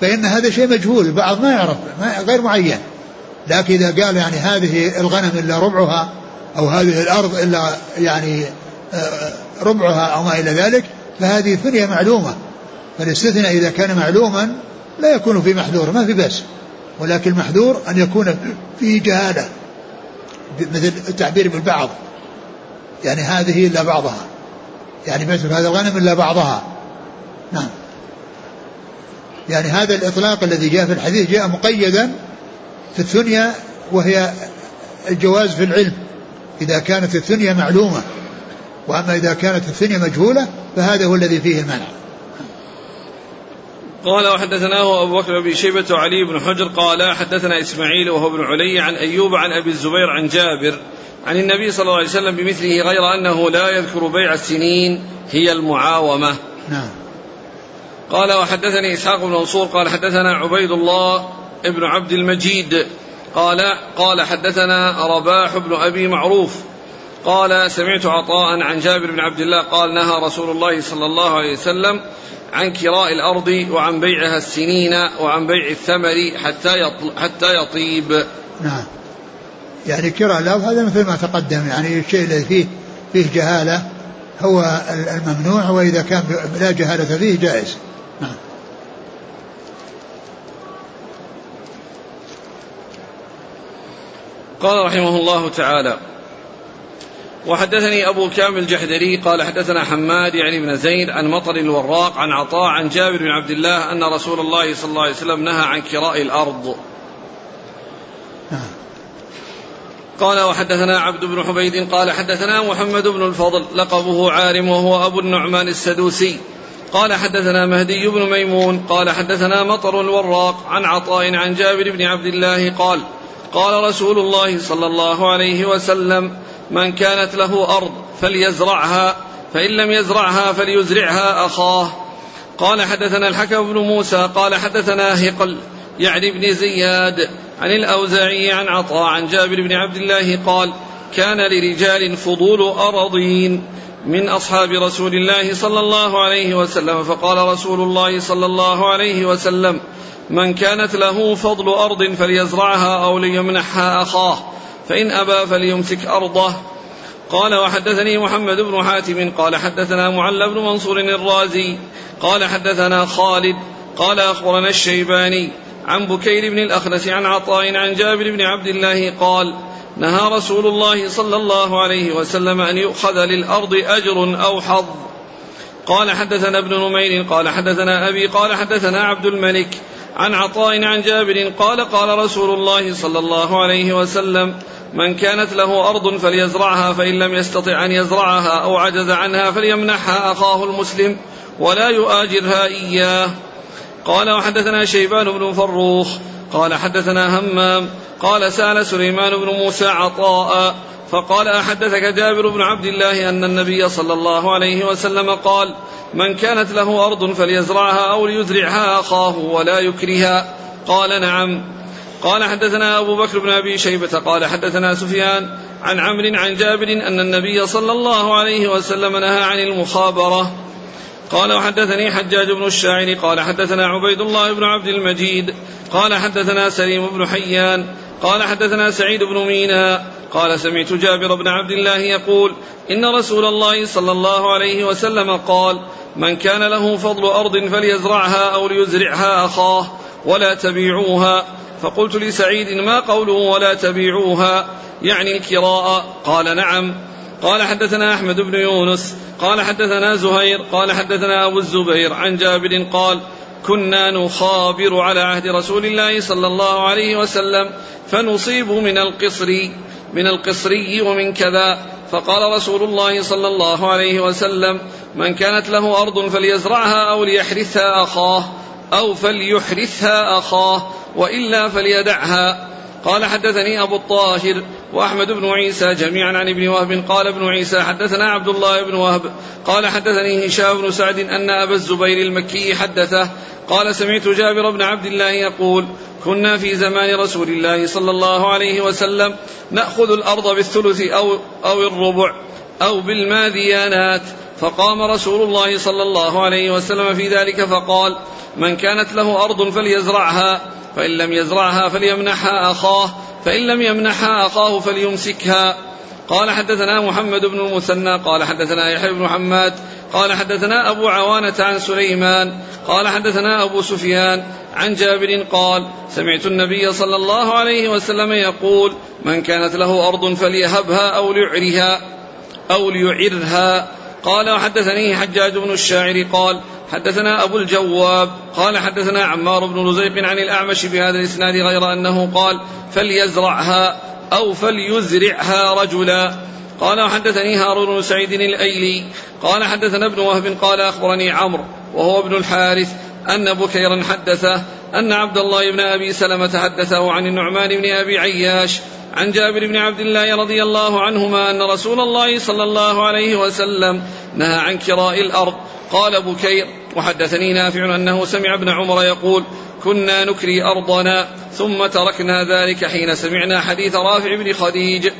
فإن 0.00 0.24
هذا 0.24 0.50
شيء 0.50 0.68
مجهول 0.68 1.06
البعض 1.06 1.40
ما 1.40 1.50
يعرف 1.50 1.76
ما 2.00 2.18
غير 2.18 2.42
معين. 2.42 2.78
لكن 3.48 3.74
إذا 3.74 4.04
قال 4.04 4.16
يعني 4.16 4.36
هذه 4.36 5.00
الغنم 5.00 5.30
إلا 5.34 5.58
ربعها 5.58 6.08
أو 6.58 6.68
هذه 6.68 7.02
الأرض 7.02 7.34
إلا 7.34 7.76
يعني 7.98 8.44
آه، 8.94 9.32
ربعها 9.62 10.06
أو 10.06 10.22
ما 10.22 10.38
إلى 10.38 10.50
ذلك 10.50 10.84
فهذه 11.20 11.54
ثنية 11.54 11.86
معلومة. 11.86 12.34
فالاستثناء 12.98 13.52
إذا 13.52 13.70
كان 13.70 13.96
معلوما 13.96 14.52
لا 14.98 15.14
يكون 15.14 15.42
في 15.42 15.54
محذور 15.54 15.90
ما 15.90 16.04
في 16.04 16.12
بأس. 16.12 16.42
ولكن 16.98 17.30
المحذور 17.30 17.80
أن 17.88 17.98
يكون 17.98 18.36
فيه 18.80 19.02
جهالة 19.02 19.48
مثل 20.60 20.92
التعبير 21.08 21.48
بالبعض. 21.48 21.88
يعني 23.04 23.22
هذه 23.22 23.66
إلا 23.66 23.82
بعضها. 23.82 24.26
يعني 25.06 25.26
مثل 25.26 25.52
هذا 25.52 25.68
الغنم 25.68 25.96
إلا 25.96 26.14
بعضها. 26.14 26.62
نعم. 27.52 27.68
يعني 29.48 29.68
هذا 29.68 29.94
الإطلاق 29.94 30.44
الذي 30.44 30.68
جاء 30.68 30.86
في 30.86 30.92
الحديث 30.92 31.30
جاء 31.30 31.48
مقيدا 31.48 32.10
في 32.94 32.98
الثنيا 32.98 33.54
وهي 33.92 34.32
الجواز 35.10 35.50
في 35.50 35.64
العلم. 35.64 35.92
إذا 36.60 36.78
كانت 36.78 37.14
الثنيا 37.14 37.52
معلومة 37.52 38.02
وأما 38.88 39.14
إذا 39.14 39.34
كانت 39.34 39.68
الثنيا 39.68 39.98
مجهولة 39.98 40.48
فهذا 40.76 41.04
هو 41.04 41.14
الذي 41.14 41.40
فيه 41.40 41.60
المنع. 41.60 41.86
قال 44.04 44.28
وحدثناه 44.28 45.02
أبو 45.02 45.18
بكر 45.18 45.40
بن 45.40 45.54
شيبة 45.54 45.84
وعلي 45.90 46.24
بن 46.24 46.40
حجر 46.40 46.68
قال 46.68 47.16
حدثنا 47.16 47.60
إسماعيل 47.60 48.10
وهو 48.10 48.26
ابن 48.26 48.44
علي 48.44 48.80
عن 48.80 48.94
أيوب 48.94 49.34
عن 49.34 49.52
أبي 49.52 49.70
الزبير 49.70 50.10
عن 50.10 50.28
جابر 50.28 50.78
عن 51.26 51.36
النبي 51.36 51.70
صلى 51.70 51.82
الله 51.82 51.96
عليه 51.96 52.08
وسلم 52.08 52.36
بمثله 52.36 52.82
غير 52.82 53.14
أنه 53.14 53.50
لا 53.50 53.68
يذكر 53.68 54.06
بيع 54.06 54.34
السنين 54.34 55.04
هي 55.30 55.52
المعاومة. 55.52 56.36
نعم. 56.68 56.88
قال 58.10 58.32
وحدثني 58.32 58.92
إسحاق 58.92 59.16
بن 59.16 59.30
منصور 59.30 59.66
قال 59.66 59.88
حدثنا 59.88 60.34
عبيد 60.34 60.70
الله 60.70 61.28
ابن 61.64 61.84
عبد 61.84 62.12
المجيد 62.12 62.86
قال 63.34 63.60
قال 63.96 64.22
حدثنا 64.22 65.06
رباح 65.06 65.56
بن 65.56 65.74
أبي 65.74 66.08
معروف 66.08 66.54
قال 67.24 67.70
سمعت 67.70 68.06
عطاء 68.06 68.62
عن 68.62 68.80
جابر 68.80 69.10
بن 69.10 69.20
عبد 69.20 69.40
الله 69.40 69.62
قال 69.62 69.94
نهى 69.94 70.22
رسول 70.22 70.50
الله 70.50 70.80
صلى 70.80 71.06
الله 71.06 71.36
عليه 71.36 71.52
وسلم 71.52 72.00
عن 72.52 72.72
كراء 72.72 73.12
الأرض 73.12 73.66
وعن 73.70 74.00
بيعها 74.00 74.36
السنين 74.36 74.94
وعن 75.20 75.46
بيع 75.46 75.68
الثمر 75.68 76.38
حتى 76.44 76.90
حتى 77.16 77.54
يطيب. 77.56 78.24
نعم. 78.60 78.84
يعني 79.86 80.10
كراء 80.10 80.38
الأرض 80.38 80.62
هذا 80.62 80.84
مثل 80.84 81.06
ما 81.06 81.16
تقدم 81.16 81.68
يعني 81.68 81.98
الشيء 81.98 82.24
الذي 82.24 82.44
فيه 82.44 82.66
فيه 83.12 83.26
جهالة 83.34 83.82
هو 84.40 84.80
الممنوع 84.90 85.70
وإذا 85.70 86.02
كان 86.02 86.22
لا 86.60 86.70
جهالة 86.70 87.18
فيه 87.18 87.38
جائز. 87.38 87.76
نعم. 88.20 88.34
قال 94.60 94.86
رحمه 94.86 95.16
الله 95.16 95.48
تعالى 95.48 95.98
وحدثني 97.46 98.08
أبو 98.08 98.30
كامل 98.30 98.58
الجحدري 98.58 99.16
قال 99.16 99.42
حدثنا 99.42 99.84
حماد 99.84 100.34
يعني 100.34 100.60
بن 100.60 100.76
زيد 100.76 101.10
عن 101.10 101.26
مطر 101.26 101.56
الوراق 101.56 102.18
عن 102.18 102.32
عطاء 102.32 102.66
عن 102.66 102.88
جابر 102.88 103.16
بن 103.16 103.28
عبد 103.28 103.50
الله 103.50 103.92
أن 103.92 104.04
رسول 104.04 104.40
الله 104.40 104.74
صلى 104.74 104.90
الله 104.90 105.02
عليه 105.02 105.12
وسلم 105.12 105.44
نهى 105.44 105.66
عن 105.66 105.80
كراء 105.80 106.22
الأرض. 106.22 106.76
قال 110.20 110.40
وحدثنا 110.40 110.98
عبد 110.98 111.24
بن 111.24 111.42
حميد 111.42 111.92
قال 111.92 112.10
حدثنا 112.10 112.62
محمد 112.62 113.08
بن 113.08 113.26
الفضل 113.26 113.64
لقبه 113.74 114.32
عارم 114.32 114.68
وهو 114.68 115.06
أبو 115.06 115.20
النعمان 115.20 115.68
السدوسي. 115.68 116.38
قال 116.92 117.12
حدثنا 117.12 117.66
مهدي 117.66 118.08
بن 118.08 118.30
ميمون 118.30 118.86
قال 118.88 119.10
حدثنا 119.10 119.64
مطر 119.64 120.00
الوراق 120.00 120.66
عن 120.68 120.84
عطاء 120.84 121.34
عن 121.34 121.54
جابر 121.54 121.90
بن 121.90 122.02
عبد 122.02 122.26
الله 122.26 122.70
قال 122.70 123.00
قال 123.52 123.84
رسول 123.84 124.18
الله 124.18 124.58
صلى 124.58 124.86
الله 124.86 125.32
عليه 125.32 125.64
وسلم 125.64 126.36
من 126.70 126.92
كانت 126.92 127.34
له 127.34 127.76
أرض 127.76 127.92
فليزرعها 128.20 129.16
فإن 129.54 129.70
لم 129.70 129.90
يزرعها 129.90 130.52
فليزرعها 130.52 131.46
أخاه. 131.46 131.90
قال 132.58 132.82
حدثنا 132.82 133.28
الحكم 133.28 133.72
بن 133.72 133.78
موسى 133.78 134.30
قال 134.34 134.54
حدثنا 134.54 135.28
هقل 135.28 135.56
يعني 135.98 136.30
بن 136.30 136.54
زياد 136.54 137.28
عن 137.60 137.70
الأوزاعي 137.70 138.52
عن 138.52 138.68
عطاء 138.68 139.02
عن 139.02 139.26
جابر 139.26 139.62
بن 139.62 139.72
عبد 139.72 139.96
الله 139.96 140.38
قال 140.46 140.72
كان 141.16 141.38
لرجال 141.40 142.16
فضول 142.16 142.62
أراضين 142.62 143.64
من 144.06 144.28
أصحاب 144.28 144.72
رسول 144.72 145.14
الله 145.14 145.54
صلى 145.54 145.80
الله 145.80 146.22
عليه 146.24 146.54
وسلم 146.54 147.02
فقال 147.04 147.48
رسول 147.48 147.80
الله 147.80 148.20
صلى 148.20 148.46
الله 148.46 148.92
عليه 148.92 149.26
وسلم 149.26 149.80
من 150.30 150.54
كانت 150.54 150.94
له 150.96 151.34
فضل 151.34 151.68
أرض 151.68 152.14
فليزرعها 152.14 153.04
أو 153.04 153.18
ليمنحها 153.18 154.02
أخاه 154.02 154.38
فإن 154.88 155.10
أبى 155.10 155.46
فليمسك 155.46 156.06
أرضه. 156.06 156.52
قال 157.30 157.54
وحدثني 157.54 158.18
محمد 158.18 158.60
بن 158.60 158.84
حاتم 158.84 159.30
قال 159.30 159.56
حدثنا 159.56 160.10
معل 160.10 160.50
بن 160.50 160.60
منصور 160.60 161.00
الرازي 161.00 161.76
قال 162.20 162.44
حدثنا 162.44 163.06
خالد 163.06 163.56
قال 163.96 164.20
أخبرنا 164.20 164.68
الشيباني 164.68 165.50
عن 165.88 166.06
بكير 166.06 166.50
بن 166.50 166.58
الأخنس 166.58 167.08
عن 167.08 167.26
عطاء 167.26 167.76
عن 167.76 167.94
جابر 167.94 168.30
بن 168.30 168.40
عبد 168.40 168.66
الله 168.66 169.10
قال 169.20 169.54
نهى 169.96 170.30
رسول 170.32 170.66
الله 170.66 171.08
صلى 171.08 171.36
الله 171.36 171.82
عليه 171.82 172.12
وسلم 172.12 172.60
أن 172.60 172.76
يؤخذ 172.76 173.24
للأرض 173.24 173.74
أجر 173.74 174.44
أو 174.44 174.60
حظ. 174.60 174.84
قال 175.86 176.10
حدثنا 176.10 176.58
ابن 176.58 176.74
نمير 176.74 177.22
قال 177.22 177.48
حدثنا 177.48 178.08
أبي 178.08 178.26
قال 178.26 178.54
حدثنا 178.54 179.04
عبد 179.04 179.26
الملك 179.26 179.68
عن 180.16 180.34
عطاء 180.34 180.84
عن 180.84 181.02
جابر 181.02 181.52
قال 181.58 181.80
قال 181.80 182.18
رسول 182.18 182.50
الله 182.50 182.94
صلى 182.94 183.18
الله 183.18 183.62
عليه 183.62 183.92
وسلم 183.92 184.54
من 184.94 185.14
كانت 185.14 185.52
له 185.52 185.90
أرض 185.90 186.16
فليزرعها 186.16 186.92
فإن 186.92 187.18
لم 187.18 187.34
يستطع 187.34 187.84
أن 187.84 187.92
يزرعها 187.92 188.62
أو 188.62 188.76
عجز 188.76 189.10
عنها 189.10 189.50
فليمنحها 189.50 190.32
أخاه 190.32 190.64
المسلم 190.64 191.16
ولا 191.58 191.88
يؤاجرها 191.88 192.66
إياه. 192.66 193.30
قال 194.08 194.30
وحدثنا 194.30 194.84
شيبان 194.84 195.38
بن 195.38 195.52
فروخ 195.52 196.08
قال 196.52 196.74
حدثنا 196.74 197.38
همام 197.38 197.90
قال 198.20 198.52
سأل 198.52 198.86
سليمان 198.86 199.36
بن 199.36 199.46
موسى 199.46 199.86
عطاء 199.86 200.74
فقال 201.10 201.48
أحدثك 201.48 202.02
جابر 202.02 202.48
بن 202.48 202.60
عبد 202.62 202.84
الله 202.84 203.28
أن 203.28 203.44
النبي 203.44 203.88
صلى 203.88 204.12
الله 204.12 204.54
عليه 204.54 204.84
وسلم 204.84 205.30
قال 205.30 205.74
من 206.14 206.34
كانت 206.34 206.72
له 206.72 207.06
أرض 207.06 207.32
فليزرعها 207.32 208.12
أو 208.12 208.26
ليزرعها 208.26 209.00
أخاه 209.00 209.38
ولا 209.38 209.78
يكرها. 209.78 210.54
قال 210.86 211.20
نعم. 211.20 211.64
قال 212.22 212.44
حدثنا 212.44 212.98
أبو 212.98 213.16
بكر 213.16 213.38
بن 213.38 213.50
أبي 213.50 213.78
شيبة 213.78 214.18
قال 214.18 214.46
حدثنا 214.46 214.94
سفيان 214.94 215.58
عن 215.82 216.00
عمرو 216.00 216.34
عن 216.34 216.54
جابر 216.54 216.92
أن 216.92 217.20
النبي 217.20 217.66
صلى 217.66 217.92
الله 217.92 218.34
عليه 218.34 218.68
وسلم 218.68 219.16
نهى 219.16 219.42
عن 219.42 219.58
المخابرة. 219.58 220.67
قال 221.30 221.52
وحدثني 221.52 222.10
حجاج 222.10 222.50
بن 222.50 222.64
الشاعر 222.66 223.14
قال 223.14 223.40
حدثنا 223.40 223.86
عبيد 223.86 224.20
الله 224.20 224.52
بن 224.52 224.64
عبد 224.64 224.88
المجيد 224.88 225.54
قال 225.92 226.14
حدثنا 226.14 226.70
سليم 226.70 227.06
بن 227.06 227.26
حيان 227.26 227.86
قال 228.22 228.42
حدثنا 228.42 228.90
سعيد 228.90 229.22
بن 229.22 229.46
مينا 229.46 230.06
قال 230.32 230.60
سمعت 230.60 230.92
جابر 230.92 231.34
بن 231.34 231.48
عبد 231.48 231.70
الله 231.70 231.96
يقول 231.96 232.52
إن 232.90 233.04
رسول 233.04 233.44
الله 233.44 233.86
صلى 233.86 234.12
الله 234.12 234.52
عليه 234.52 234.84
وسلم 234.84 235.36
قال 235.36 235.80
من 236.16 236.36
كان 236.36 236.62
له 236.62 236.96
فضل 236.96 237.24
أرض 237.24 237.68
فليزرعها 237.68 238.54
أو 238.54 238.68
ليزرعها 238.68 239.44
أخاه 239.44 239.86
ولا 240.24 240.54
تبيعوها 240.54 241.44
فقلت 241.82 242.16
لسعيد 242.16 242.68
ما 242.68 243.00
قوله 243.00 243.32
ولا 243.32 243.74
تبيعوها 243.74 244.66
يعني 245.02 245.36
الكراء 245.36 246.16
قال 246.24 246.56
نعم 246.56 246.94
قال 247.42 247.62
حدثنا 247.62 248.14
أحمد 248.14 248.40
بن 248.40 248.54
يونس 248.54 249.16
قال 249.40 249.60
حدثنا 249.60 250.16
زهير 250.16 250.60
قال 250.72 250.92
حدثنا 250.92 251.46
أبو 251.46 251.58
الزبير 251.58 252.12
عن 252.12 252.36
جابر 252.36 252.86
قال 252.92 253.20
كنا 253.66 254.10
نخابر 254.10 255.00
على 255.00 255.20
عهد 255.20 255.46
رسول 255.46 255.86
الله 255.86 256.20
صلى 256.20 256.46
الله 256.46 256.88
عليه 256.88 257.16
وسلم 257.16 257.70
فنصيب 258.10 258.70
من 258.70 258.98
القصر 258.98 259.46
من 260.14 260.26
القصري 260.26 261.00
ومن 261.00 261.32
كذا. 261.32 261.78
فقال 262.10 262.52
رسول 262.52 262.82
الله 262.82 263.22
صلى 263.22 263.46
الله 263.46 263.92
عليه 263.92 264.20
وسلم 264.20 264.80
من 265.14 265.34
كانت 265.34 265.68
له 265.68 266.02
أرض 266.02 266.28
فليزرعها 266.28 267.10
أو 267.10 267.24
ليحرثها 267.24 268.02
أخاه 268.02 268.44
أو 268.92 269.14
فليحرثها 269.14 270.38
أخاه 270.38 270.92
وإلا 271.16 271.68
فليدعها. 271.68 272.68
قال 273.04 273.24
حدثني 273.24 273.82
أبو 273.82 273.96
الطاهر 273.96 274.62
وأحمد 274.92 275.32
بن 275.32 275.48
عيسى 275.48 275.94
جميعا 275.94 276.38
عن 276.38 276.48
ابن 276.48 276.68
وهب 276.68 277.04
قال 277.08 277.26
ابن 277.26 277.48
عيسى 277.48 277.80
حدثنا 277.80 278.30
عبد 278.30 278.48
الله 278.48 278.82
بن 278.82 278.94
وهب 278.94 279.22
قال 279.64 279.86
حدثني 279.86 280.46
هشام 280.46 280.82
بن 280.82 280.90
سعد 280.90 281.18
أن 281.18 281.50
أبا 281.50 281.74
الزبير 281.74 282.26
المكي 282.26 282.74
حدثه 282.74 283.30
قال 283.68 283.94
سمعت 283.94 284.28
جابر 284.28 284.70
بن 284.70 284.82
عبد 284.82 285.06
الله 285.06 285.30
يقول 285.30 285.84
كنا 286.24 286.56
في 286.56 286.76
زمان 286.76 287.20
رسول 287.20 287.48
الله 287.48 287.86
صلى 287.86 288.10
الله 288.10 288.52
عليه 288.52 288.80
وسلم 288.80 289.36
نأخذ 289.70 290.12
الأرض 290.12 290.54
بالثلث 290.54 291.00
أو, 291.00 291.38
أو 291.64 291.86
الربع 291.86 292.34
أو 292.82 293.00
بالماذيانات 293.00 294.22
فقام 294.60 295.02
رسول 295.02 295.42
الله 295.42 295.78
صلى 295.78 296.02
الله 296.02 296.42
عليه 296.42 296.70
وسلم 296.70 297.14
في 297.14 297.28
ذلك 297.28 297.64
فقال 297.64 298.16
من 298.56 298.76
كانت 298.76 299.12
له 299.12 299.44
أرض 299.44 299.70
فليزرعها 299.70 300.60
فإن 300.96 301.10
لم 301.10 301.32
يزرعها 301.32 301.88
فليمنحها 301.88 302.70
أخاه 302.70 303.10
فإن 303.44 303.66
لم 303.66 303.82
يمنحها 303.82 304.46
أخاه 304.46 304.78
فليمسكها. 304.78 305.76
قال 306.28 306.50
حدثنا 306.50 307.00
محمد 307.00 307.46
بن 307.46 307.60
المثنى. 307.60 308.16
قال 308.16 308.44
حدثنا 308.44 308.90
يحيى 308.90 309.12
بن 309.12 309.28
حماد. 309.28 309.74
قال 310.12 310.32
حدثنا 310.32 310.90
أبو 310.90 311.08
عوانة 311.08 311.54
عن 311.58 311.78
سليمان. 311.78 312.58
قال 312.88 313.08
حدثنا 313.08 313.62
أبو 313.62 313.82
سفيان. 313.82 314.44
عن 314.74 314.94
جابر 314.94 315.44
قال 315.52 315.86
سمعت 316.10 316.46
النبي 316.46 316.92
صلى 316.92 317.16
الله 317.16 317.54
عليه 317.54 317.88
وسلم 317.88 318.32
يقول 318.32 318.92
من 319.24 319.42
كانت 319.42 319.76
له 319.76 320.08
أرض 320.08 320.34
فليهبها 320.34 321.08
أو 321.08 321.32
ليعرها 321.32 322.00
أو 322.70 322.90
ليعرها. 322.90 323.97
قال 324.22 324.50
وحدثني 324.50 325.16
حجاج 325.16 325.56
بن 325.56 325.70
الشاعر 325.70 326.22
قال 326.32 326.60
حدثنا 326.92 327.44
أبو 327.44 327.58
الجواب 327.58 328.30
قال 328.56 328.78
حدثنا 328.78 329.24
عمار 329.24 329.66
بن 329.66 329.86
رزيق 329.86 330.24
عن 330.24 330.38
الأعمش 330.38 330.86
بهذا 330.86 331.18
الإسناد 331.18 331.54
غير 331.54 331.92
أنه 331.92 332.30
قال 332.34 332.60
فليزرعها 332.92 334.00
أو 334.32 334.52
فليزرعها 334.52 335.82
رجلا. 335.82 336.34
قال 336.80 337.00
وحدثني 337.00 337.56
هارون 337.56 337.86
بن 337.86 338.02
سعيد 338.02 338.32
الأيلي. 338.32 339.04
قال 339.42 339.64
حدثنا 339.64 340.06
ابن 340.06 340.20
وهب 340.20 340.56
قال 340.60 340.80
أخبرني 340.80 341.30
عمرو 341.30 341.64
وهو 341.94 342.20
ابن 342.20 342.36
الحارث 342.36 342.92
أن 343.28 343.54
بكيرا 343.54 344.02
حدثه 344.02 344.62
أن 344.94 345.12
عبد 345.12 345.38
الله 345.38 345.70
بن 345.70 345.80
أبي 345.80 346.12
سلمة 346.12 346.58
حدثه 346.58 347.12
عن 347.12 347.26
النعمان 347.26 347.68
بن 347.68 347.90
أبي 347.90 348.18
عياش 348.18 348.80
عن 349.18 349.32
جابر 349.32 349.66
بن 349.66 349.76
عبد 349.76 350.00
الله 350.00 350.36
رضي 350.36 350.62
الله 350.62 351.00
عنهما 351.00 351.50
أن 351.50 351.62
رسول 351.62 352.00
الله 352.00 352.38
صلى 352.38 352.62
الله 352.62 353.06
عليه 353.06 353.36
وسلم 353.36 354.02
نهى 354.36 354.58
عن 354.58 354.78
كراء 354.78 355.20
الأرض. 355.20 355.54
قال 355.92 356.22
بكير 356.22 356.66
وحدثني 356.96 357.52
نافع 357.52 357.94
أنه 357.94 358.24
سمع 358.24 358.54
ابن 358.54 358.68
عمر 358.68 359.04
يقول 359.04 359.44
كنا 359.84 360.24
نكري 360.24 360.62
أرضنا 360.62 361.28
ثم 361.52 361.86
تركنا 361.86 362.44
ذلك 362.44 362.84
حين 362.84 363.14
سمعنا 363.14 363.60
حديث 363.60 363.94
رافع 363.94 364.36
بن 364.36 364.52
خديج. 364.52 365.10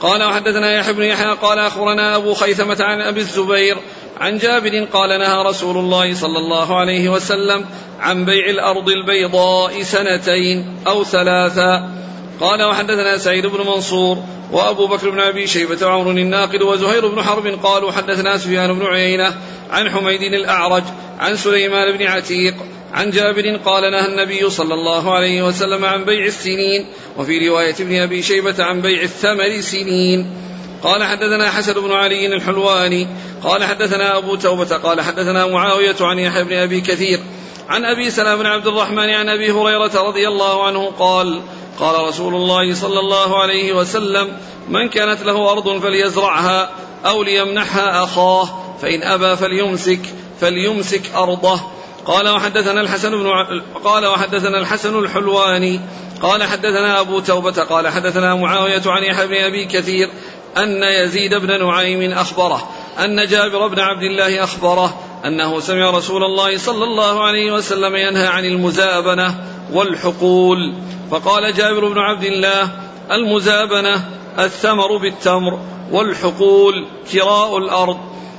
قال 0.00 0.22
وحدثنا 0.22 0.72
يحيى 0.72 0.92
بن 0.92 1.02
يحيى 1.02 1.32
قال 1.32 1.58
أخبرنا 1.58 2.16
أبو 2.16 2.34
خيثمة 2.34 2.76
عن 2.80 3.00
أبي 3.00 3.20
الزبير 3.20 3.76
عن 4.20 4.38
جابر 4.38 4.84
قال 4.92 5.18
نهى 5.18 5.42
رسول 5.42 5.76
الله 5.76 6.14
صلى 6.14 6.38
الله 6.38 6.76
عليه 6.76 7.08
وسلم 7.08 7.64
عن 8.00 8.24
بيع 8.24 8.50
الأرض 8.50 8.88
البيضاء 8.88 9.82
سنتين 9.82 10.78
أو 10.86 11.04
ثلاثا 11.04 12.02
قال 12.42 12.62
وحدثنا 12.62 13.18
سعيد 13.18 13.46
بن 13.46 13.66
منصور 13.66 14.18
وأبو 14.52 14.86
بكر 14.86 15.10
بن 15.10 15.20
أبي 15.20 15.46
شيبة 15.46 15.86
وعمر 15.86 16.10
الناقد 16.10 16.62
وزهير 16.62 17.08
بن 17.08 17.22
حرب 17.22 17.46
قالوا 17.46 17.92
حدثنا 17.92 18.38
سفيان 18.38 18.72
بن 18.78 18.86
عيينة 18.86 19.34
عن 19.70 19.90
حميد 19.90 20.22
الأعرج 20.22 20.82
عن 21.18 21.36
سليمان 21.36 21.96
بن 21.96 22.06
عتيق 22.06 22.54
عن 22.92 23.10
جابر 23.10 23.56
قال 23.56 23.92
نهى 23.92 24.06
النبي 24.06 24.50
صلى 24.50 24.74
الله 24.74 25.14
عليه 25.14 25.42
وسلم 25.42 25.84
عن 25.84 26.04
بيع 26.04 26.26
السنين 26.26 26.86
وفي 27.18 27.48
رواية 27.48 27.74
ابن 27.80 28.00
أبي 28.00 28.22
شيبة 28.22 28.64
عن 28.64 28.80
بيع 28.80 29.02
الثمر 29.02 29.60
سنين. 29.60 30.26
قال 30.82 31.04
حدثنا 31.04 31.50
حسن 31.50 31.72
بن 31.72 31.92
علي 31.92 32.26
الحلواني 32.26 33.08
قال 33.42 33.64
حدثنا 33.64 34.18
أبو 34.18 34.34
توبة 34.34 34.76
قال 34.76 35.00
حدثنا 35.00 35.46
معاوية 35.46 35.96
عن 36.00 36.18
يحيى 36.18 36.44
بن 36.44 36.52
أبي 36.52 36.80
كثير 36.80 37.20
عن 37.68 37.84
أبي 37.84 38.10
سلام 38.10 38.38
بن 38.38 38.46
عبد 38.46 38.66
الرحمن 38.66 39.10
عن 39.10 39.28
أبي 39.28 39.50
هريرة 39.50 40.08
رضي 40.08 40.28
الله 40.28 40.66
عنه 40.66 40.86
قال 40.98 41.40
قال 41.78 42.08
رسول 42.08 42.34
الله 42.34 42.74
صلى 42.74 43.00
الله 43.00 43.42
عليه 43.42 43.72
وسلم 43.72 44.28
من 44.68 44.88
كانت 44.88 45.22
له 45.22 45.52
أرض 45.52 45.80
فليزرعها 45.82 46.70
أو 47.06 47.22
ليمنحها 47.22 48.04
أخاه 48.04 48.48
فإن 48.82 49.02
أبى 49.02 49.36
فليمسك 49.36 50.00
فليمسك 50.40 51.14
أرضه. 51.14 51.60
قال 52.06 52.28
وحدثنا 52.28 52.80
الحسن 52.80 53.10
بن 53.10 53.30
قال 53.84 54.06
وحدثنا 54.06 54.58
الحسن 54.58 54.98
الحلواني. 54.98 55.80
قال 56.22 56.42
حدثنا 56.42 57.00
أبو 57.00 57.20
توبة. 57.20 57.64
قال 57.64 57.88
حدثنا 57.88 58.34
معاوية 58.34 58.82
عن 58.86 59.02
يحيى 59.02 59.26
بن 59.26 59.34
أبي 59.34 59.64
كثير 59.64 60.10
أن 60.56 60.82
يزيد 60.82 61.34
بن 61.34 61.66
نعيم 61.66 62.12
أخبره 62.12 62.68
أن 62.98 63.26
جابر 63.26 63.66
بن 63.66 63.80
عبد 63.80 64.02
الله 64.02 64.44
أخبره 64.44 64.94
أنه 65.24 65.60
سمع 65.60 65.90
رسول 65.90 66.24
الله 66.24 66.58
صلى 66.58 66.84
الله 66.84 67.24
عليه 67.24 67.52
وسلم 67.52 67.96
ينهى 67.96 68.26
عن 68.26 68.44
المزابنة 68.44 69.34
والحقول. 69.72 70.74
فقال 71.12 71.54
جابر 71.54 71.88
بن 71.88 71.98
عبد 71.98 72.24
الله 72.24 72.70
المزابنة 73.10 74.04
الثمر 74.38 74.96
بالتمر 74.96 75.58
والحقول 75.90 76.86
كراء 77.12 77.58
الأرض. 77.58 77.98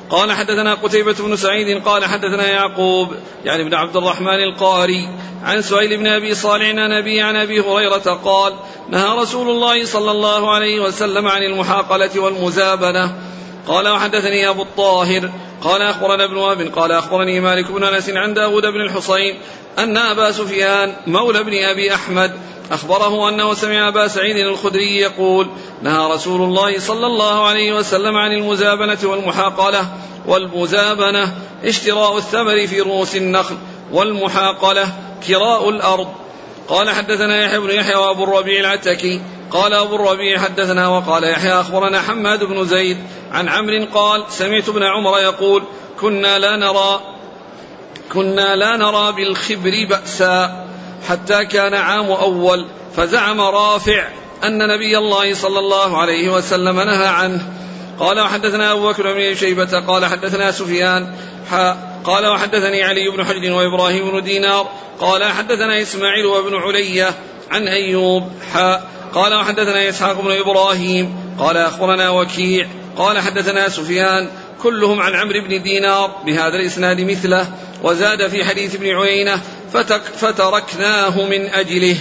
قال 0.09 0.31
حدثنا 0.31 0.73
قتيبة 0.73 1.13
بن 1.19 1.35
سعيد 1.35 1.83
قال 1.83 2.05
حدثنا 2.05 2.47
يعقوب 2.47 3.15
يعني 3.45 3.63
بن 3.63 3.73
عبد 3.73 3.95
الرحمن 3.97 4.43
القاري 4.43 5.09
عن 5.43 5.61
سهيل 5.61 5.97
بن 5.97 6.07
أبي 6.07 6.35
صالح 6.35 6.69
عن 6.69 6.91
أبي 6.91 7.21
عن 7.21 7.35
أبي 7.35 7.59
هريرة 7.59 8.19
قال 8.25 8.53
نهى 8.89 9.17
رسول 9.17 9.49
الله 9.49 9.85
صلى 9.85 10.11
الله 10.11 10.53
عليه 10.53 10.79
وسلم 10.79 11.27
عن 11.27 11.43
المحاقلة 11.43 12.19
والمزابنة. 12.19 13.15
قال 13.67 13.87
وحدثني 13.87 14.49
أبو 14.49 14.61
الطاهر. 14.61 15.29
قال 15.61 15.81
أخبرنا 15.81 16.23
ابن 16.23 16.37
وهب. 16.37 16.61
قال 16.61 16.91
أخبرني 16.91 17.39
مالك 17.39 17.71
بن 17.71 17.83
أنس 17.83 18.09
عن 18.09 18.33
داود 18.33 18.63
بن 18.63 18.81
الحصين 18.81 19.35
أن 19.79 19.97
أبا 19.97 20.31
سفيان 20.31 20.93
مولى 21.07 21.43
بن 21.43 21.53
أبي 21.63 21.95
أحمد 21.95 22.31
أخبره 22.73 23.29
أنه 23.29 23.53
سمع 23.53 23.87
أبا 23.87 24.07
سعيد 24.07 24.37
الخدري 24.37 24.97
يقول 24.99 25.47
نهى 25.81 26.13
رسول 26.13 26.41
الله 26.41 26.79
صلى 26.79 27.07
الله 27.07 27.47
عليه 27.47 27.73
وسلم 27.73 28.17
عن 28.17 28.31
المزابنة 28.31 28.97
والمحاقلة 29.03 29.87
والمزابنة 30.25 31.37
اشتراء 31.63 32.17
الثمر 32.17 32.67
في 32.67 32.81
رؤوس 32.81 33.15
النخل 33.15 33.57
والمحاقلة 33.91 34.87
كراء 35.27 35.69
الأرض. 35.69 36.07
قال 36.67 36.89
حدثنا 36.89 37.45
يحيى 37.45 37.59
بن 37.59 37.69
يحيى 37.69 37.95
وأبو 37.95 38.23
الربيع 38.23 38.59
العتكي. 38.59 39.21
قال 39.51 39.73
أبو 39.73 39.95
الربيع 39.95 40.39
حدثنا. 40.39 40.87
وقال 40.87 41.23
يحيى 41.23 41.51
أخبرنا 41.51 42.01
حماد 42.01 42.43
بن 42.43 42.65
زيد 42.65 42.97
عن 43.31 43.49
عمرو 43.49 43.85
قال 43.93 44.23
سمعت 44.29 44.69
ابن 44.69 44.83
عمر 44.83 45.19
يقول 45.19 45.63
كنا 46.01 46.39
لا 46.39 46.55
نرى 46.55 46.99
كنا 48.13 48.55
لا 48.55 48.77
نرى 48.77 49.11
بالخبر 49.11 49.85
بأسا. 49.89 50.65
حتى 51.09 51.45
كان 51.45 51.73
عام 51.73 52.11
أول 52.11 52.65
فزعم 52.95 53.41
رافع 53.41 54.07
أن 54.43 54.67
نبي 54.67 54.97
الله 54.97 55.33
صلى 55.33 55.59
الله 55.59 55.97
عليه 55.97 56.29
وسلم 56.29 56.79
نهى 56.79 57.07
عنه. 57.07 57.41
قال 57.99 58.19
وحدثنا 58.19 58.71
أبو 58.71 58.89
بكر 58.89 59.13
بن 59.13 59.35
شيبة 59.35 59.79
قال 59.79 60.05
حدثنا 60.05 60.51
سفيان 60.51 61.13
قال 62.03 62.27
وحدثني 62.27 62.83
علي 62.83 63.09
بن 63.09 63.25
حجر 63.25 63.51
وإبراهيم 63.51 64.11
بن 64.11 64.23
دينار 64.23 64.69
قال 64.99 65.23
حدثنا 65.23 65.81
إسماعيل 65.81 66.25
وابن 66.25 66.55
علية 66.55 67.13
عن 67.51 67.67
أيوب 67.67 68.23
حاء 68.53 68.89
قال 69.13 69.33
وحدثنا 69.33 69.89
إسحاق 69.89 70.21
بن 70.21 70.31
إبراهيم 70.31 71.35
قال 71.39 71.57
أخبرنا 71.57 72.09
وكيع 72.09 72.67
قال 72.97 73.19
حدثنا 73.19 73.69
سفيان 73.69 74.29
كلهم 74.63 75.01
عن 75.01 75.15
عمرو 75.15 75.41
بن 75.41 75.61
دينار 75.63 76.11
بهذا 76.25 76.55
الإسناد 76.55 77.01
مثله 77.01 77.47
وزاد 77.83 78.27
في 78.27 78.45
حديث 78.45 78.75
ابن 78.75 78.95
عيينة 78.95 79.41
فتركناه 80.15 81.25
من 81.25 81.45
أجله. 81.45 81.97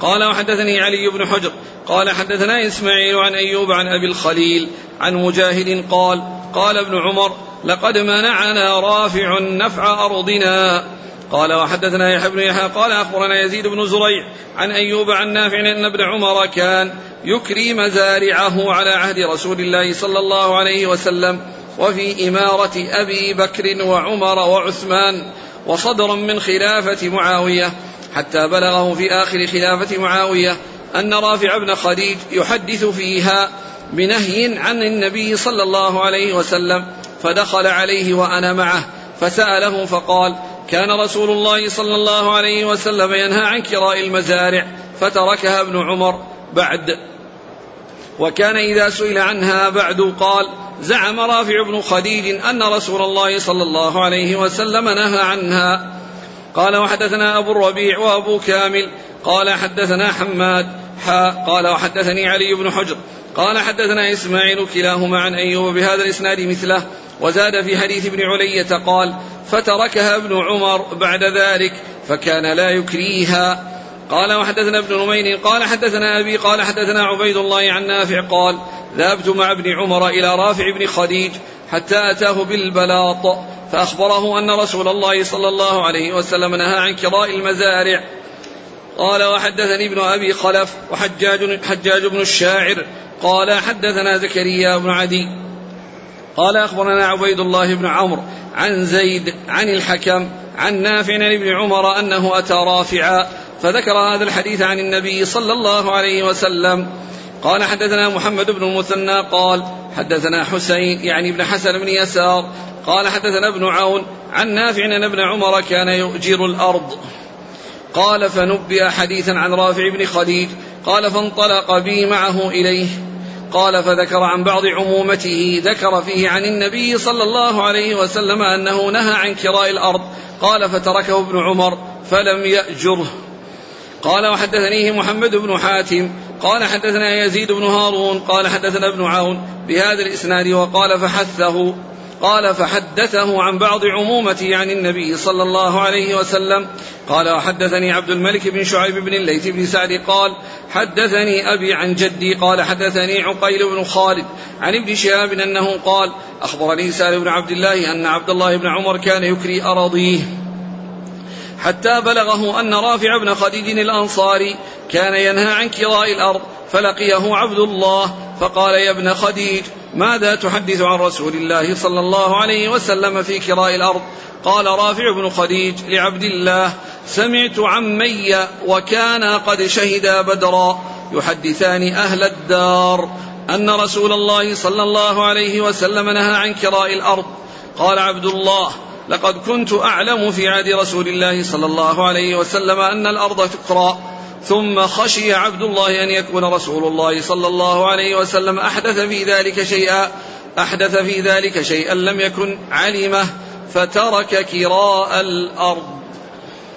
قال 0.00 0.24
وحدثني 0.24 0.80
علي 0.80 1.08
بن 1.08 1.26
حجر. 1.26 1.52
قال 1.86 2.10
حدثنا 2.10 2.66
إسماعيل 2.66 3.16
عن 3.16 3.34
أيوب 3.34 3.72
عن 3.72 3.86
أبي 3.86 4.06
الخليل 4.06 4.68
عن 5.00 5.14
مجاهد 5.14 5.84
قال 5.90 6.22
قال 6.54 6.78
ابن 6.78 6.98
عمر 6.98 7.36
لقد 7.64 7.98
منعنا 7.98 8.80
رافع 8.80 9.38
نفع 9.40 10.04
أرضنا. 10.04 10.84
قال 11.32 11.52
وحدثنا 11.52 12.12
يحيى 12.12 12.30
بن 12.30 12.38
يحيى 12.38 12.68
قال 12.68 12.92
أخبرنا 12.92 13.42
يزيد 13.42 13.66
بن 13.66 13.86
زريع 13.86 14.26
عن 14.56 14.70
أيوب 14.70 15.10
عن 15.10 15.32
نافع 15.32 15.60
أن 15.60 15.84
ابن 15.84 16.00
عمر 16.00 16.46
كان 16.46 16.90
يكري 17.24 17.74
مزارعه 17.74 18.72
على 18.72 18.90
عهد 18.90 19.18
رسول 19.18 19.60
الله 19.60 19.92
صلى 19.92 20.18
الله 20.18 20.56
عليه 20.56 20.86
وسلم. 20.86 21.40
وفي 21.78 22.28
إمارة 22.28 22.72
أبي 22.76 23.34
بكر 23.34 23.84
وعمر 23.84 24.38
وعثمان 24.38 25.22
وصدرا 25.66 26.14
من 26.14 26.40
خلافة 26.40 27.08
معاوية 27.08 27.72
حتى 28.14 28.48
بلغه 28.48 28.94
في 28.94 29.12
آخر 29.12 29.46
خلافة 29.46 29.98
معاوية 29.98 30.56
أن 30.96 31.14
رافع 31.14 31.58
بن 31.58 31.74
خديج 31.74 32.16
يحدث 32.32 32.84
فيها 32.84 33.50
بنهي 33.92 34.58
عن 34.58 34.82
النبي 34.82 35.36
صلى 35.36 35.62
الله 35.62 36.04
عليه 36.04 36.34
وسلم 36.34 36.86
فدخل 37.22 37.66
عليه 37.66 38.14
وأنا 38.14 38.52
معه 38.52 38.84
فسأله 39.20 39.86
فقال 39.86 40.36
كان 40.68 41.00
رسول 41.00 41.30
الله 41.30 41.68
صلى 41.68 41.94
الله 41.94 42.34
عليه 42.34 42.64
وسلم 42.64 43.14
ينهى 43.14 43.46
عن 43.46 43.62
كراء 43.62 44.00
المزارع 44.00 44.66
فتركها 45.00 45.60
ابن 45.60 45.76
عمر. 45.76 46.20
بعد 46.52 46.98
وكان 48.18 48.56
إذا 48.56 48.90
سئل 48.90 49.18
عنها 49.18 49.68
بعد 49.68 50.14
قال 50.20 50.46
زعم 50.80 51.20
رافع 51.20 51.62
بن 51.62 51.80
خديج 51.80 52.44
أن 52.44 52.62
رسول 52.62 53.02
الله 53.02 53.38
صلى 53.38 53.62
الله 53.62 54.04
عليه 54.04 54.36
وسلم 54.36 54.84
نهى 54.84 55.20
عنها. 55.20 55.92
قال 56.54 56.76
وحدثنا 56.76 57.38
أبو 57.38 57.52
الربيع 57.52 57.98
وأبو 57.98 58.38
كامل. 58.38 58.88
قال 59.24 59.50
حدثنا 59.50 60.12
حماد. 60.12 60.66
حا 61.06 61.30
قال 61.46 61.66
وحدثني 61.66 62.28
علي 62.28 62.54
بن 62.54 62.70
حجر. 62.70 62.96
قال 63.34 63.58
حدثنا 63.58 64.12
إسماعيل 64.12 64.66
كلاهما 64.74 65.20
عن 65.20 65.34
أيوب 65.34 65.74
بهذا 65.74 66.02
الإسناد 66.04 66.40
مثله. 66.40 66.86
وزاد 67.20 67.64
في 67.64 67.78
حديث 67.78 68.06
ابن 68.06 68.20
علية 68.22 68.84
قال 68.86 69.14
فتركها 69.50 70.16
ابن 70.16 70.36
عمر 70.36 70.94
بعد 70.94 71.24
ذلك 71.24 71.72
فكان 72.08 72.56
لا 72.56 72.70
يكريها. 72.70 73.75
قال 74.10 74.32
وحدثنا 74.32 74.78
ابن 74.78 74.96
نمير 75.02 75.36
قال 75.36 75.64
حدثنا 75.64 76.20
أبي 76.20 76.36
قال 76.36 76.62
حدثنا 76.62 77.04
عبيد 77.04 77.36
الله 77.36 77.72
عن 77.72 77.86
نافع 77.86 78.20
قال 78.20 78.58
ذهبت 78.96 79.28
مع 79.28 79.52
ابن 79.52 79.70
عمر 79.72 80.08
إلى 80.08 80.34
رافع 80.34 80.70
بن 80.78 80.86
خديج 80.86 81.32
حتى 81.70 82.10
أتاه 82.10 82.44
بالبلاط 82.44 83.38
فأخبره 83.72 84.38
أن 84.38 84.50
رسول 84.50 84.88
الله 84.88 85.24
صلى 85.24 85.48
الله 85.48 85.86
عليه 85.86 86.14
وسلم 86.14 86.54
نهى 86.54 86.78
عن 86.78 86.96
كراء 86.96 87.30
المزارع. 87.30 88.04
قال 88.98 89.24
وحدثني 89.24 89.86
ابن 89.86 90.00
أبي 90.00 90.32
خلف 90.32 90.74
وحجاج 90.90 91.64
حجاج 91.64 92.06
بن 92.06 92.20
الشاعر 92.20 92.84
قال 93.22 93.52
حدثنا 93.52 94.18
زكريا 94.18 94.76
بن 94.76 94.90
عدي. 94.90 95.26
قال 96.36 96.56
أخبرنا 96.56 97.06
عبيد 97.06 97.40
الله 97.40 97.74
بن 97.74 97.86
عمرو 97.86 98.22
عن 98.54 98.84
زيد 98.84 99.34
عن 99.48 99.68
الحكم 99.68 100.28
عن 100.58 100.82
نافع 100.82 101.14
عن 101.14 101.32
ابن 101.32 101.48
عمر 101.48 101.98
أنه 101.98 102.38
أتى 102.38 102.54
رافعا 102.54 103.26
فذكر 103.62 103.92
هذا 103.92 104.24
الحديث 104.24 104.62
عن 104.62 104.78
النبي 104.78 105.24
صلى 105.24 105.52
الله 105.52 105.92
عليه 105.92 106.22
وسلم. 106.22 106.86
قال 107.42 107.64
حدثنا 107.64 108.08
محمد 108.08 108.50
بن 108.50 108.62
المثنى 108.62 109.20
قال 109.20 109.62
حدثنا 109.96 110.44
حسين 110.44 111.04
يعني 111.04 111.30
ابن 111.30 111.44
حسن 111.44 111.78
بن 111.78 111.88
يسار. 111.88 112.52
قال 112.86 113.08
حدثنا 113.08 113.48
ابن 113.48 113.64
عون 113.64 114.06
عن 114.32 114.48
نافع 114.48 114.84
أن 114.84 115.04
ابن 115.04 115.20
عمر 115.20 115.60
كان 115.60 115.88
يؤجر 115.88 116.46
الأرض. 116.46 116.98
قال 117.94 118.30
فنبئ 118.30 118.88
حديثا 118.88 119.32
عن 119.32 119.54
رافع 119.54 119.88
بن 119.88 120.06
خديج. 120.06 120.48
قال 120.86 121.10
فانطلق 121.10 121.78
بي 121.78 122.06
معه 122.06 122.48
إليه. 122.48 122.88
قال 123.52 123.84
فذكر 123.84 124.22
عن 124.22 124.44
بعض 124.44 124.66
عمومته. 124.66 125.62
ذكر 125.64 126.02
فيه 126.02 126.28
عن 126.28 126.44
النبي 126.44 126.98
صلى 126.98 127.22
الله 127.22 127.62
عليه 127.62 127.94
وسلم 127.94 128.42
أنه 128.42 128.90
نهى 128.90 129.14
عن 129.14 129.34
كراء 129.34 129.70
الأرض. 129.70 130.00
قال 130.40 130.70
فتركه 130.70 131.18
ابن 131.18 131.38
عمر 131.38 131.78
فلم 132.10 132.44
يأجره. 132.44 133.06
قال 134.02 134.26
وحدثنيه 134.26 134.92
محمد 134.92 135.36
بن 135.36 135.58
حاتم 135.58 136.10
قال 136.40 136.64
حدثنا 136.64 137.24
يزيد 137.24 137.52
بن 137.52 137.62
هارون 137.62 138.18
قال 138.18 138.48
حدثنا 138.48 138.88
ابن 138.88 139.04
عون 139.04 139.48
بهذا 139.68 140.02
الإسناد 140.02 140.48
وقال 140.48 141.00
فحثه 141.00 141.74
قال 142.22 142.54
فحدثه 142.54 143.42
عن 143.42 143.58
بعض 143.58 143.80
عمومته 143.84 144.56
عن 144.56 144.70
النبي 144.70 145.16
صلى 145.16 145.42
الله 145.42 145.80
عليه 145.80 146.14
وسلم. 146.14 146.66
قال 147.08 147.28
وحدثني 147.28 147.92
عبد 147.92 148.10
الملك 148.10 148.48
بن 148.48 148.64
شعيب 148.64 148.94
بن 148.94 149.14
الليث 149.14 149.46
بن 149.46 149.66
سعد 149.66 149.92
قال 150.06 150.36
حدثني 150.70 151.54
أبي 151.54 151.74
عن 151.74 151.94
جدي 151.94 152.34
قال 152.34 152.62
حدثني 152.62 153.22
عقيل 153.22 153.68
بن 153.68 153.84
خالد 153.84 154.24
عن 154.60 154.74
ابن 154.74 154.94
شهاب 154.94 155.32
أنه 155.32 155.76
قال 155.84 156.12
أخبرني 156.42 156.90
سالم 156.90 157.20
بن 157.20 157.28
عبد 157.28 157.50
الله 157.50 157.92
أن 157.92 158.06
عبد 158.06 158.30
الله 158.30 158.56
بن 158.56 158.66
عمر 158.66 158.96
كان 158.96 159.24
يكري 159.24 159.62
أراضيه. 159.62 160.45
حتى 161.64 162.00
بلغه 162.00 162.60
أن 162.60 162.74
رافع 162.74 163.18
بن 163.18 163.34
خديج 163.34 163.78
الأنصاري 163.78 164.56
كان 164.90 165.14
ينهى 165.14 165.52
عن 165.52 165.68
كراء 165.68 166.12
الأرض 166.12 166.40
فلقيه 166.72 167.34
عبد 167.36 167.58
الله 167.58 168.14
فقال 168.40 168.74
يا 168.74 168.90
ابن 168.90 169.14
خديج 169.14 169.64
ماذا 169.94 170.34
تحدث 170.34 170.80
عن 170.80 170.98
رسول 170.98 171.32
الله 171.32 171.74
صلى 171.74 172.00
الله 172.00 172.36
عليه 172.36 172.68
وسلم 172.68 173.22
في 173.22 173.38
كراء 173.38 173.74
الأرض؟ 173.74 174.02
قال 174.44 174.66
رافع 174.66 175.12
بن 175.12 175.30
خديج 175.30 175.74
لعبد 175.88 176.24
الله 176.24 176.72
سمعت 177.06 177.58
عمي 177.58 178.36
وكان 178.66 179.24
قد 179.24 179.66
شهدا 179.66 180.22
بدرا 180.22 180.78
يحدثان 181.12 181.92
أهل 181.92 182.22
الدار 182.22 183.08
أن 183.50 183.70
رسول 183.70 184.12
الله 184.12 184.54
صلى 184.54 184.82
الله 184.82 185.24
عليه 185.24 185.60
وسلم 185.60 186.10
نهى 186.10 186.34
عن 186.34 186.54
كراء 186.54 186.92
الأرض. 186.94 187.24
قال 187.78 187.98
عبد 187.98 188.24
الله 188.24 188.72
لقد 189.08 189.34
كنت 189.34 189.72
أعلم 189.72 190.30
في 190.30 190.48
عهد 190.48 190.68
رسول 190.68 191.08
الله 191.08 191.42
صلى 191.42 191.66
الله 191.66 192.06
عليه 192.06 192.36
وسلم 192.36 192.80
أن 192.80 193.06
الأرض 193.06 193.50
تكرى 193.50 193.98
ثم 194.44 194.86
خشي 194.86 195.34
عبد 195.34 195.62
الله 195.62 196.04
أن 196.04 196.10
يكون 196.10 196.44
رسول 196.44 196.84
الله 196.84 197.20
صلى 197.20 197.46
الله 197.46 197.90
عليه 197.90 198.16
وسلم 198.16 198.58
أحدث 198.58 198.98
في 198.98 199.24
ذلك 199.24 199.62
شيئا 199.62 200.08
أحدث 200.58 200.96
في 200.96 201.20
ذلك 201.20 201.62
شيئا 201.62 201.94
لم 201.94 202.20
يكن 202.20 202.58
علمه 202.70 203.26
فترك 203.74 204.46
كراء 204.46 205.20
الأرض. 205.20 205.82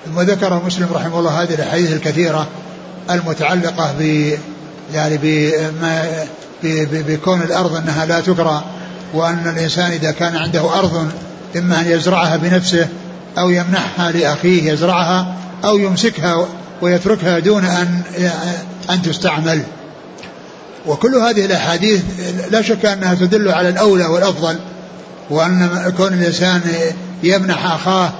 ثم 0.05 0.21
ذكر 0.21 0.63
مسلم 0.65 0.87
رحمه 0.93 1.19
الله 1.19 1.43
هذه 1.43 1.53
الأحاديث 1.53 1.93
الكثيرة 1.93 2.47
المتعلقة 3.09 3.95
ب 3.99 4.33
يعني 4.93 5.19
بما 5.21 6.25
بكون 6.91 7.41
الأرض 7.41 7.75
أنها 7.75 8.05
لا 8.05 8.19
تكرى 8.19 8.63
وأن 9.13 9.53
الإنسان 9.55 9.91
إذا 9.91 10.11
كان 10.11 10.35
عنده 10.35 10.79
أرض 10.79 11.11
إما 11.57 11.81
أن 11.81 11.91
يزرعها 11.91 12.37
بنفسه 12.37 12.87
أو 13.37 13.49
يمنحها 13.49 14.11
لأخيه 14.11 14.71
يزرعها 14.71 15.35
أو 15.65 15.77
يمسكها 15.77 16.47
ويتركها 16.81 17.39
دون 17.39 17.65
أن 17.65 18.01
أن 18.89 19.01
تستعمل. 19.01 19.61
وكل 20.87 21.15
هذه 21.15 21.45
الأحاديث 21.45 22.01
لا 22.51 22.61
شك 22.61 22.85
أنها 22.85 23.13
تدل 23.13 23.49
على 23.49 23.69
الأولى 23.69 24.05
والأفضل 24.05 24.55
وأن 25.29 25.93
كون 25.97 26.13
الإنسان 26.13 26.61
يمنح 27.23 27.73
أخاه 27.73 28.11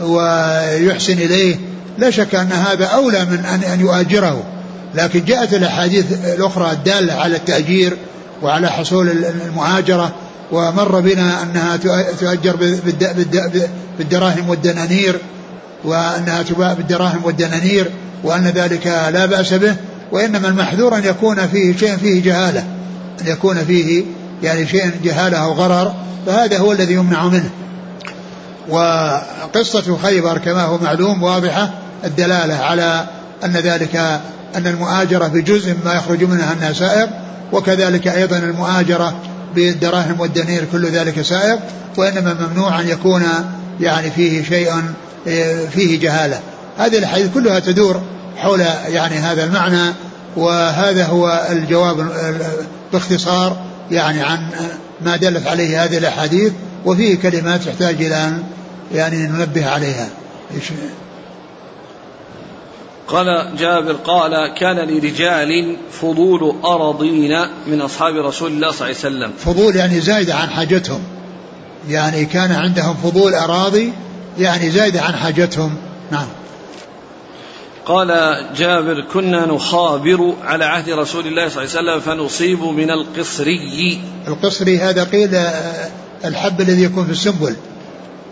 ويحسن 0.00 1.12
إليه 1.12 1.56
لا 1.98 2.10
شك 2.10 2.34
أن 2.34 2.52
هذا 2.52 2.84
أولى 2.84 3.24
من 3.24 3.44
أن 3.44 3.62
أن 3.72 3.80
يؤاجره 3.80 4.42
لكن 4.94 5.24
جاءت 5.24 5.54
الأحاديث 5.54 6.04
الأخرى 6.24 6.72
الدالة 6.72 7.14
على 7.14 7.36
التأجير 7.36 7.96
وعلى 8.42 8.70
حصول 8.70 9.08
المؤاجرة 9.46 10.14
ومر 10.52 11.00
بنا 11.00 11.42
أنها 11.42 11.76
تؤجر 12.20 12.56
بالدراهم 13.98 14.48
والدنانير 14.48 15.18
وأنها 15.84 16.42
تباع 16.42 16.72
بالدراهم 16.72 17.20
والدنانير 17.24 17.90
وأن 18.24 18.44
ذلك 18.44 18.86
لا 18.86 19.26
بأس 19.26 19.54
به 19.54 19.76
وإنما 20.12 20.48
المحذور 20.48 20.96
أن 20.96 21.04
يكون 21.04 21.46
فيه 21.46 21.76
شيء 21.76 21.96
فيه 21.96 22.22
جهالة 22.22 22.64
أن 23.22 23.26
يكون 23.26 23.64
فيه 23.64 24.04
يعني 24.42 24.66
شيء 24.66 24.90
جهالة 25.04 25.38
أو 25.38 25.52
غرر 25.52 25.94
فهذا 26.26 26.58
هو 26.58 26.72
الذي 26.72 26.94
يمنع 26.94 27.24
منه. 27.24 27.50
وقصة 28.68 29.98
خيبر 30.02 30.38
كما 30.38 30.62
هو 30.62 30.78
معلوم 30.78 31.22
واضحة 31.22 31.70
الدلالة 32.04 32.54
على 32.54 33.06
أن 33.44 33.52
ذلك 33.52 33.96
أن 34.56 34.66
المؤاجرة 34.66 35.26
بجزء 35.26 35.74
ما 35.84 35.92
يخرج 35.94 36.24
منها 36.24 36.72
سائق 36.72 37.08
وكذلك 37.52 38.08
أيضا 38.08 38.38
المؤاجرة 38.38 39.14
بالدراهم 39.54 40.20
والدنير 40.20 40.64
كل 40.72 40.86
ذلك 40.86 41.22
سائق 41.22 41.58
وإنما 41.96 42.36
ممنوع 42.40 42.80
أن 42.80 42.88
يكون 42.88 43.22
يعني 43.80 44.10
فيه 44.10 44.42
شيء 44.42 44.72
فيه 45.70 46.00
جهالة. 46.00 46.40
هذه 46.78 46.98
الحديث 46.98 47.34
كلها 47.34 47.58
تدور 47.58 48.02
حول 48.36 48.60
يعني 48.88 49.14
هذا 49.14 49.44
المعنى 49.44 49.92
وهذا 50.36 51.06
هو 51.06 51.46
الجواب 51.50 52.08
باختصار 52.92 53.56
يعني 53.90 54.22
عن 54.22 54.50
ما 55.00 55.16
دلت 55.16 55.46
عليه 55.46 55.84
هذه 55.84 55.98
الأحاديث 55.98 56.52
وفيه 56.84 57.18
كلمات 57.18 57.62
تحتاج 57.62 57.94
إلى 58.02 58.14
أن 58.14 58.42
يعني 58.94 59.26
ننبه 59.26 59.66
عليها. 59.66 60.08
قال 63.08 63.56
جابر 63.58 63.92
قال 63.92 64.54
كان 64.54 64.76
لرجال 64.76 65.76
فضول 65.92 66.56
أراضين 66.64 67.40
من 67.66 67.80
أصحاب 67.80 68.16
رسول 68.16 68.52
الله 68.52 68.70
صلى 68.70 68.88
الله 68.88 68.98
عليه 69.04 69.16
وسلم. 69.16 69.32
فضول 69.38 69.76
يعني 69.76 70.00
زايدة 70.00 70.34
عن 70.34 70.50
حاجتهم. 70.50 71.00
يعني 71.88 72.24
كان 72.24 72.52
عندهم 72.52 72.94
فضول 72.94 73.34
أراضي 73.34 73.92
يعني 74.38 74.70
زايدة 74.70 75.02
عن 75.02 75.14
حاجتهم. 75.14 75.76
نعم. 76.10 76.26
قال 77.86 78.08
جابر 78.56 79.04
كنا 79.12 79.46
نخابر 79.46 80.34
على 80.44 80.64
عهد 80.64 80.90
رسول 80.90 81.26
الله 81.26 81.48
صلى 81.48 81.64
الله 81.64 81.76
عليه 81.76 82.00
وسلم 82.00 82.00
فنصيب 82.00 82.62
من 82.62 82.90
القصري. 82.90 84.00
القصري 84.28 84.78
هذا 84.78 85.04
قيل 85.04 85.34
الحب 86.24 86.60
الذي 86.60 86.82
يكون 86.82 87.04
في 87.04 87.12
السنبل. 87.12 87.56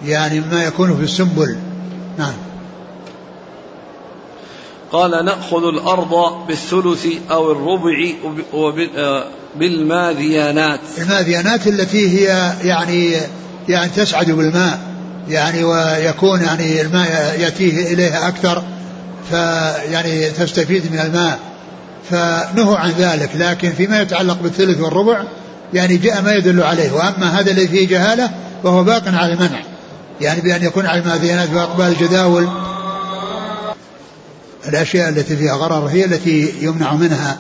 يعني 0.05 0.41
ما 0.41 0.65
يكون 0.65 0.97
في 0.97 1.03
السنبل. 1.03 1.57
نعم. 2.19 2.35
قال 4.95 5.25
نأخذ 5.25 5.65
الأرض 5.65 6.47
بالثلث 6.49 7.07
أو 7.31 7.53
الربع 7.53 8.13
بالماذيانات. 9.57 10.81
الماذيانات 10.99 11.67
التي 11.67 12.09
هي 12.09 12.53
يعني 12.65 13.13
يعني 13.69 13.91
تسعد 13.97 14.31
بالماء 14.31 14.79
يعني 15.29 15.65
ويكون 15.65 16.43
يعني 16.43 16.81
الماء 16.81 17.37
يأتيه 17.41 17.95
إليها 17.95 18.29
أكثر 18.29 18.63
فيعني 19.31 20.31
تستفيد 20.31 20.93
من 20.93 20.99
الماء. 20.99 21.39
فنهوا 22.11 22.77
عن 22.77 22.91
ذلك 22.91 23.31
لكن 23.35 23.73
فيما 23.73 24.03
يتعلق 24.03 24.39
بالثلث 24.43 24.81
والربع 24.81 25.23
يعني 25.75 25.97
جاء 25.97 26.23
ما 26.23 26.33
يدل 26.33 26.63
عليه. 26.63 26.93
وأما 26.93 27.41
هذا 27.41 27.51
الذي 27.51 27.69
فيه 27.69 27.89
جهالة 27.89 28.31
فهو 28.63 28.85
باق 28.85 29.03
على 29.07 29.33
المنع 29.33 29.61
يعني 30.21 30.41
بأن 30.41 30.63
يكون 30.63 30.87
على 30.87 31.01
الماذينات 31.01 31.49
وأقبال 31.55 31.87
الجداول 31.87 32.49
الأشياء 34.69 35.09
التي 35.09 35.37
فيها 35.37 35.55
غرر 35.55 35.87
هي 35.87 36.05
التي 36.05 36.53
يمنع 36.61 36.95
منها 36.95 37.39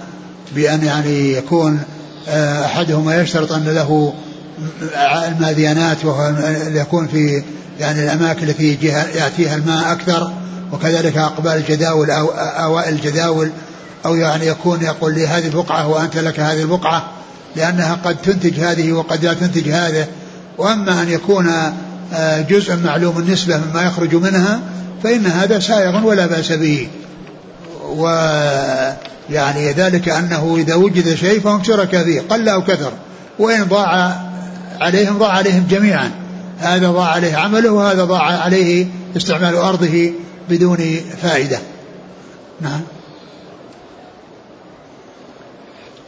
بأن 0.54 0.84
يعني 0.84 1.32
يكون 1.32 1.80
آه، 2.28 2.64
أحدهما 2.64 3.22
يشترط 3.22 3.52
أن 3.52 3.64
له 3.64 4.14
الماذيانات 5.28 6.04
وهو 6.04 6.34
يكون 6.68 7.06
في 7.06 7.42
يعني 7.80 8.04
الأماكن 8.04 8.48
التي 8.48 8.78
يأتيها 9.14 9.56
الماء 9.56 9.92
أكثر 9.92 10.32
وكذلك 10.72 11.16
أقبال 11.16 11.52
الجداول 11.52 12.10
أو 12.10 12.28
أوائل 12.36 12.94
الجداول 12.94 13.50
أو 14.06 14.14
يعني 14.14 14.46
يكون 14.46 14.82
يقول 14.82 15.14
لي 15.14 15.26
هذه 15.26 15.46
البقعة 15.46 15.88
وأنت 15.88 16.16
لك 16.16 16.40
هذه 16.40 16.62
البقعة 16.62 17.10
لأنها 17.56 17.94
قد 18.04 18.16
تنتج 18.16 18.60
هذه 18.60 18.92
وقد 18.92 19.24
لا 19.24 19.34
تنتج 19.34 19.68
هذا 19.68 20.06
وأما 20.58 21.02
أن 21.02 21.08
يكون 21.08 21.52
آه، 22.14 22.40
جزء 22.40 22.76
معلوم 22.76 23.18
النسبة 23.18 23.58
مما 23.58 23.82
يخرج 23.82 24.14
منها 24.14 24.60
فإن 25.02 25.26
هذا 25.26 25.58
سائغ 25.58 26.06
ولا 26.06 26.26
بأس 26.26 26.52
به. 26.52 26.88
ويعني 27.84 29.72
ذلك 29.72 30.08
أنه 30.08 30.56
إذا 30.58 30.74
وجد 30.74 31.14
شيء 31.14 31.40
فهم 31.40 31.64
شركاء 31.64 32.04
فيه 32.04 32.20
قل 32.20 32.48
أو 32.48 32.62
كثر 32.62 32.92
وإن 33.38 33.64
ضاع 33.64 34.20
عليهم 34.80 35.18
ضاع 35.18 35.28
عليهم 35.28 35.66
جميعا. 35.70 36.10
هذا 36.58 36.90
ضاع 36.90 37.08
عليه 37.08 37.36
عمله 37.36 37.70
وهذا 37.70 38.04
ضاع 38.04 38.22
عليه 38.22 38.86
استعمال 39.16 39.56
أرضه 39.56 40.12
بدون 40.48 41.00
فائدة. 41.22 41.58
نعم. 42.60 42.80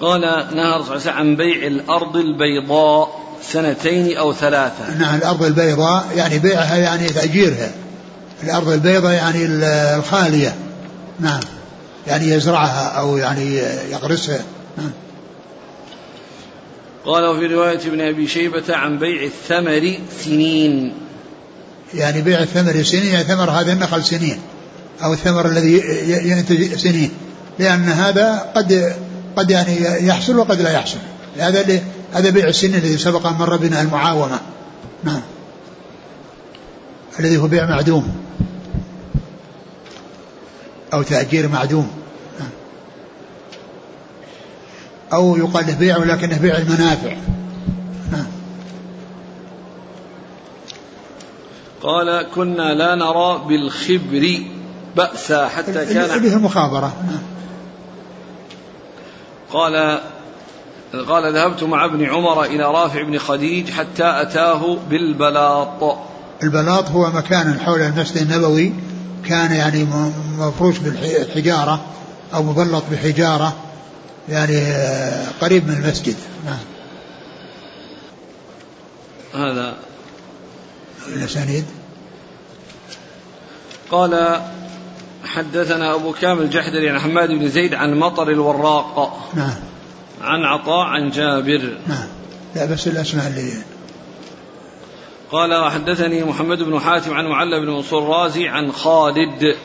قال 0.00 0.20
نهى 0.54 0.76
الرسول 0.76 1.00
صلى 1.00 1.12
عن 1.12 1.36
بيع 1.36 1.66
الأرض 1.66 2.16
البيضاء 2.16 3.20
سنتين 3.42 4.16
أو 4.16 4.32
ثلاثة. 4.32 4.98
نعم 4.98 5.16
الأرض 5.16 5.42
البيضاء 5.42 6.06
يعني 6.16 6.38
بيعها 6.38 6.76
يعني 6.76 7.08
تأجيرها. 7.08 7.70
الأرض 8.44 8.68
البيضاء 8.68 9.12
يعني 9.12 9.46
الخالية. 9.46 10.54
نعم. 11.20 11.40
يعني 12.06 12.28
يزرعها 12.28 12.88
أو 12.88 13.16
يعني 13.16 13.56
يغرسها 13.90 14.44
قال 17.04 17.24
وفي 17.24 17.46
رواية 17.46 17.78
ابن 17.78 18.00
أبي 18.00 18.28
شيبة 18.28 18.76
عن 18.76 18.98
بيع 18.98 19.22
الثمر 19.22 19.98
سنين. 20.24 20.92
يعني 21.94 22.22
بيع 22.22 22.40
الثمر 22.40 22.82
سنين 22.82 23.06
يعني 23.06 23.24
ثمر 23.24 23.50
هذا 23.50 23.72
النخل 23.72 24.04
سنين 24.04 24.38
أو 25.04 25.12
الثمر 25.12 25.46
الذي 25.46 25.82
ينتج 26.28 26.76
سنين. 26.76 27.10
لأن 27.58 27.84
هذا 27.84 28.52
قد 28.56 28.96
قد 29.36 29.50
يعني 29.50 30.06
يحصل 30.06 30.36
وقد 30.36 30.60
لا 30.60 30.70
يحصل. 30.70 30.98
هذا 31.38 31.80
هذا 32.14 32.30
بيع 32.30 32.48
السنين 32.48 32.74
الذي 32.74 32.98
سبق 32.98 33.26
أن 33.26 33.32
مر 33.32 33.56
بنا 33.56 33.82
المعاومة. 33.82 34.40
نعم. 35.04 35.22
الذي 37.20 37.36
هو 37.36 37.46
بيع 37.46 37.66
معدوم. 37.66 38.25
أو 40.96 41.02
تأجير 41.02 41.48
معدوم. 41.48 41.90
أو 45.12 45.36
يقال 45.36 45.66
له 45.66 45.74
بيع 45.74 45.96
ولكنه 45.98 46.38
بيع 46.38 46.56
المنافع. 46.56 47.16
قال 51.82 52.26
كنا 52.34 52.74
لا 52.74 52.94
نرى 52.94 53.42
بالخبر 53.48 54.40
بأسا 54.96 55.48
حتى 55.48 55.72
كان 55.72 56.16
اللي 56.16 56.30
هي 56.30 56.34
المخابرة 56.34 56.92
قال 59.52 60.00
قال 61.08 61.34
ذهبت 61.34 61.62
مع 61.62 61.84
ابن 61.84 62.04
عمر 62.04 62.44
إلى 62.44 62.64
رافع 62.64 63.02
بن 63.02 63.18
خديج 63.18 63.70
حتى 63.70 64.04
أتاه 64.04 64.78
بالبلاط. 64.90 65.98
البلاط 66.42 66.90
هو 66.90 67.10
مكان 67.10 67.60
حول 67.60 67.80
المسجد 67.80 68.32
النبوي. 68.32 68.72
كان 69.28 69.52
يعني 69.52 69.86
مفروش 70.38 70.78
بالحجارة 70.78 71.84
أو 72.34 72.42
مبلط 72.42 72.84
بحجارة 72.92 73.56
يعني 74.28 74.60
قريب 75.40 75.68
من 75.68 75.74
المسجد. 75.74 76.16
نعم. 76.44 76.58
هذا. 79.34 79.74
الأسانيد 81.08 81.64
قال 83.90 84.40
حدثنا 85.24 85.94
أبو 85.94 86.12
كامل 86.12 86.42
الجحدري 86.42 86.90
عن 86.90 86.98
حماد 86.98 87.28
بن 87.28 87.48
زيد 87.48 87.74
عن 87.74 87.98
مطر 87.98 88.30
الوراق. 88.30 89.28
نعم. 89.34 89.54
عن 90.22 90.44
عطاء 90.44 90.86
عن 90.86 91.10
جابر. 91.10 91.78
نعم. 91.86 92.08
لا 92.54 92.64
بس 92.64 92.86
الأسماء 92.88 93.26
اللي 93.26 93.52
قال 95.32 95.54
وحدثني 95.54 96.24
محمد 96.24 96.58
بن 96.58 96.80
حاتم 96.80 97.14
عن 97.14 97.26
معلى 97.26 97.60
بن 97.60 97.66
منصور 97.66 98.02
رازي 98.02 98.48
عن 98.48 98.72
خالد 98.72 99.56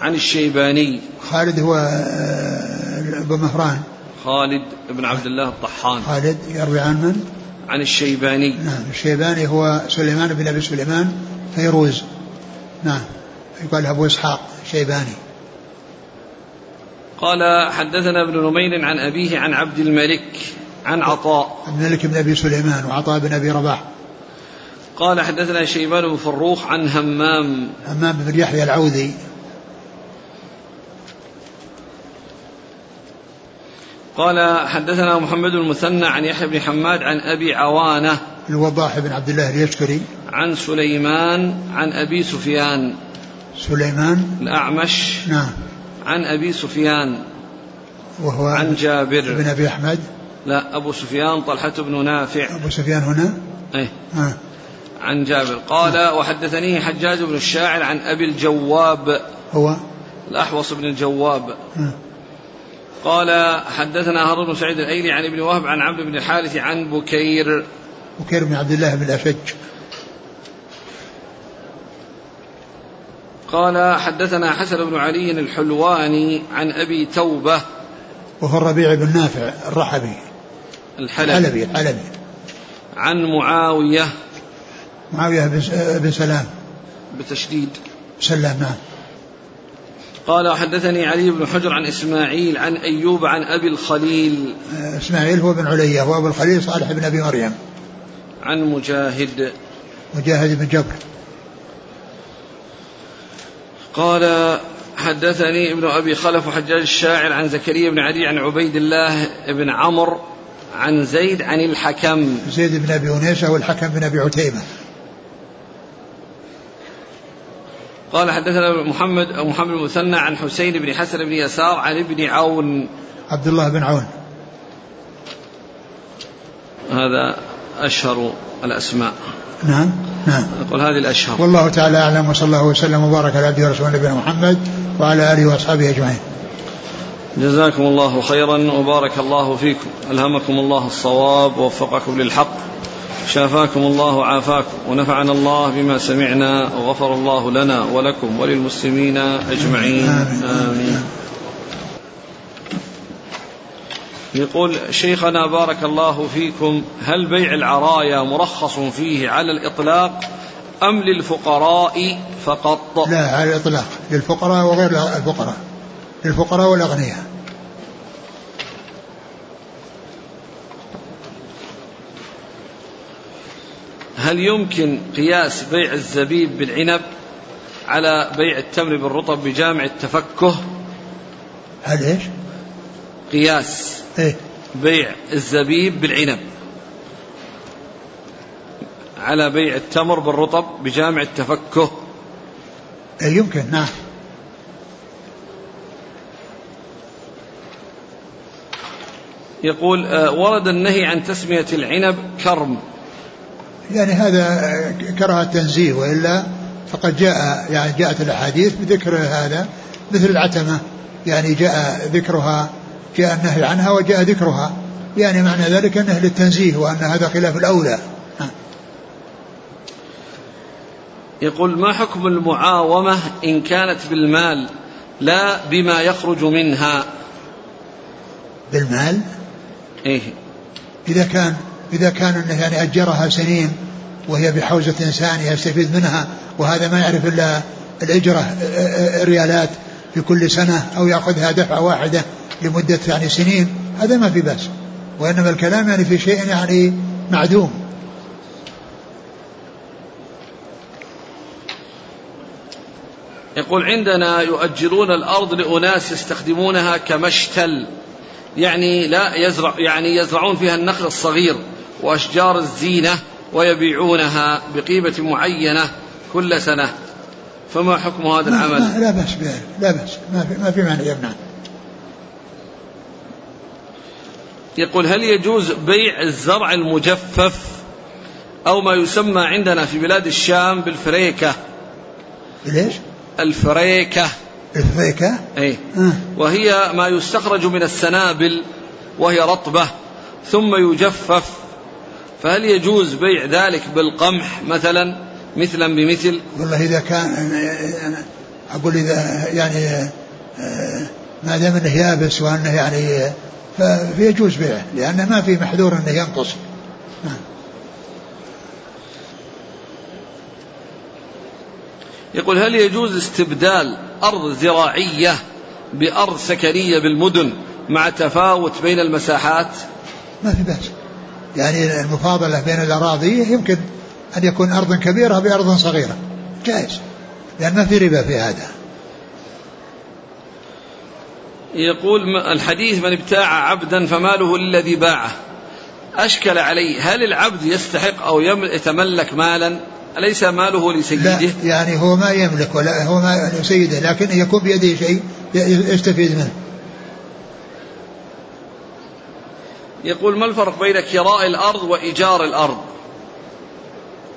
عن 0.00 0.14
الشيباني. 0.14 1.00
خالد 1.30 1.60
هو 1.60 1.74
آه، 1.74 3.22
أبو 3.22 3.36
مهران. 3.36 3.80
خالد 4.24 4.62
بن 4.90 5.04
عبد 5.04 5.26
الله 5.26 5.48
الطحان. 5.48 6.02
خالد 6.02 6.38
يروي 6.48 6.80
عن 6.80 6.94
من؟ 6.94 7.24
عن 7.68 7.80
الشيباني. 7.80 8.48
نعم 8.48 8.82
الشيباني 8.90 9.48
هو 9.48 9.80
سليمان 9.88 10.28
بن 10.28 10.48
أبي 10.48 10.60
سليمان 10.60 11.12
فيروز. 11.54 12.02
نعم 12.84 13.02
يقال 13.64 13.86
أبو 13.86 14.06
إسحاق 14.06 14.40
الشيباني. 14.64 15.16
قال 17.20 17.72
حدثنا 17.72 18.28
ابن 18.28 18.46
نمير 18.46 18.84
عن 18.84 18.98
أبيه 18.98 19.38
عن 19.38 19.54
عبد 19.54 19.78
الملك 19.78 20.54
عن 20.86 21.02
عطاء. 21.02 21.64
عبد 21.66 21.82
الملك 21.82 22.06
بن 22.06 22.16
أبي 22.16 22.34
سليمان 22.34 22.84
وعطاء 22.84 23.18
بن 23.18 23.32
أبي 23.32 23.50
رباح. 23.50 23.82
قال 24.96 25.20
حدثنا 25.20 25.64
شيبان 25.64 26.08
بن 26.08 26.16
فروخ 26.16 26.66
عن 26.66 26.88
همام. 26.88 27.68
همام 27.86 28.16
بن 28.26 28.38
يحيى 28.38 28.62
العوذي. 28.62 29.14
قال 34.16 34.68
حدثنا 34.68 35.18
محمد 35.18 35.54
المثنى 35.54 36.06
عن 36.06 36.24
يحيى 36.24 36.48
بن 36.48 36.60
حماد 36.60 37.02
عن 37.02 37.20
أبي 37.20 37.54
عوانة. 37.54 38.18
الوضاح 38.50 38.98
بن 38.98 39.12
عبد 39.12 39.28
الله 39.28 39.50
اليشكري. 39.50 40.00
عن 40.32 40.54
سليمان 40.54 41.54
عن 41.74 41.92
أبي 41.92 42.22
سفيان. 42.22 42.94
سليمان. 43.58 44.38
الأعمش. 44.40 45.28
نعم. 45.28 45.50
عن 46.06 46.24
أبي 46.24 46.52
سفيان. 46.52 47.18
وهو 48.22 48.46
عن 48.46 48.74
جابر. 48.74 49.34
بن 49.34 49.48
أبي 49.48 49.68
أحمد. 49.68 49.98
لا 50.46 50.76
أبو 50.76 50.92
سفيان 50.92 51.40
طلحة 51.40 51.72
بن 51.78 52.04
نافع. 52.04 52.56
أبو 52.56 52.70
سفيان 52.70 53.02
هنا؟ 53.02 53.34
إيه. 53.74 53.88
آه. 54.16 54.32
عن 55.06 55.24
جابر. 55.24 55.54
قال 55.68 56.14
وحدثني 56.14 56.80
حجاج 56.80 57.22
بن 57.22 57.34
الشاعر 57.34 57.82
عن 57.82 57.98
أبي 57.98 58.24
الجواب. 58.24 59.20
هو؟ 59.52 59.76
الأحوص 60.30 60.72
بن 60.72 60.84
الجواب. 60.84 61.50
آه. 61.50 61.92
قال 63.04 63.60
حدثنا 63.66 64.30
هارون 64.30 64.46
بن 64.46 64.54
سعيد 64.54 64.78
الأيلي 64.78 65.12
عن 65.12 65.24
ابن 65.24 65.40
وهب 65.40 65.66
عن 65.66 65.80
عبد 65.80 66.00
بن 66.00 66.16
الحارث 66.16 66.56
عن 66.56 66.90
بكير. 66.90 67.64
بكير 68.20 68.44
بن 68.44 68.54
عبد 68.54 68.70
الله 68.70 68.94
بن 68.94 69.02
الاشج 69.02 69.34
قال 73.52 74.00
حدثنا 74.00 74.52
حسن 74.52 74.90
بن 74.90 74.96
علي 74.96 75.30
الحلواني 75.30 76.42
عن 76.54 76.72
أبي 76.72 77.06
توبة. 77.06 77.60
وهو 78.40 78.58
الربيع 78.58 78.94
بن 78.94 79.12
نافع 79.14 79.52
الرحبي. 79.68 80.16
الحلبي. 80.98 81.38
الحلبي 81.38 81.64
الحلبي. 81.64 82.02
عن 82.96 83.16
معاوية 83.24 84.06
معاوية 85.12 85.46
بن 85.46 85.62
بن 85.98 86.10
سلام. 86.10 86.44
بتشديد. 87.18 87.68
سلام 88.20 88.56
نعم. 88.60 88.74
قال 90.26 90.48
وحدثني 90.48 91.06
علي 91.06 91.30
بن 91.30 91.46
حجر 91.46 91.72
عن 91.72 91.86
إسماعيل 91.86 92.58
عن 92.58 92.76
أيوب 92.76 93.24
عن 93.24 93.42
أبي 93.42 93.68
الخليل. 93.68 94.54
آه، 94.78 94.98
إسماعيل 94.98 95.40
هو 95.40 95.52
بن 95.52 95.66
عليا 95.66 96.02
وابو 96.02 96.26
الخليل 96.26 96.62
صالح 96.62 96.92
بن 96.92 97.04
أبي 97.04 97.22
مريم. 97.22 97.54
عن 98.42 98.64
مجاهد. 98.64 99.52
مجاهد 100.14 100.58
بن 100.58 100.68
جبر. 100.68 100.94
قال 103.94 104.58
حدثني 104.96 105.72
ابن 105.72 105.84
أبي 105.84 106.14
خلف 106.14 106.46
وحجاج 106.46 106.80
الشاعر 106.80 107.32
عن 107.32 107.48
زكريا 107.48 107.90
بن 107.90 107.98
علي 107.98 108.26
عن 108.26 108.38
عبيد 108.38 108.76
الله 108.76 109.28
بن 109.48 109.70
عمرو 109.70 110.20
عن 110.76 111.04
زيد 111.04 111.42
عن 111.42 111.60
الحكم. 111.60 112.38
زيد 112.50 112.86
بن 112.86 112.92
أبي 112.92 113.10
انيسه 113.10 113.50
والحكم 113.50 113.88
بن 113.88 114.04
أبي 114.04 114.18
عتيبة. 114.18 114.58
قال 118.16 118.30
حدثنا 118.30 118.82
محمد 118.82 119.28
محمد 119.32 119.70
المثنى 119.70 120.16
عن 120.16 120.36
حسين 120.36 120.72
بن 120.72 120.94
حسن 120.94 121.18
بن 121.18 121.32
يسار 121.32 121.76
عن 121.76 121.98
ابن 121.98 122.24
عون. 122.24 122.88
عبد 123.30 123.46
الله 123.46 123.68
بن 123.68 123.82
عون. 123.82 124.06
هذا 126.92 127.36
أشهر 127.78 128.32
الأسماء. 128.64 129.12
نعم 129.62 129.90
نعم. 130.26 130.44
نقول 130.60 130.80
هذه 130.80 130.98
الأشهر. 130.98 131.42
والله 131.42 131.68
تعالى 131.68 131.98
أعلم 131.98 132.30
وصلى 132.30 132.46
الله 132.46 132.64
وسلم 132.64 133.04
وبارك 133.04 133.36
على 133.36 133.46
عبده 133.46 133.68
ورسوله 133.68 133.90
نبينا 133.90 134.14
محمد 134.14 134.58
وعلى 135.00 135.32
آله 135.32 135.46
وأصحابه 135.46 135.90
أجمعين. 135.90 136.18
جزاكم 137.36 137.82
الله 137.82 138.20
خيرا 138.20 138.72
وبارك 138.72 139.18
الله 139.18 139.56
فيكم. 139.56 139.90
ألهمكم 140.10 140.52
الله 140.52 140.86
الصواب 140.86 141.58
ووفقكم 141.58 142.20
للحق. 142.20 142.56
شافاكم 143.28 143.80
الله 143.80 144.14
وعافاكم 144.14 144.76
ونفعنا 144.88 145.32
الله 145.32 145.70
بما 145.70 145.98
سمعنا 145.98 146.74
وغفر 146.74 147.14
الله 147.14 147.50
لنا 147.50 147.84
ولكم 147.84 148.40
وللمسلمين 148.40 149.16
أجمعين 149.50 150.08
آمين. 150.44 151.02
يقول 154.34 154.76
شيخنا 154.90 155.46
بارك 155.46 155.84
الله 155.84 156.28
فيكم 156.34 156.82
هل 157.02 157.26
بيع 157.26 157.54
العرايا 157.54 158.22
مرخص 158.22 158.78
فيه 158.78 159.30
على 159.30 159.52
الإطلاق 159.52 160.20
أم 160.82 161.02
للفقراء 161.02 162.18
فقط 162.46 163.08
لا 163.08 163.36
على 163.36 163.50
الإطلاق 163.50 163.84
للفقراء 164.10 164.66
وغير 164.66 164.90
الفقراء 164.90 165.56
للفقراء 166.24 166.68
والأغنياء. 166.68 167.35
هل 174.26 174.40
يمكن 174.40 174.98
قياس 175.16 175.62
بيع 175.62 175.92
الزبيب 175.92 176.58
بالعنب 176.58 177.00
على 177.88 178.32
بيع 178.36 178.58
التمر 178.58 178.96
بالرطب 178.96 179.44
بجامع 179.44 179.84
التفكه؟ 179.84 180.56
هل 181.82 182.04
إيش؟ 182.04 182.22
قياس 183.32 184.02
إيه. 184.18 184.36
بيع 184.74 185.14
الزبيب 185.32 186.00
بالعنب 186.00 186.38
على 189.20 189.50
بيع 189.50 189.76
التمر 189.76 190.18
بالرطب 190.18 190.64
بجامع 190.82 191.22
التفكه. 191.22 191.90
إيه 193.22 193.36
يمكن. 193.36 193.70
نعم. 193.70 193.88
يقول 199.64 200.06
آه، 200.06 200.32
ورد 200.32 200.68
النهي 200.68 201.04
عن 201.04 201.24
تسمية 201.24 201.66
العنب 201.72 202.16
كرم. 202.44 202.78
يعني 203.94 204.12
هذا 204.12 204.72
كره 205.18 205.42
التنزيه 205.42 205.92
وإلا 205.92 206.46
فقد 206.92 207.16
جاء 207.16 207.66
يعني 207.70 207.92
جاءت 207.98 208.20
الأحاديث 208.20 208.74
بذكر 208.74 209.16
هذا 209.16 209.66
مثل 210.12 210.24
العتمة 210.24 210.78
يعني 211.26 211.54
جاء 211.54 212.08
ذكرها 212.12 212.70
جاء 213.18 213.34
النهي 213.34 213.64
عنها 213.64 213.90
وجاء 213.90 214.22
ذكرها. 214.22 214.72
يعني 215.16 215.42
معنى 215.42 215.62
ذلك 215.62 215.98
انه 215.98 216.18
للتنزيه 216.18 216.76
وأن 216.76 216.96
هذا 216.96 217.28
خلاف 217.28 217.56
الأولى. 217.56 217.98
يقول 221.42 221.78
ما 221.78 221.92
حكم 221.92 222.26
المعاومة 222.26 223.18
إن 223.44 223.60
كانت 223.62 223.98
بالمال 224.10 224.68
لا 225.20 225.66
بما 225.70 226.00
يخرج 226.00 226.44
منها؟ 226.44 227.04
بالمال؟ 228.72 229.20
إيه. 230.06 230.20
إذا 231.08 231.24
كان 231.24 231.56
إذا 231.92 232.10
كان 232.10 232.34
إنه 232.34 232.60
يعني 232.60 232.82
أجرها 232.82 233.28
سنين 233.28 233.72
وهي 234.28 234.52
بحوزة 234.52 234.94
إنسان 235.00 235.40
يستفيد 235.40 235.96
منها 235.96 236.26
وهذا 236.58 236.88
ما 236.88 236.98
يعرف 236.98 237.26
إلا 237.26 237.60
الإجرة 238.02 238.56
ريالات 239.24 239.70
في 240.14 240.20
كل 240.20 240.50
سنة 240.50 240.86
أو 240.96 241.06
يأخذها 241.06 241.50
دفعة 241.50 241.80
واحدة 241.80 242.22
لمدة 242.62 242.98
يعني 243.08 243.28
سنين 243.28 243.74
هذا 244.00 244.16
ما 244.16 244.30
في 244.30 244.40
بأس 244.40 244.68
وإنما 245.18 245.50
الكلام 245.50 245.88
يعني 245.88 246.04
في 246.04 246.18
شيء 246.18 246.46
يعني 246.46 246.92
معدوم. 247.30 247.70
يقول 253.56 253.84
عندنا 253.84 254.40
يؤجرون 254.40 255.10
الأرض 255.10 255.54
لأناس 255.54 256.12
يستخدمونها 256.12 256.96
كمشتل. 256.96 257.86
يعني 258.56 259.06
لا 259.06 259.34
يزرع 259.34 259.74
يعني 259.78 260.16
يزرعون 260.16 260.56
فيها 260.56 260.74
النخل 260.74 261.06
الصغير 261.06 261.56
وأشجار 262.02 262.58
الزينة 262.58 263.18
ويبيعونها 263.52 264.62
بقيمة 264.74 265.14
معينة 265.18 265.90
كل 266.32 266.62
سنة. 266.62 266.94
فما 267.74 267.96
حكم 267.96 268.26
هذا 268.26 268.48
العمل؟ 268.48 268.80
ما 268.80 268.98
لا 268.98 269.10
بأس 269.10 269.34
بذلك 269.34 269.62
لا 269.80 269.92
بأس 269.92 270.18
ما 270.32 270.44
في 270.44 270.62
ما 270.62 270.70
في 270.70 270.82
معنى 270.82 271.08
يمنع. 271.08 271.32
يقول 274.78 275.06
هل 275.06 275.24
يجوز 275.24 275.72
بيع 275.72 276.22
الزرع 276.22 276.72
المجفف 276.72 277.58
أو 278.66 278.80
ما 278.80 278.94
يسمى 278.94 279.40
عندنا 279.40 279.84
في 279.84 279.98
بلاد 279.98 280.26
الشام 280.26 280.80
بالفريكة؟ 280.80 281.54
ليش؟ 282.66 282.94
الفريكة. 283.40 284.28
الفيكة 284.76 285.38
أي 285.58 285.76
آه. 285.98 286.12
وهي 286.36 286.92
ما 286.94 287.08
يستخرج 287.08 287.66
من 287.66 287.82
السنابل 287.82 288.62
وهي 289.18 289.40
رطبة 289.40 289.88
ثم 290.50 290.92
يجفف. 290.92 291.50
فهل 292.42 292.64
يجوز 292.64 293.14
بيع 293.14 293.44
ذلك 293.44 293.82
بالقمح 293.94 294.62
مثلا؟ 294.62 295.16
مثلا 295.56 295.86
بمثل؟ 295.86 296.40
والله 296.58 296.82
إذا 296.82 297.00
كان 297.00 297.34
أنا 298.06 298.22
أقول 298.74 298.96
إذا 298.96 299.44
يعني 299.52 300.10
آه، 300.60 301.06
ما 301.44 301.56
دام 301.56 301.76
أنه 301.76 301.96
يابس 301.96 302.42
وأنه 302.42 302.74
يعني 302.74 303.32
آه، 303.80 304.10
فيجوز 304.16 304.56
بيعه 304.56 304.84
لأنه 304.96 305.24
ما 305.24 305.42
في 305.42 305.56
محذور 305.56 305.92
أنه 305.92 306.10
ينقص. 306.10 306.48
يقول 312.36 312.58
هل 312.58 312.74
يجوز 312.74 313.16
استبدال 313.16 313.96
أرض 314.22 314.52
زراعية 314.52 315.38
بأرض 315.94 316.38
سكنية 316.38 316.98
بالمدن 316.98 317.52
مع 317.88 318.08
تفاوت 318.08 318.82
بين 318.82 319.00
المساحات؟ 319.00 319.70
ما 320.44 320.52
في 320.52 320.62
بأس. 320.62 320.90
يعني 321.56 322.00
المفاضلة 322.00 322.60
بين 322.60 322.82
الأراضي 322.82 323.52
يمكن 323.52 323.76
أن 324.36 324.44
يكون 324.44 324.72
أرض 324.72 324.94
كبيرة 324.94 325.38
بأرض 325.38 325.76
صغيرة. 325.76 326.16
جائز. 326.64 327.00
لأن 327.60 327.74
ما 327.74 327.84
في 327.84 327.98
ربا 327.98 328.22
في 328.22 328.34
هذا. 328.34 328.68
يقول 331.74 332.36
الحديث 332.36 333.04
من 333.04 333.12
ابتاع 333.12 333.70
عبدا 333.70 334.06
فماله 334.06 334.58
للذي 334.58 334.96
باعه. 334.96 335.30
أشكل 336.16 336.58
عليه 336.58 337.00
هل 337.00 337.24
العبد 337.24 337.62
يستحق 337.62 338.26
أو 338.26 338.40
يتملك 338.40 339.34
مالا؟ 339.34 339.80
أليس 340.18 340.42
ماله 340.42 340.92
لسيده؟ 340.92 341.40
لا 341.40 341.50
يعني 341.64 342.00
هو 342.00 342.16
ما 342.16 342.30
يملك 342.30 342.74
ولا 342.74 343.04
هو 343.04 343.20
ما 343.20 343.52
لسيده 343.60 344.00
لكن 344.10 344.38
يكون 344.38 344.60
بيده 344.62 344.96
شيء 344.96 345.22
يستفيد 345.54 346.36
منه. 346.36 346.50
يقول 350.04 350.38
ما 350.38 350.46
الفرق 350.46 350.80
بين 350.80 351.00
كراء 351.00 351.46
الأرض 351.46 351.82
وإيجار 351.82 352.44
الأرض؟ 352.44 352.76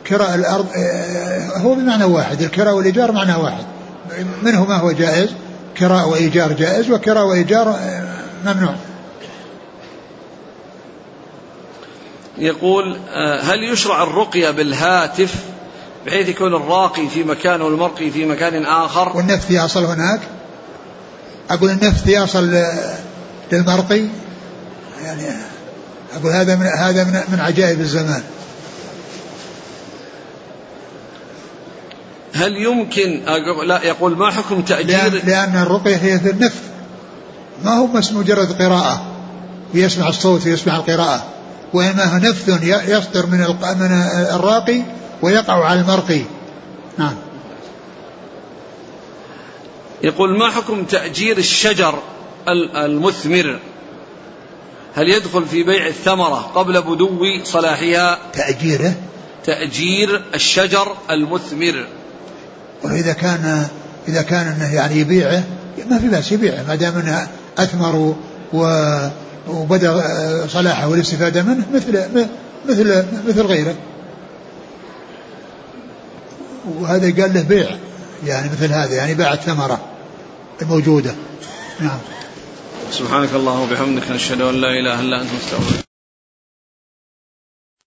كراء 0.07 0.35
الأرض 0.35 0.67
آه، 0.75 1.57
هو 1.57 1.73
بمعنى 1.75 2.03
واحد 2.03 2.41
الكراء 2.41 2.73
والإيجار 2.73 3.11
معنى 3.11 3.35
واحد. 3.35 3.65
منه 4.43 4.65
ما 4.65 4.75
هو 4.77 4.91
جائز 4.91 5.29
كراء 5.77 6.09
وإيجار 6.09 6.53
جائز 6.53 6.91
وكراء 6.91 7.25
وإيجار 7.25 7.69
آه، 7.69 8.07
ممنوع. 8.45 8.75
يقول 12.37 12.97
آه، 13.09 13.41
هل 13.41 13.63
يشرع 13.63 14.03
الرقية 14.03 14.51
بالهاتف؟ 14.51 15.35
بحيث 16.05 16.29
يكون 16.29 16.55
الراقي 16.55 17.07
في 17.07 17.23
مكان 17.23 17.61
والمرقي 17.61 18.11
في 18.11 18.25
مكان 18.25 18.65
آخر. 18.65 19.17
والنفث 19.17 19.51
يصل 19.51 19.83
هناك؟ 19.83 20.19
أقول 21.49 21.69
النفث 21.69 22.07
يصل 22.07 22.63
للمرقي؟ 23.51 24.05
يعني 25.03 25.23
أقول 26.15 26.31
هذا 26.31 26.55
من 26.55 26.65
هذا 26.65 27.03
من, 27.03 27.21
من 27.31 27.39
عجائب 27.39 27.81
الزمان. 27.81 28.23
هل 32.33 32.57
يمكن 32.57 33.21
لا 33.67 33.83
يقول 33.83 34.17
ما 34.17 34.31
حكم 34.31 34.61
تأجير 34.61 35.11
لأن, 35.11 35.27
لأن 35.27 35.61
الرقية 35.61 35.95
هي 35.95 36.19
في 36.19 36.29
النفث. 36.29 36.61
ما 37.63 37.71
هو 37.71 37.87
بس 37.87 38.11
مجرد 38.11 38.61
قراءة. 38.61 39.05
ويسمع 39.73 40.09
الصوت 40.09 40.45
ويسمع 40.45 40.75
القراءة. 40.75 41.23
وإنما 41.73 42.03
هو 42.03 42.17
نفث 42.17 42.49
يصدر 42.87 43.25
من 43.25 43.39
من 43.79 43.91
الراقي 44.35 44.81
ويقع 45.21 45.65
على 45.65 45.81
المرقي 45.81 46.21
نعم. 46.97 47.15
يقول 50.03 50.37
ما 50.37 50.49
حكم 50.49 50.83
تأجير 50.83 51.37
الشجر 51.37 51.99
المثمر؟ 52.75 53.59
هل 54.95 55.09
يدخل 55.09 55.45
في 55.45 55.63
بيع 55.63 55.87
الثمرة 55.87 56.51
قبل 56.55 56.81
بدو 56.81 57.25
صلاحها؟ 57.43 58.19
تأجيره؟ 58.33 58.93
تأجير 59.45 60.23
الشجر 60.35 60.95
المثمر. 61.09 61.87
وإذا 62.83 63.13
كان 63.13 63.67
إذا 64.07 64.21
كان 64.21 64.47
أنه 64.47 64.75
يعني 64.75 64.99
يبيعه 64.99 65.43
ما 65.89 65.99
في 65.99 66.07
بأس 66.07 66.31
يبيعه 66.31 66.63
ما 66.67 66.75
دام 66.75 66.97
أنه 66.97 67.27
أثمر 67.57 68.15
و 68.53 68.65
وبدأ 69.47 70.03
صلاحه 70.47 70.87
والاستفادة 70.87 71.43
منه 71.43 71.65
مثل 71.73 72.09
مثل 72.69 73.05
مثل 73.27 73.41
غيره. 73.41 73.75
وهذا 76.79 77.21
قال 77.21 77.33
له 77.33 77.41
بيع 77.41 77.69
يعني 78.25 78.49
مثل 78.51 78.73
هذا 78.73 78.95
يعني 78.95 79.13
باع 79.13 79.33
الثمرة 79.33 79.79
الموجودة. 80.61 81.15
نعم. 81.79 81.99
سبحانك 82.91 83.29
اللهم 83.33 83.61
وبحمدك 83.61 84.11
نشهد 84.11 84.41
أن 84.41 84.61
لا 84.61 84.67
إله 84.67 84.99
إلا 84.99 85.21
أنت 85.21 85.29
نستغفرك. 85.37 85.88